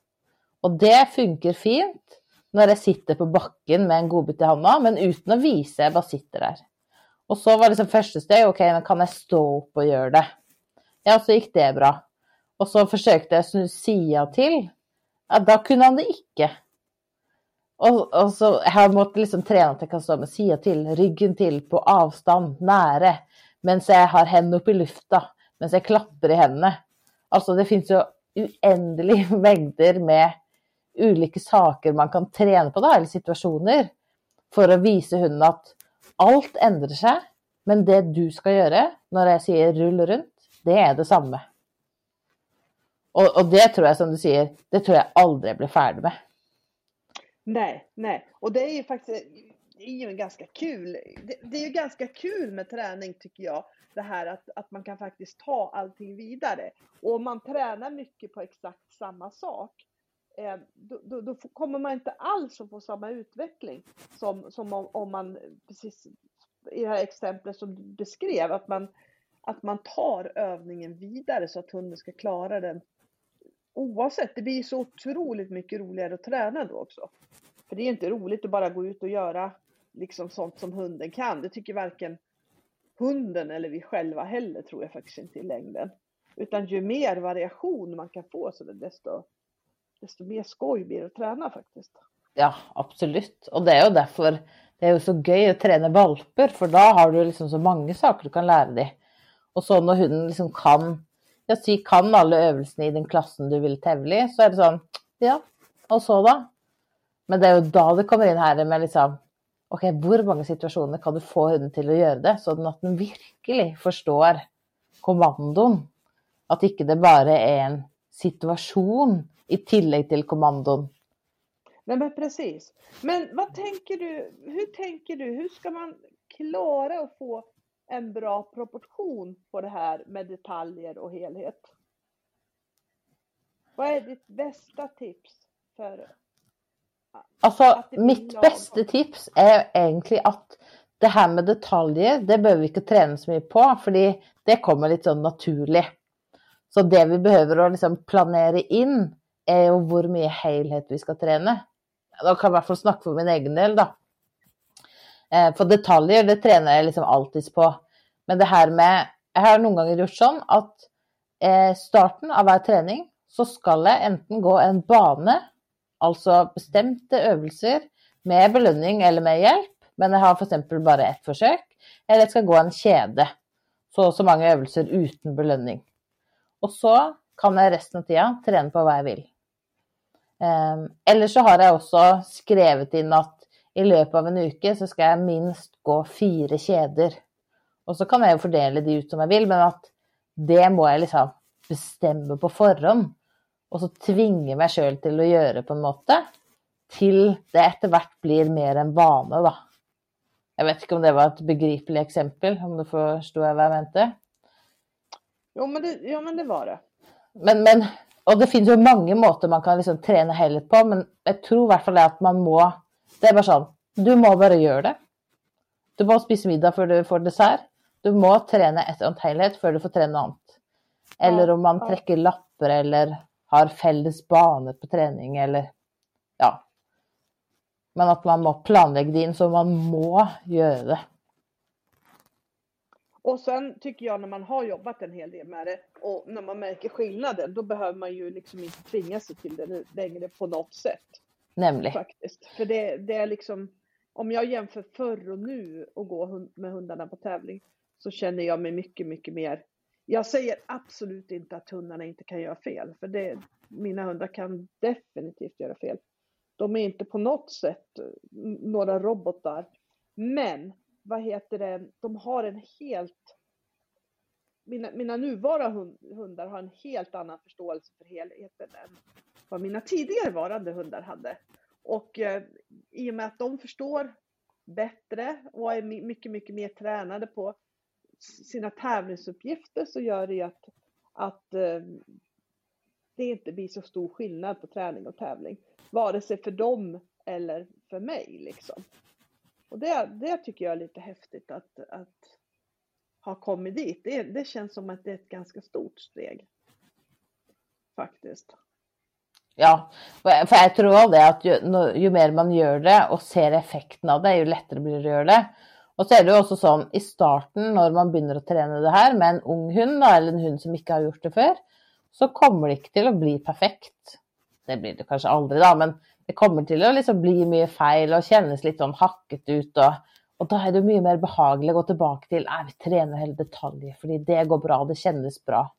Og 0.64 0.78
det 0.81 1.11
funker 1.14 1.57
fint 1.57 2.20
når 2.57 2.72
jeg 2.72 2.83
sitter 2.83 3.18
på 3.18 3.28
bakken 3.31 3.87
med 3.87 3.97
en 3.97 4.11
godbit 4.11 4.41
i 4.43 4.49
handa, 4.49 4.74
men 4.83 4.99
uten 4.99 5.37
å 5.37 5.39
vise, 5.39 5.78
jeg 5.85 5.95
bare 5.95 6.11
sitter 6.11 6.43
der. 6.49 6.64
Och 7.31 7.39
så 7.39 7.57
var 7.57 7.68
liksom 7.68 7.87
första 7.87 8.20
steg, 8.20 8.49
okej, 8.49 8.72
men 8.72 8.83
kan 8.83 9.01
jag 9.01 9.09
stå 9.09 9.59
upp 9.59 9.76
och 9.76 9.87
göra 9.87 10.11
det? 10.11 10.26
Ja, 11.03 11.20
så 11.20 11.33
gick 11.33 11.55
det 11.55 11.72
bra. 11.72 12.09
Och 12.57 12.68
så 12.68 12.87
försökte 12.87 13.35
jag 13.35 13.47
snu 13.47 13.68
sida 13.68 14.26
till. 14.26 14.68
Ja, 15.33 15.39
då 15.39 15.59
kunde 15.59 15.85
han 15.85 15.97
det 15.97 16.07
inte. 16.07 16.51
Och, 17.76 18.22
och 18.22 18.33
så 18.33 18.62
jag 18.74 18.95
måste 18.95 19.20
liksom 19.20 19.43
träna 19.43 19.70
att 19.70 19.81
jag 19.81 19.91
kan 19.91 20.01
stå 20.01 20.16
med 20.16 20.28
sida 20.28 20.57
till, 20.57 20.97
ryggen 20.97 21.37
till, 21.37 21.68
på 21.68 21.78
avstånd, 21.78 22.61
nära. 22.61 23.14
Medan 23.61 23.81
jag 23.89 24.07
har 24.07 24.26
händerna 24.26 24.57
upp 24.57 24.68
i 24.68 24.74
luften, 24.74 25.20
Medan 25.59 25.70
jag 25.72 25.85
klappar 25.85 26.31
i 26.31 26.35
händerna. 26.35 26.74
Alltså 27.28 27.55
det 27.55 27.64
finns 27.64 27.91
ju 27.91 28.03
oändliga 28.35 29.37
mängder 29.37 29.95
med 29.95 30.33
olika 30.99 31.41
saker 31.41 31.93
man 31.93 32.09
kan 32.09 32.31
träna 32.31 32.70
på, 32.70 32.81
då, 32.81 32.93
eller 32.93 33.07
situationer, 33.07 33.89
för 34.55 34.68
att 34.68 34.81
visa 34.81 35.16
hunden 35.16 35.43
att 35.43 35.74
allt 36.16 36.57
ändrar 36.57 36.89
sig, 36.89 37.20
men 37.64 37.85
det 37.85 38.03
du 38.03 38.31
ska 38.31 38.53
göra 38.53 38.91
när 39.11 39.26
jag 39.26 39.43
säger 39.43 39.72
rull 39.72 40.07
runt, 40.07 40.35
det 40.62 40.78
är 40.78 40.95
detsamma. 40.95 41.41
Och, 43.12 43.36
och 43.36 43.50
det 43.50 43.68
tror 43.68 43.86
jag 43.86 43.96
som 43.96 44.11
du 44.11 44.18
säger, 44.18 44.56
det 44.68 44.80
tror 44.80 44.96
jag 44.96 45.06
aldrig 45.14 45.56
blir 45.56 45.68
färdig 45.68 46.02
med. 46.02 46.12
Nej, 47.44 47.88
nej, 47.94 48.28
och 48.40 48.52
det 48.52 48.70
är 48.70 48.76
ju 48.76 48.84
faktiskt 48.84 49.26
det 49.78 49.84
är 49.84 50.08
ju 50.11 50.16
ganska 50.16 50.46
kul. 50.46 50.92
Det, 51.22 51.34
det, 51.42 51.56
är 51.56 51.66
ju 51.66 51.72
ganska 51.72 52.06
kul 52.06 52.52
med 52.52 52.70
träning 52.70 53.14
tycker 53.14 53.44
jag. 53.44 53.64
Det 53.94 54.02
här 54.02 54.26
att, 54.26 54.48
att 54.56 54.70
man 54.70 54.84
kan 54.84 54.98
faktiskt 54.98 55.40
ta 55.40 55.70
allting 55.74 56.16
vidare. 56.16 56.70
Och 57.02 57.14
om 57.14 57.24
man 57.24 57.40
tränar 57.40 57.90
mycket 57.90 58.32
på 58.32 58.40
exakt 58.40 58.92
samma 58.98 59.30
sak 59.30 59.86
Eh, 60.40 60.56
då, 60.74 61.00
då, 61.04 61.20
då, 61.20 61.34
kommer 61.34 61.78
man 61.78 61.92
inte 61.92 62.11
alls 62.11 62.61
att 62.61 62.70
få 62.70 62.80
samma 62.80 63.11
utveckling 63.11 63.82
som, 64.18 64.50
som 64.50 64.72
om, 64.72 64.88
om, 64.92 65.11
man, 65.11 65.38
precis 65.68 66.06
i 66.70 66.80
det 66.80 66.88
här 66.88 67.02
exemplet 67.02 67.56
som 67.56 67.74
du 67.74 67.82
beskrev, 67.82 68.52
att 68.52 68.68
man, 68.68 68.88
att 69.40 69.62
man 69.62 69.78
tar 69.78 70.32
övningen 70.34 70.94
vidare 70.94 71.48
så 71.48 71.58
att 71.58 71.70
hunden 71.70 71.96
ska 71.96 72.12
klara 72.12 72.61
den 72.61 72.80
oavsett. 73.81 74.35
Det 74.35 74.43
blir 74.43 74.62
så 74.62 74.78
otroligt 74.78 75.51
mycket 75.51 75.81
roligare 75.81 76.14
att 76.14 76.22
träna 76.22 76.64
då 76.64 76.74
också. 76.74 77.09
För 77.68 77.76
det 77.76 77.83
är 77.83 77.89
inte 77.89 78.11
roligt 78.11 78.45
att 78.45 78.51
bara 78.51 78.68
gå 78.68 78.87
ut 78.87 79.03
och 79.03 79.09
göra 79.09 79.53
liksom 79.93 80.31
sånt 80.31 80.61
som 80.61 80.72
hunden 80.72 81.11
kan. 81.11 81.43
Det 81.43 81.49
tycker 81.49 81.74
varken 81.74 82.18
hunden 82.99 83.51
eller 83.51 83.68
vi 83.68 83.81
själva 83.81 84.24
heller 84.24 84.62
tror 84.62 84.83
jag 84.83 84.93
faktiskt 84.93 85.18
inte 85.18 85.39
i 85.39 85.43
längden. 85.43 85.91
Utan 86.37 86.66
ju 86.66 86.81
mer 86.81 87.16
variation 87.16 87.97
man 87.97 88.09
kan 88.09 88.24
få 88.33 88.53
så 88.53 88.64
desto, 88.64 89.22
desto 90.01 90.24
mer 90.24 90.43
skoj 90.43 90.85
blir 90.85 91.01
det 91.01 91.07
att 91.07 91.14
träna 91.14 91.51
faktiskt. 91.51 91.93
Ja, 92.35 92.55
absolut. 92.74 93.49
Och 93.53 93.64
det 93.64 93.72
är 93.72 93.89
ju 93.89 93.95
därför 93.95 94.39
det 94.78 94.87
är 94.87 94.93
ju 94.93 95.01
så 95.01 95.22
kul 95.22 95.51
att 95.51 95.61
träna 95.61 95.89
valpar 95.89 96.49
för 96.49 96.68
då 96.68 96.78
har 96.78 97.12
du 97.12 97.24
liksom 97.24 97.49
så 97.49 97.59
många 97.59 97.95
saker 97.95 98.24
du 98.24 98.31
kan 98.31 98.47
lära 98.47 98.70
dig. 98.70 98.97
Och 99.53 99.64
så 99.64 99.81
när 99.81 99.95
hunden 99.95 100.26
liksom 100.26 100.53
kan, 100.53 101.07
jag 101.51 101.59
säger 101.59 101.84
kan 101.84 102.14
alla 102.14 102.36
övningarna 102.36 102.84
i 102.84 102.90
den 102.90 103.05
klassen 103.05 103.51
du 103.51 103.61
vill 103.61 103.80
tävla 103.80 104.16
i 104.16 104.28
så 104.28 104.42
är 104.42 104.51
det 104.51 104.57
så, 104.57 104.78
ja, 105.18 105.42
och 105.88 106.03
så 106.03 106.22
då? 106.22 106.44
Men 107.26 107.40
det 107.40 107.48
är 107.48 107.55
ju 107.55 107.61
då 107.61 107.94
det 107.94 108.05
kommer 108.05 108.26
in 108.30 108.36
här 108.36 108.64
med 108.64 108.80
liksom, 108.80 109.16
okej, 109.68 109.96
okay, 109.96 110.11
hur 110.11 110.22
många 110.22 110.44
situationer 110.44 110.98
kan 110.98 111.14
du 111.14 111.20
få 111.20 111.48
hunden 111.48 111.70
till 111.70 111.90
att 111.90 111.96
göra 111.96 112.14
det 112.14 112.38
så 112.38 112.51
att 112.51 112.80
den 112.80 112.96
verkligen 112.96 113.76
förstår 113.76 114.40
kommandon? 115.01 115.88
Att 116.46 116.62
inte 116.62 116.84
det 116.84 116.96
bara 116.96 117.38
är 117.38 117.59
en 117.59 117.82
situation 118.11 119.28
i 119.46 119.57
tillägg 119.57 120.09
till 120.09 120.22
kommandon. 120.22 120.88
Nej 121.84 121.96
men 121.96 122.14
precis. 122.14 122.72
Men 123.01 123.28
vad 123.32 123.55
tänker 123.55 123.96
du, 123.96 124.32
hur 124.44 124.66
tänker 124.66 125.16
du, 125.16 125.24
hur 125.24 125.48
ska 125.48 125.70
man 125.70 125.94
klara 126.28 127.01
att 127.01 127.18
få 127.18 127.44
en 127.91 128.12
bra 128.12 128.43
proportion 128.43 129.36
på 129.51 129.61
det 129.61 129.68
här 129.68 130.05
med 130.07 130.26
detaljer 130.26 130.99
och 130.99 131.12
helhet? 131.12 131.61
Vad 133.74 133.88
är 133.88 134.01
ditt 134.01 134.26
bästa 134.26 134.88
tips 134.88 135.47
för 135.76 136.16
Alltså, 137.41 137.82
mitt 137.91 138.41
bästa 138.41 138.84
tips 138.84 139.28
är 139.36 139.70
egentligen 139.74 140.26
att 140.26 140.59
det 140.99 141.07
här 141.07 141.28
med 141.28 141.45
detaljer, 141.45 142.20
det 142.20 142.38
behöver 142.38 142.61
vi 142.61 142.68
inte 142.68 142.80
träna 142.80 143.16
så 143.16 143.30
mycket 143.30 143.51
på, 143.51 143.76
för 143.84 143.91
det 144.45 144.57
kommer 144.62 144.88
lite 144.88 145.03
så 145.03 145.14
naturligt. 145.14 145.86
Så 146.68 146.82
det 146.82 147.05
vi 147.05 147.18
behöver 147.18 147.70
liksom 147.70 148.05
planera 148.05 148.59
in 148.59 149.14
är 149.47 149.62
ju 149.62 149.72
hur 149.72 150.09
mycket 150.09 150.32
helhet 150.32 150.86
vi 150.88 150.99
ska 150.99 151.14
träna. 151.14 151.61
Då 152.22 152.34
kan 152.34 152.53
jag 152.53 152.53
i 152.53 152.57
alla 152.57 152.62
fall 152.62 152.76
snacka 152.76 153.01
för 153.01 153.14
min 153.14 153.28
egen 153.28 153.55
del 153.55 153.76
då. 153.76 153.95
Eh, 155.33 155.55
för 155.55 155.64
detaljer, 155.64 156.24
det 156.24 156.37
tränar 156.37 156.72
jag 156.72 156.85
liksom 156.85 157.05
alltid 157.05 157.55
på. 157.55 157.74
Men 158.26 158.39
det 158.39 158.45
här 158.45 158.70
med, 158.70 159.07
jag 159.33 159.41
har 159.41 159.59
någon 159.59 159.74
gång 159.74 159.99
gjort 159.99 160.14
så 160.14 160.43
att 160.49 160.76
eh, 161.43 161.74
starten 161.74 162.31
av 162.31 162.45
varje 162.45 162.59
träning 162.59 163.09
så 163.28 163.45
ska 163.45 163.70
jag 163.70 164.05
enten 164.05 164.41
gå 164.41 164.59
en 164.59 164.81
bana 164.81 165.43
alltså 166.01 166.51
bestämda 166.55 167.20
övningar 167.20 167.83
med 168.22 168.53
belöning 168.53 169.03
eller 169.03 169.22
med 169.22 169.41
hjälp, 169.41 169.70
men 169.95 170.12
jag 170.12 170.18
har 170.18 170.35
för 170.35 170.45
exempel 170.45 170.81
bara 170.81 171.07
ett 171.07 171.24
försök. 171.24 171.64
Eller 172.07 172.20
jag 172.20 172.31
ska 172.31 172.41
gå 172.41 172.57
en 172.57 172.70
kedja, 172.70 173.28
så 173.95 174.12
så 174.12 174.24
många 174.24 174.53
övningar 174.53 174.89
utan 174.89 175.37
belöning. 175.37 175.83
Och 176.61 176.72
så 176.72 177.16
kan 177.37 177.57
jag 177.57 177.72
resten 177.72 177.99
av 177.99 178.03
tiden 178.03 178.43
träna 178.43 178.70
på 178.70 178.85
vad 178.85 178.99
jag 178.99 179.05
vill. 179.05 179.26
Ehm, 180.41 180.91
eller 181.05 181.28
så 181.28 181.41
har 181.41 181.59
jag 181.62 181.74
också 181.74 182.22
skrivit 182.26 182.95
in 182.95 183.12
att 183.12 183.39
i 183.74 183.84
löpet 183.84 184.14
av 184.14 184.26
en 184.26 184.34
vecka 184.34 184.76
så 184.76 184.86
ska 184.86 185.02
jag 185.02 185.18
minst 185.18 185.72
gå 185.82 186.04
fyra 186.04 186.58
kedjor. 186.58 187.12
Och 187.84 187.96
så 187.96 188.04
kan 188.04 188.20
jag 188.20 188.40
fördela 188.40 188.80
det 188.80 188.92
ut 188.92 189.10
som 189.10 189.20
jag 189.20 189.26
vill, 189.26 189.46
men 189.46 189.60
att 189.60 189.84
det 190.36 190.70
må 190.70 190.88
jag 190.88 191.00
liksom 191.00 191.28
bestämma 191.68 192.36
på 192.36 192.48
förhand 192.48 193.14
och 193.68 193.80
så 193.80 193.88
tvinge 193.88 194.56
mig 194.56 194.68
själv 194.68 194.96
till 194.96 195.20
att 195.20 195.26
göra 195.26 195.62
på 195.62 195.72
en 195.72 195.80
måte, 195.80 196.24
till 196.90 197.36
det 197.52 197.58
efterhvert 197.58 198.20
blir 198.20 198.50
mer 198.50 198.76
en 198.76 198.94
vana 198.94 199.42
då. 199.42 199.54
Jag 200.56 200.64
vet 200.64 200.82
inte 200.82 200.94
om 200.94 201.02
det 201.02 201.12
var 201.12 201.26
ett 201.26 201.40
begripligt 201.40 202.06
exempel, 202.06 202.58
om 202.64 202.76
du 202.76 202.84
förstår 202.84 203.40
vad 203.40 203.50
jag 203.50 203.56
menade. 203.56 204.12
Jo, 205.54 205.66
men 205.66 205.82
det, 205.82 205.98
ja, 206.02 206.20
men 206.20 206.36
det 206.36 206.44
var 206.44 206.66
det. 206.66 206.78
Men, 207.32 207.62
men, 207.62 207.84
och 208.24 208.38
det 208.38 208.46
finns 208.46 208.68
ju 208.68 208.76
många 208.76 209.14
måter 209.14 209.48
man 209.48 209.62
kan 209.62 209.76
liksom 209.76 209.98
träna 209.98 210.32
helhet 210.32 210.68
på, 210.68 210.84
men 210.84 211.06
jag 211.24 211.42
tror 211.42 211.70
i 211.70 211.72
alla 211.72 211.82
fall 211.82 211.98
att 211.98 212.20
man 212.20 212.40
må, 212.40 212.72
det 213.20 213.26
är 213.26 213.32
bara 213.32 213.42
så, 213.42 213.74
du 213.94 214.16
må 214.16 214.36
bara 214.36 214.54
göra 214.54 214.82
det. 214.82 214.96
Du 215.94 216.04
må 216.04 216.20
spisa 216.20 216.48
middag 216.48 216.72
för 216.72 216.86
du 216.86 217.04
får 217.04 217.18
dessert. 217.18 217.61
Du 218.00 218.12
må 218.12 218.38
träna 218.38 218.82
ett 218.82 218.98
sånt 218.98 219.18
helhet 219.18 219.56
för 219.56 219.72
du 219.72 219.80
får 219.80 219.88
träna 219.88 220.12
något 220.12 220.24
annat. 220.24 220.58
Eller 221.18 221.50
om 221.50 221.62
man 221.62 221.78
ja. 221.80 221.88
träcker 221.88 222.16
lappar 222.16 222.70
eller 222.70 223.16
har 223.46 223.66
felles 223.66 224.28
banor 224.28 224.72
på 224.72 224.86
träning 224.86 225.36
eller 225.36 225.70
ja. 226.36 226.64
Men 227.94 228.08
att 228.08 228.24
man 228.24 228.42
måste 228.42 228.62
planlägga 228.66 229.11
det 229.11 229.22
in 229.22 229.34
så 229.34 229.48
man 229.48 229.76
må 229.76 230.28
göra 230.44 230.82
det. 230.82 231.00
Och 233.22 233.40
sen 233.40 233.78
tycker 233.80 234.06
jag 234.06 234.20
när 234.20 234.28
man 234.28 234.42
har 234.42 234.64
jobbat 234.64 235.02
en 235.02 235.12
hel 235.12 235.30
del 235.30 235.46
med 235.46 235.66
det 235.66 235.78
och 236.00 236.24
när 236.26 236.42
man 236.42 236.58
märker 236.58 236.88
skillnaden, 236.88 237.54
då 237.54 237.62
behöver 237.62 237.98
man 237.98 238.14
ju 238.14 238.30
liksom 238.30 238.58
inte 238.58 238.82
tvinga 238.82 239.20
sig 239.20 239.36
till 239.36 239.56
det 239.56 239.84
längre 239.94 240.28
på 240.28 240.46
något 240.46 240.74
sätt. 240.74 241.20
Nämligen. 241.61 241.92
Faktiskt. 241.92 242.46
För 242.46 242.64
det, 242.64 242.96
det 242.96 243.14
är 243.14 243.26
liksom, 243.26 243.74
om 244.12 244.32
jag 244.32 244.44
jämför 244.44 244.84
förr 244.96 245.30
och 245.30 245.38
nu 245.38 245.86
och 245.94 246.08
gå 246.08 246.48
med 246.54 246.72
hundarna 246.72 247.06
på 247.06 247.16
tävling 247.16 247.61
så 247.98 248.11
känner 248.11 248.42
jag 248.42 248.61
mig 248.61 248.72
mycket, 248.72 249.06
mycket 249.06 249.34
mer 249.34 249.64
jag 250.11 250.26
säger 250.26 250.56
absolut 250.66 251.30
inte 251.30 251.56
att 251.56 251.70
hundarna 251.70 252.04
inte 252.04 252.24
kan 252.24 252.40
göra 252.40 252.56
fel, 252.56 252.94
för 253.00 253.08
det, 253.08 253.38
mina 253.68 254.04
hundar 254.04 254.34
kan 254.34 254.68
definitivt 254.78 255.61
göra 255.61 255.74
fel. 255.74 255.98
De 256.56 256.76
är 256.76 256.80
inte 256.80 257.04
på 257.04 257.18
något 257.18 257.50
sätt 257.50 257.86
några 258.61 258.98
robotar. 258.98 259.68
Men 260.14 260.72
vad 261.02 261.22
heter 261.22 261.58
det, 261.58 261.90
de 262.00 262.16
har 262.16 262.44
en 262.44 262.62
helt... 262.80 263.36
Mina, 264.64 264.90
mina 264.92 265.16
nuvarande 265.16 265.96
hundar 266.14 266.46
har 266.46 266.58
en 266.58 266.70
helt 266.84 267.14
annan 267.14 267.38
förståelse 267.38 267.92
för 267.98 268.04
helheten 268.04 268.68
än 268.84 268.90
vad 269.51 269.61
mina 269.61 269.80
tidigare 269.80 270.30
varande 270.30 270.72
hundar 270.72 271.03
hade. 271.03 271.38
Och 271.82 272.18
eh, 272.18 272.42
i 272.90 273.11
och 273.11 273.14
med 273.14 273.26
att 273.26 273.38
de 273.38 273.59
förstår 273.59 274.14
bättre 274.64 275.38
och 275.53 275.74
är 275.74 275.82
mycket, 275.82 276.32
mycket 276.32 276.55
mer 276.55 276.68
tränade 276.68 277.26
på 277.26 277.55
sina 278.18 278.70
tävlingsuppgifter 278.70 279.84
så 279.84 280.01
gör 280.01 280.26
det 280.26 280.34
ju 280.34 280.42
att, 280.42 280.68
att 281.12 281.55
eh, 281.55 281.80
det 283.14 283.24
inte 283.24 283.53
blir 283.53 283.68
så 283.68 283.82
stor 283.82 284.09
skillnad 284.09 284.61
på 284.61 284.66
träning 284.66 285.07
och 285.07 285.16
tävling. 285.16 285.57
Vare 285.90 286.20
sig 286.20 286.36
för 286.36 286.51
dem 286.51 287.01
eller 287.24 287.66
för 287.90 288.01
mig 288.01 288.38
liksom. 288.40 288.84
Och 289.68 289.78
det, 289.78 290.11
det 290.12 290.36
tycker 290.36 290.64
jag 290.64 290.72
är 290.72 290.76
lite 290.76 291.01
häftigt 291.01 291.51
att, 291.51 291.78
att 291.78 292.38
ha 293.20 293.34
kommit 293.34 293.74
dit. 293.74 294.01
Det, 294.05 294.22
det 294.22 294.46
känns 294.46 294.74
som 294.74 294.90
att 294.90 295.05
det 295.05 295.11
är 295.11 295.14
ett 295.14 295.28
ganska 295.28 295.61
stort 295.61 296.01
steg. 296.01 296.46
Faktiskt. 297.96 298.57
Ja, 299.57 299.90
för 300.22 300.57
jag 300.57 300.74
tror 300.74 301.11
det 301.11 301.28
att 301.28 301.44
ju, 301.44 301.53
ju 302.01 302.11
mer 302.11 302.32
man 302.32 302.53
gör 302.53 302.80
det 302.80 303.07
och 303.11 303.22
ser 303.22 303.53
effekten 303.53 304.11
av 304.11 304.22
det, 304.22 304.36
ju 304.36 304.44
lättare 304.44 304.80
blir 304.80 304.92
det 304.92 304.98
att 304.98 305.05
göra 305.05 305.24
det. 305.24 305.46
Och 305.96 306.07
så 306.07 306.14
är 306.14 306.24
det 306.24 306.32
ju 306.32 306.38
också 306.38 306.57
så 306.57 306.84
i 306.92 307.01
starten 307.01 307.74
när 307.74 307.90
man 307.90 308.12
börjar 308.12 308.36
att 308.36 308.46
träna 308.46 308.80
det 308.80 308.90
här 308.90 309.14
med 309.14 309.28
en 309.28 309.40
ung 309.40 309.76
hund 309.76 310.05
eller 310.05 310.32
en 310.32 310.40
hund 310.40 310.61
som 310.61 310.74
inte 310.74 310.92
har 310.92 311.01
gjort 311.01 311.22
det 311.22 311.30
förr, 311.30 311.57
så 312.12 312.28
kommer 312.28 312.68
det 312.68 312.74
inte 312.74 312.92
till 312.92 313.07
att 313.07 313.16
bli 313.16 313.38
perfekt. 313.38 314.18
Det 314.66 314.76
blir 314.76 314.96
det 314.96 315.05
kanske 315.05 315.28
aldrig 315.28 315.62
då, 315.62 315.74
men 315.76 316.01
det 316.26 316.32
kommer 316.32 316.62
till 316.62 316.82
att 316.82 316.94
liksom 316.94 317.20
bli 317.20 317.46
mycket 317.46 317.76
fel 317.76 318.12
och 318.12 318.24
kännas 318.24 318.64
lite 318.64 318.84
hacket 318.84 319.48
ut 319.48 319.76
och, 319.76 319.92
och 320.36 320.48
då 320.48 320.57
är 320.57 320.72
det 320.72 320.82
mycket 320.82 321.03
mer 321.03 321.16
behagligt 321.16 321.70
att 321.70 321.74
gå 321.74 321.82
tillbaka 321.82 322.26
till 322.28 322.46
att 322.46 322.66
vi 322.66 322.90
tränar 322.90 323.18
hela 323.18 323.32
detaljer, 323.32 323.96
för 324.01 324.09
det 324.18 324.44
går 324.44 324.59
bra, 324.59 324.84
det 324.84 324.94
kändes 324.94 325.44
bra. 325.44 325.74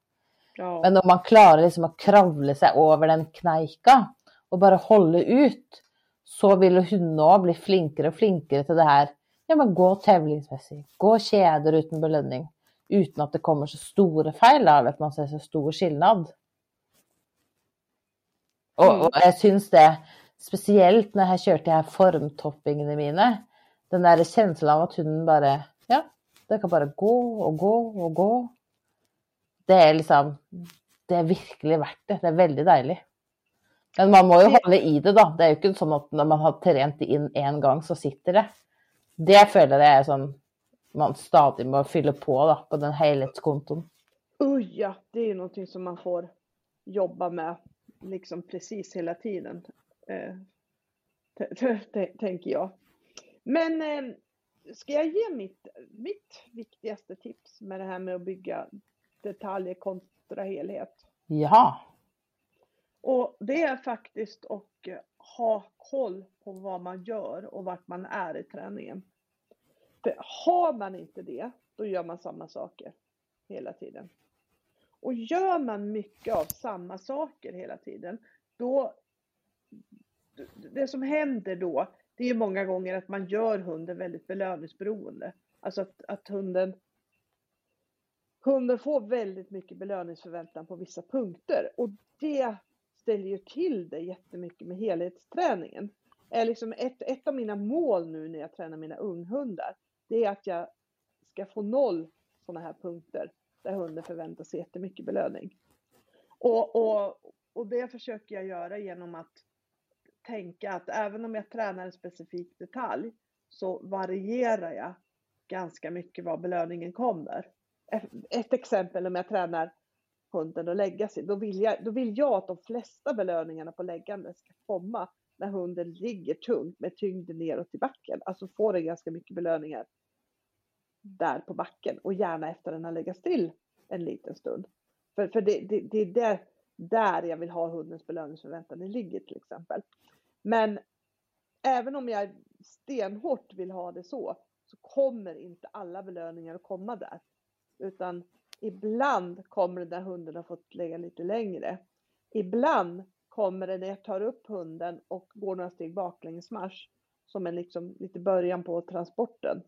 Ja. 0.56 0.82
Men 0.82 0.98
om 0.98 1.08
man 1.08 1.20
klarar 1.20 1.62
liksom 1.62 1.84
att 1.84 1.98
kravla 1.98 2.56
sig 2.56 2.70
över 2.76 3.08
den 3.08 3.26
knajka 3.26 4.14
och 4.50 4.60
bara 4.60 4.76
hålla 4.76 5.20
ut, 5.20 5.84
så 6.24 6.56
vill 6.56 6.78
hunden 6.78 7.42
bli 7.42 7.54
flinkare 7.54 8.08
och 8.08 8.16
flinkare 8.16 8.64
till 8.64 8.76
det 8.76 8.84
här 8.84 9.10
ja, 9.52 9.56
men 9.56 9.74
gå 9.74 9.96
tävlingsmässigt, 9.96 10.98
gå 10.98 11.20
kedjor 11.20 11.74
utan 11.74 12.02
belöning 12.02 12.48
utan 12.90 13.24
att 13.24 13.32
det 13.32 13.40
kommer 13.40 13.66
så 13.66 13.78
stora 13.78 14.34
fel 14.34 14.68
av 14.68 14.88
att 14.88 15.00
man 15.00 15.12
ser 15.12 15.28
så 15.28 15.40
stor 15.40 15.72
skillnad. 15.72 16.32
Och, 18.76 18.86
mm. 18.86 19.02
och 19.02 19.10
jag 19.14 19.38
syns 19.38 19.70
det, 19.70 19.98
speciellt 20.38 21.16
när 21.16 21.30
jag 21.30 21.40
kört 21.40 21.66
de 21.66 21.72
här 21.72 21.84
formtoppingarna 21.84 22.96
mina, 22.96 23.38
den 23.90 24.02
där 24.02 24.24
känslan 24.24 24.78
av 24.78 24.82
att 24.82 24.96
hunden 24.96 25.26
bara, 25.26 25.64
ja, 25.88 26.06
det 26.48 26.60
kan 26.60 26.70
bara 26.70 26.86
gå 26.86 27.42
och 27.42 27.58
gå 27.58 28.04
och 28.04 28.14
gå. 28.14 28.48
Det 29.66 29.74
är 29.74 29.94
liksom, 29.94 30.38
det 31.06 31.16
är 31.16 31.24
verkligen 31.24 31.80
värt 31.80 32.02
det. 32.06 32.20
Det 32.22 32.28
är 32.28 32.32
väldigt 32.32 32.66
dejligt. 32.66 33.00
Men 33.98 34.12
man 34.12 34.28
måste 34.28 34.50
ju 34.50 34.58
hålla 34.64 34.76
i 34.76 35.00
det 35.00 35.12
då. 35.12 35.36
Det 35.38 35.44
är 35.44 35.50
ju 35.50 35.56
inte 35.56 35.74
så 35.74 35.96
att 35.96 36.12
när 36.12 36.26
man 36.26 36.40
har 36.40 36.52
tränat 36.52 37.02
in 37.02 37.32
en 37.34 37.60
gång 37.60 37.84
så 37.84 37.96
sitter 37.96 38.34
det 38.34 38.46
det 39.28 39.42
føler 39.54 39.84
jeg 39.84 40.00
er 40.00 40.06
sånn 40.08 40.30
man 40.98 41.14
stadig 41.16 41.66
må 41.70 41.84
fylla 41.88 42.14
på 42.14 42.36
da, 42.50 42.56
på 42.70 42.78
den 42.78 42.94
helhetskonton. 42.94 43.86
Oj, 44.40 44.66
ja, 44.80 44.96
det 45.12 45.30
är 45.30 45.36
någonting 45.36 45.68
som 45.68 45.84
man 45.84 45.98
får 45.98 46.28
jobba 46.86 47.30
med 47.30 47.56
liksom 48.02 48.42
precis 48.42 48.96
hela 48.96 49.14
tiden. 49.16 49.66
Eh, 50.08 50.36
tänker 52.20 52.52
jag. 52.52 52.70
Men 53.44 53.82
eh, 53.82 54.16
ska 54.74 54.94
jag 54.94 55.08
ge 55.08 55.30
mitt, 55.36 55.68
mitt 55.92 56.44
viktigaste 56.52 57.16
tips 57.16 57.62
med 57.62 57.80
det 57.80 57.86
här 57.86 58.00
med 58.00 58.16
att 58.16 58.22
bygga 58.22 58.68
detaljer 59.22 59.74
kontra 59.74 60.44
helhet? 60.44 61.06
Ja. 61.26 61.82
Och 63.02 63.38
det 63.40 63.62
är 63.62 63.78
faktiskt 63.78 64.46
att 64.46 64.66
ha 65.38 65.64
koll 65.78 66.26
på 66.44 66.52
vad 66.52 66.82
man 66.82 67.04
gör 67.04 67.54
och 67.56 67.66
vart 67.66 67.88
man 67.88 68.06
är 68.06 68.38
i 68.38 68.44
träningen. 68.44 69.04
För 70.04 70.16
har 70.18 70.74
man 70.74 70.96
inte 70.96 71.22
det, 71.22 71.52
då 71.76 71.86
gör 71.86 72.04
man 72.04 72.18
samma 72.18 72.48
saker 72.48 72.94
hela 73.48 73.74
tiden. 73.74 74.10
Och 75.00 75.14
gör 75.14 75.60
man 75.60 75.92
mycket 75.92 76.36
av 76.36 76.46
samma 76.46 76.98
saker 76.98 77.54
hela 77.54 77.78
tiden, 77.78 78.18
då 78.58 78.94
det 80.56 80.88
som 80.88 81.02
händer 81.02 81.56
då, 81.56 81.88
det 82.16 82.30
är 82.30 82.36
många 82.36 82.66
gånger 82.66 82.98
att 82.98 83.08
man 83.08 83.26
gör 83.26 83.60
hunden 83.60 83.98
väldigt 83.98 84.28
belöningsberoende. 84.28 85.34
Alltså 85.60 85.82
att, 85.82 86.02
att 86.08 86.28
hunden 86.28 86.74
hunden 88.42 88.80
får 88.80 89.02
väldigt 89.02 89.50
mycket 89.50 89.78
belöningsförväntan 89.78 90.66
på 90.66 90.76
vissa 90.76 91.02
punkter 91.02 91.70
och 91.78 91.90
det 92.20 92.56
ställer 92.96 93.28
ju 93.30 93.38
till 93.38 93.90
det 93.90 94.00
jättemycket 94.00 94.68
med 94.68 94.78
helhetsträningen. 94.78 95.90
Är 96.30 96.46
liksom 96.46 96.74
ett, 96.78 97.02
ett 97.02 97.28
av 97.28 97.36
mina 97.36 97.56
mål 97.56 98.08
nu 98.08 98.28
när 98.28 98.40
jag 98.40 98.54
tränar 98.54 98.78
mina 98.78 98.96
unghundar, 98.96 99.76
det 100.08 100.26
är 100.26 100.32
att 100.32 100.48
jag 100.48 100.68
ska 101.32 101.46
få 101.46 101.62
noll 101.62 102.08
sådana 102.46 102.60
här 102.60 102.76
punkter 102.82 103.32
där 103.62 103.74
hunden 103.74 104.04
förväntar 104.04 104.44
sig 104.44 104.60
jättemycket 104.60 105.06
belöning. 105.06 105.58
Och, 106.40 106.76
och, 106.76 107.18
och 107.54 107.68
det 107.68 107.88
försöker 107.88 108.36
jag 108.36 108.46
göra 108.46 108.78
genom 108.78 109.16
att 109.16 109.32
tänka 110.22 110.72
att 110.72 110.90
även 110.90 111.26
om 111.26 111.36
jag 111.36 111.50
tränar 111.50 111.86
en 111.86 111.92
specifik 111.92 112.60
detalj 112.60 113.12
så 113.50 113.80
varierar 113.80 114.72
jag 114.72 114.94
ganska 115.48 115.92
mycket 115.92 116.26
var 116.26 116.38
belöningen 116.38 116.94
kommer. 116.94 117.52
Ett 118.30 118.54
exempel 118.54 119.08
om 119.08 119.16
jag 119.16 119.28
tränar 119.28 119.74
hunden 120.32 120.70
att 120.70 120.78
lägga 120.78 121.08
sig, 121.08 121.24
då 121.24 121.36
vill, 121.36 121.62
jag, 121.62 121.84
då 121.84 121.92
vill 121.92 122.18
jag 122.18 122.34
att 122.34 122.48
de 122.48 122.58
flesta 122.58 123.14
belöningarna 123.14 123.72
på 123.72 123.84
läggande 123.84 124.34
ska 124.34 124.54
komma 124.66 125.10
när 125.38 125.48
hunden 125.48 125.94
ligger 125.94 126.34
tungt 126.34 126.80
med 126.80 126.98
tyngden 126.98 127.38
neråt 127.38 127.76
i 127.76 127.78
backen. 127.78 128.22
Alltså 128.26 128.48
får 128.48 128.74
den 128.74 128.86
ganska 128.86 129.12
mycket 129.12 129.36
belöningar 129.36 129.86
där 131.02 131.40
på 131.40 131.54
backen 131.54 131.98
och 131.98 132.14
gärna 132.14 132.52
efter 132.52 132.72
den 132.72 132.86
har 132.86 132.92
legat 132.92 133.18
still 133.18 133.52
en 133.88 134.04
liten 134.06 134.36
stund. 134.36 134.68
För, 135.16 135.28
för 135.28 135.42
det, 135.42 135.60
det, 135.70 135.80
det 135.80 135.98
är 135.98 136.06
där, 136.06 136.44
där 136.76 137.24
jag 137.24 137.38
vill 137.38 137.50
ha 137.50 137.68
hundens 137.68 138.08
belöningsförväntan 138.08 138.80
den 138.80 138.92
ligger 138.92 139.20
till 139.20 139.38
exempel. 139.38 139.82
Men 140.42 140.80
även 141.68 141.96
om 141.96 142.10
jag 142.10 142.30
stenhårt 142.60 143.54
vill 143.54 143.72
ha 143.72 143.92
det 143.92 144.04
så, 144.04 144.38
så 144.66 144.78
kommer 144.82 145.36
inte 145.36 145.68
alla 145.68 146.04
belöningar 146.04 146.56
att 146.56 146.64
komma 146.64 146.96
där. 146.96 147.20
Utan 147.82 148.24
ibland 148.60 149.50
kommer 149.50 149.86
det 149.86 149.98
när 149.98 150.02
hunden 150.02 150.36
har 150.36 150.44
fått 150.44 150.76
lägga 150.76 150.98
lite 150.98 151.24
längre. 151.24 151.78
Ibland 152.32 153.04
kommer 153.30 153.68
det 153.68 153.78
när 153.78 153.88
jag 153.88 154.04
tar 154.04 154.22
upp 154.22 154.48
hunden 154.48 155.02
och 155.08 155.32
går 155.34 155.56
några 155.56 155.70
steg 155.70 155.94
baklängesmarsch 155.94 156.90
som 157.26 157.48
en 157.48 157.56
liksom 157.56 157.96
lite 158.00 158.20
början 158.20 158.64
på 158.64 158.82
transporten. 158.82 159.62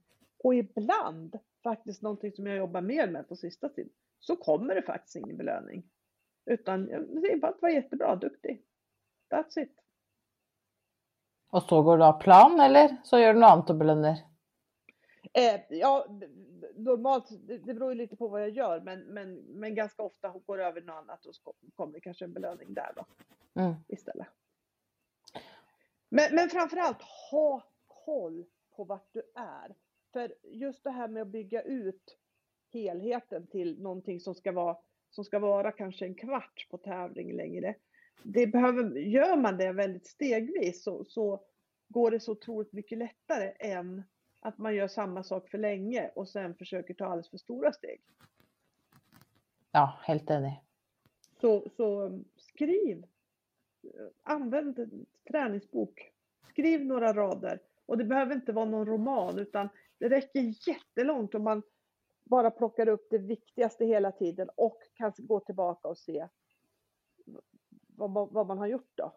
Och 0.44 0.56
ibland, 0.56 1.40
faktiskt 1.64 2.02
någonting 2.02 2.32
som 2.32 2.48
jag 2.48 2.58
jobbar 2.58 2.82
mer 2.82 3.08
med 3.08 3.28
på 3.28 3.36
sista 3.36 3.70
tiden, 3.70 3.94
så 4.20 4.36
kommer 4.36 4.76
det 4.76 4.82
faktiskt 4.82 5.16
ingen 5.16 5.38
belöning. 5.38 5.84
Utan 6.46 6.90
att 7.44 7.62
vara 7.62 7.72
jättebra, 7.72 8.16
duktig. 8.16 8.64
That's 9.30 9.60
it. 9.60 9.76
Och 11.50 11.64
så 11.64 11.82
går 11.82 11.98
du 11.98 12.04
av 12.04 12.22
plan 12.22 12.60
eller 12.60 12.98
så 13.04 13.20
gör 13.20 13.34
du 13.34 13.40
något 13.40 13.50
annat 13.50 13.70
och 13.70 13.76
belönar? 13.76 14.18
Eh, 15.34 15.62
ja, 15.70 16.08
normalt, 16.76 17.30
det, 17.48 17.58
det 17.58 17.74
beror 17.74 17.92
ju 17.92 17.98
lite 17.98 18.16
på 18.16 18.28
vad 18.28 18.42
jag 18.42 18.50
gör, 18.50 18.82
men, 18.82 19.00
men, 19.00 19.36
men 19.36 19.76
ganska 19.76 20.04
ofta 20.04 20.30
går 20.46 20.58
det 20.58 20.66
över 20.66 20.82
något 20.82 20.96
annat 20.96 21.26
och 21.26 21.36
så 21.36 21.54
kommer 21.76 21.94
det 21.94 22.02
kanske 22.02 22.26
en 22.26 22.34
belöning 22.34 22.74
där 22.74 22.94
då 22.96 23.06
mm. 23.62 23.74
istället. 23.88 24.28
Men, 26.10 26.36
men 26.36 26.50
framförallt 26.50 27.02
ha 27.32 27.64
koll 27.88 28.46
på 28.76 28.84
vart 28.84 29.08
du 29.12 29.22
är. 29.36 29.76
För 30.14 30.36
just 30.44 30.84
det 30.84 30.92
här 30.92 31.08
med 31.08 31.22
att 31.22 31.28
bygga 31.28 31.62
ut 31.62 32.18
helheten 32.74 33.48
till 33.48 33.82
någonting 33.82 34.20
som 34.20 34.36
ska 34.36 34.52
vara, 34.52 34.78
som 35.10 35.26
ska 35.26 35.40
vara 35.40 35.72
kanske 35.72 36.06
en 36.06 36.16
kvart 36.16 36.68
på 36.70 36.78
tävling 36.78 37.34
längre. 37.34 37.76
Det 38.24 38.48
behöver, 38.48 39.00
gör 39.00 39.38
man 39.38 39.58
det 39.58 39.72
väldigt 39.72 40.08
stegvis 40.08 40.84
så, 40.84 41.06
så 41.06 41.46
går 41.88 42.12
det 42.12 42.20
så 42.20 42.32
otroligt 42.32 42.74
mycket 42.74 42.98
lättare 42.98 43.54
än 43.60 44.04
att 44.44 44.58
man 44.58 44.76
gör 44.76 44.88
samma 44.88 45.24
sak 45.24 45.50
för 45.50 45.58
länge 45.58 46.12
och 46.16 46.30
sen 46.30 46.56
försöker 46.56 46.94
ta 46.94 47.06
alldeles 47.06 47.30
för 47.30 47.38
stora 47.38 47.74
steg. 47.74 48.02
Ja, 49.72 50.00
helt 50.04 50.30
enig. 50.30 50.64
Så, 51.42 51.70
så 51.70 52.20
skriv. 52.36 53.06
Använd 54.24 55.06
träningsbok. 55.32 56.12
Skriv 56.50 56.86
några 56.86 57.14
rader. 57.14 57.60
Och 57.86 57.98
det 57.98 58.04
behöver 58.04 58.36
inte 58.36 58.52
vara 58.52 58.66
någon 58.66 58.86
roman 58.86 59.40
utan 59.40 59.70
det 59.98 60.10
räcker 60.10 60.70
jättelångt 60.70 61.36
om 61.36 61.44
man 61.44 61.64
bara 62.24 62.52
plockar 62.52 62.88
upp 62.88 63.08
det 63.10 63.18
viktigaste 63.18 63.86
hela 63.86 64.12
tiden 64.12 64.50
och 64.56 64.78
kan 64.94 65.14
gå 65.18 65.40
tillbaka 65.40 65.88
och 65.88 65.98
se 65.98 66.28
vad, 67.88 68.34
vad 68.34 68.48
man 68.48 68.58
har 68.58 68.68
gjort 68.68 68.92
då. 68.96 69.14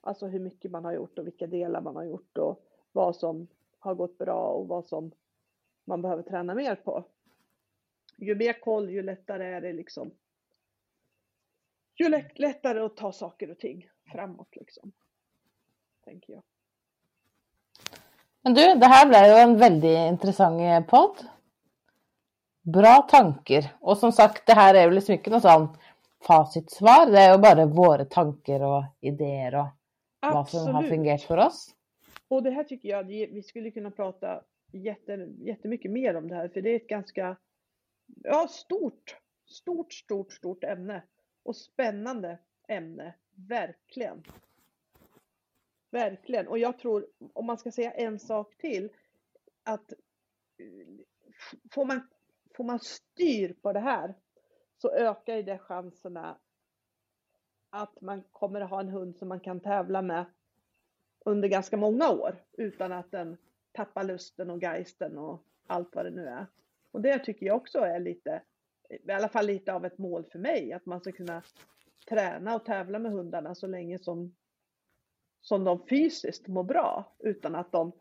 Alltså 0.00 0.26
hur 0.26 0.40
mycket 0.40 0.70
man 0.70 0.84
har 0.84 0.92
gjort 0.92 1.18
och 1.18 1.26
vilka 1.26 1.46
delar 1.46 1.80
man 1.80 1.96
har 1.96 2.04
gjort 2.04 2.38
och 2.38 2.66
vad 2.92 3.16
som 3.16 3.48
har 3.80 3.94
gått 3.94 4.18
bra 4.18 4.48
och 4.48 4.68
vad 4.68 4.86
som 4.86 5.12
man 5.84 6.02
behöver 6.02 6.22
träna 6.22 6.54
mer 6.54 6.74
på. 6.74 7.04
Ju 8.16 8.34
mer 8.34 8.60
koll, 8.60 8.90
ju 8.90 9.02
lättare 9.02 9.44
är 9.44 9.60
det 9.60 9.72
liksom. 9.72 10.10
Ju 11.94 12.08
lättare 12.34 12.80
att 12.80 12.96
ta 12.96 13.12
saker 13.12 13.50
och 13.50 13.58
ting 13.58 13.88
framåt 14.12 14.56
liksom. 14.56 14.92
Tänker 16.04 16.32
jag. 16.32 16.42
Men 18.42 18.54
du, 18.54 18.74
det 18.74 18.86
här 18.86 19.08
blev 19.08 19.24
ju 19.24 19.32
en 19.32 19.58
väldigt 19.58 19.98
intressant 19.98 20.88
podd. 20.88 21.16
Bra 22.62 23.06
tankar. 23.10 23.76
Och 23.80 23.98
som 23.98 24.12
sagt, 24.12 24.46
det 24.46 24.54
här 24.54 24.74
är 24.74 24.84
ju 24.84 24.90
liksom 24.90 25.12
inte 25.12 25.30
något 25.30 25.42
sånt 25.42 25.78
facitsvar. 26.26 27.10
Det 27.10 27.18
är 27.18 27.32
ju 27.32 27.38
bara 27.38 27.66
våra 27.66 28.04
tankar 28.04 28.60
och 28.60 28.84
idéer 29.00 29.54
och 29.54 29.66
Absolut. 30.20 30.34
vad 30.34 30.48
som 30.48 30.74
har 30.74 30.82
fungerat 30.82 31.22
för 31.22 31.36
oss. 31.36 31.74
Och 32.30 32.42
det 32.42 32.50
här 32.50 32.64
tycker 32.64 32.88
jag, 32.88 33.04
vi 33.04 33.42
skulle 33.42 33.70
kunna 33.70 33.90
prata 33.90 34.44
jätte, 34.72 35.12
jättemycket 35.38 35.90
mer 35.90 36.16
om 36.16 36.28
det 36.28 36.34
här, 36.34 36.48
för 36.48 36.62
det 36.62 36.70
är 36.70 36.76
ett 36.76 36.88
ganska 36.88 37.36
ja, 38.06 38.48
stort, 38.48 39.16
stort, 39.44 39.92
stort, 39.92 40.32
stort 40.32 40.64
ämne. 40.64 41.02
Och 41.42 41.56
spännande 41.56 42.38
ämne, 42.68 43.14
verkligen. 43.48 44.24
Verkligen. 45.90 46.48
Och 46.48 46.58
jag 46.58 46.78
tror, 46.78 47.06
om 47.32 47.46
man 47.46 47.58
ska 47.58 47.72
säga 47.72 47.92
en 47.92 48.18
sak 48.18 48.56
till, 48.56 48.92
att 49.62 49.92
eh, 49.92 50.86
får 51.72 51.84
man, 51.84 52.08
får 52.56 52.64
man 52.64 52.80
styr 52.80 53.52
på 53.52 53.72
det 53.72 53.80
här 53.80 54.14
så 54.78 54.90
ökar 54.90 55.36
ju 55.36 55.42
det 55.42 55.58
chanserna 55.58 56.38
att 57.70 58.00
man 58.00 58.22
kommer 58.22 58.60
att 58.60 58.70
ha 58.70 58.80
en 58.80 58.88
hund 58.88 59.16
som 59.16 59.28
man 59.28 59.40
kan 59.40 59.60
tävla 59.60 60.02
med 60.02 60.26
under 61.24 61.48
ganska 61.48 61.76
många 61.76 62.10
år 62.10 62.36
utan 62.52 62.92
att 62.92 63.10
den 63.10 63.36
tappar 63.72 64.04
lusten 64.04 64.50
och 64.50 64.62
geisten 64.62 65.18
och 65.18 65.42
allt 65.66 65.96
vad 65.96 66.04
det 66.04 66.10
nu 66.10 66.26
är. 66.26 66.46
Och 66.90 67.00
det 67.00 67.18
tycker 67.18 67.46
jag 67.46 67.56
också 67.56 67.78
är 67.78 68.00
lite, 68.00 68.42
i 69.08 69.12
alla 69.12 69.28
fall 69.28 69.46
lite 69.46 69.72
av 69.72 69.84
ett 69.84 69.98
mål 69.98 70.24
för 70.32 70.38
mig, 70.38 70.72
att 70.72 70.86
man 70.86 71.00
ska 71.00 71.12
kunna 71.12 71.42
träna 72.08 72.54
och 72.54 72.64
tävla 72.64 72.98
med 72.98 73.12
hundarna 73.12 73.54
så 73.54 73.66
länge 73.66 73.98
som, 73.98 74.34
som 75.40 75.64
de 75.64 75.86
fysiskt 75.86 76.46
mår 76.46 76.64
bra 76.64 77.16
utan 77.18 77.54
att 77.54 77.72
de 77.72 77.92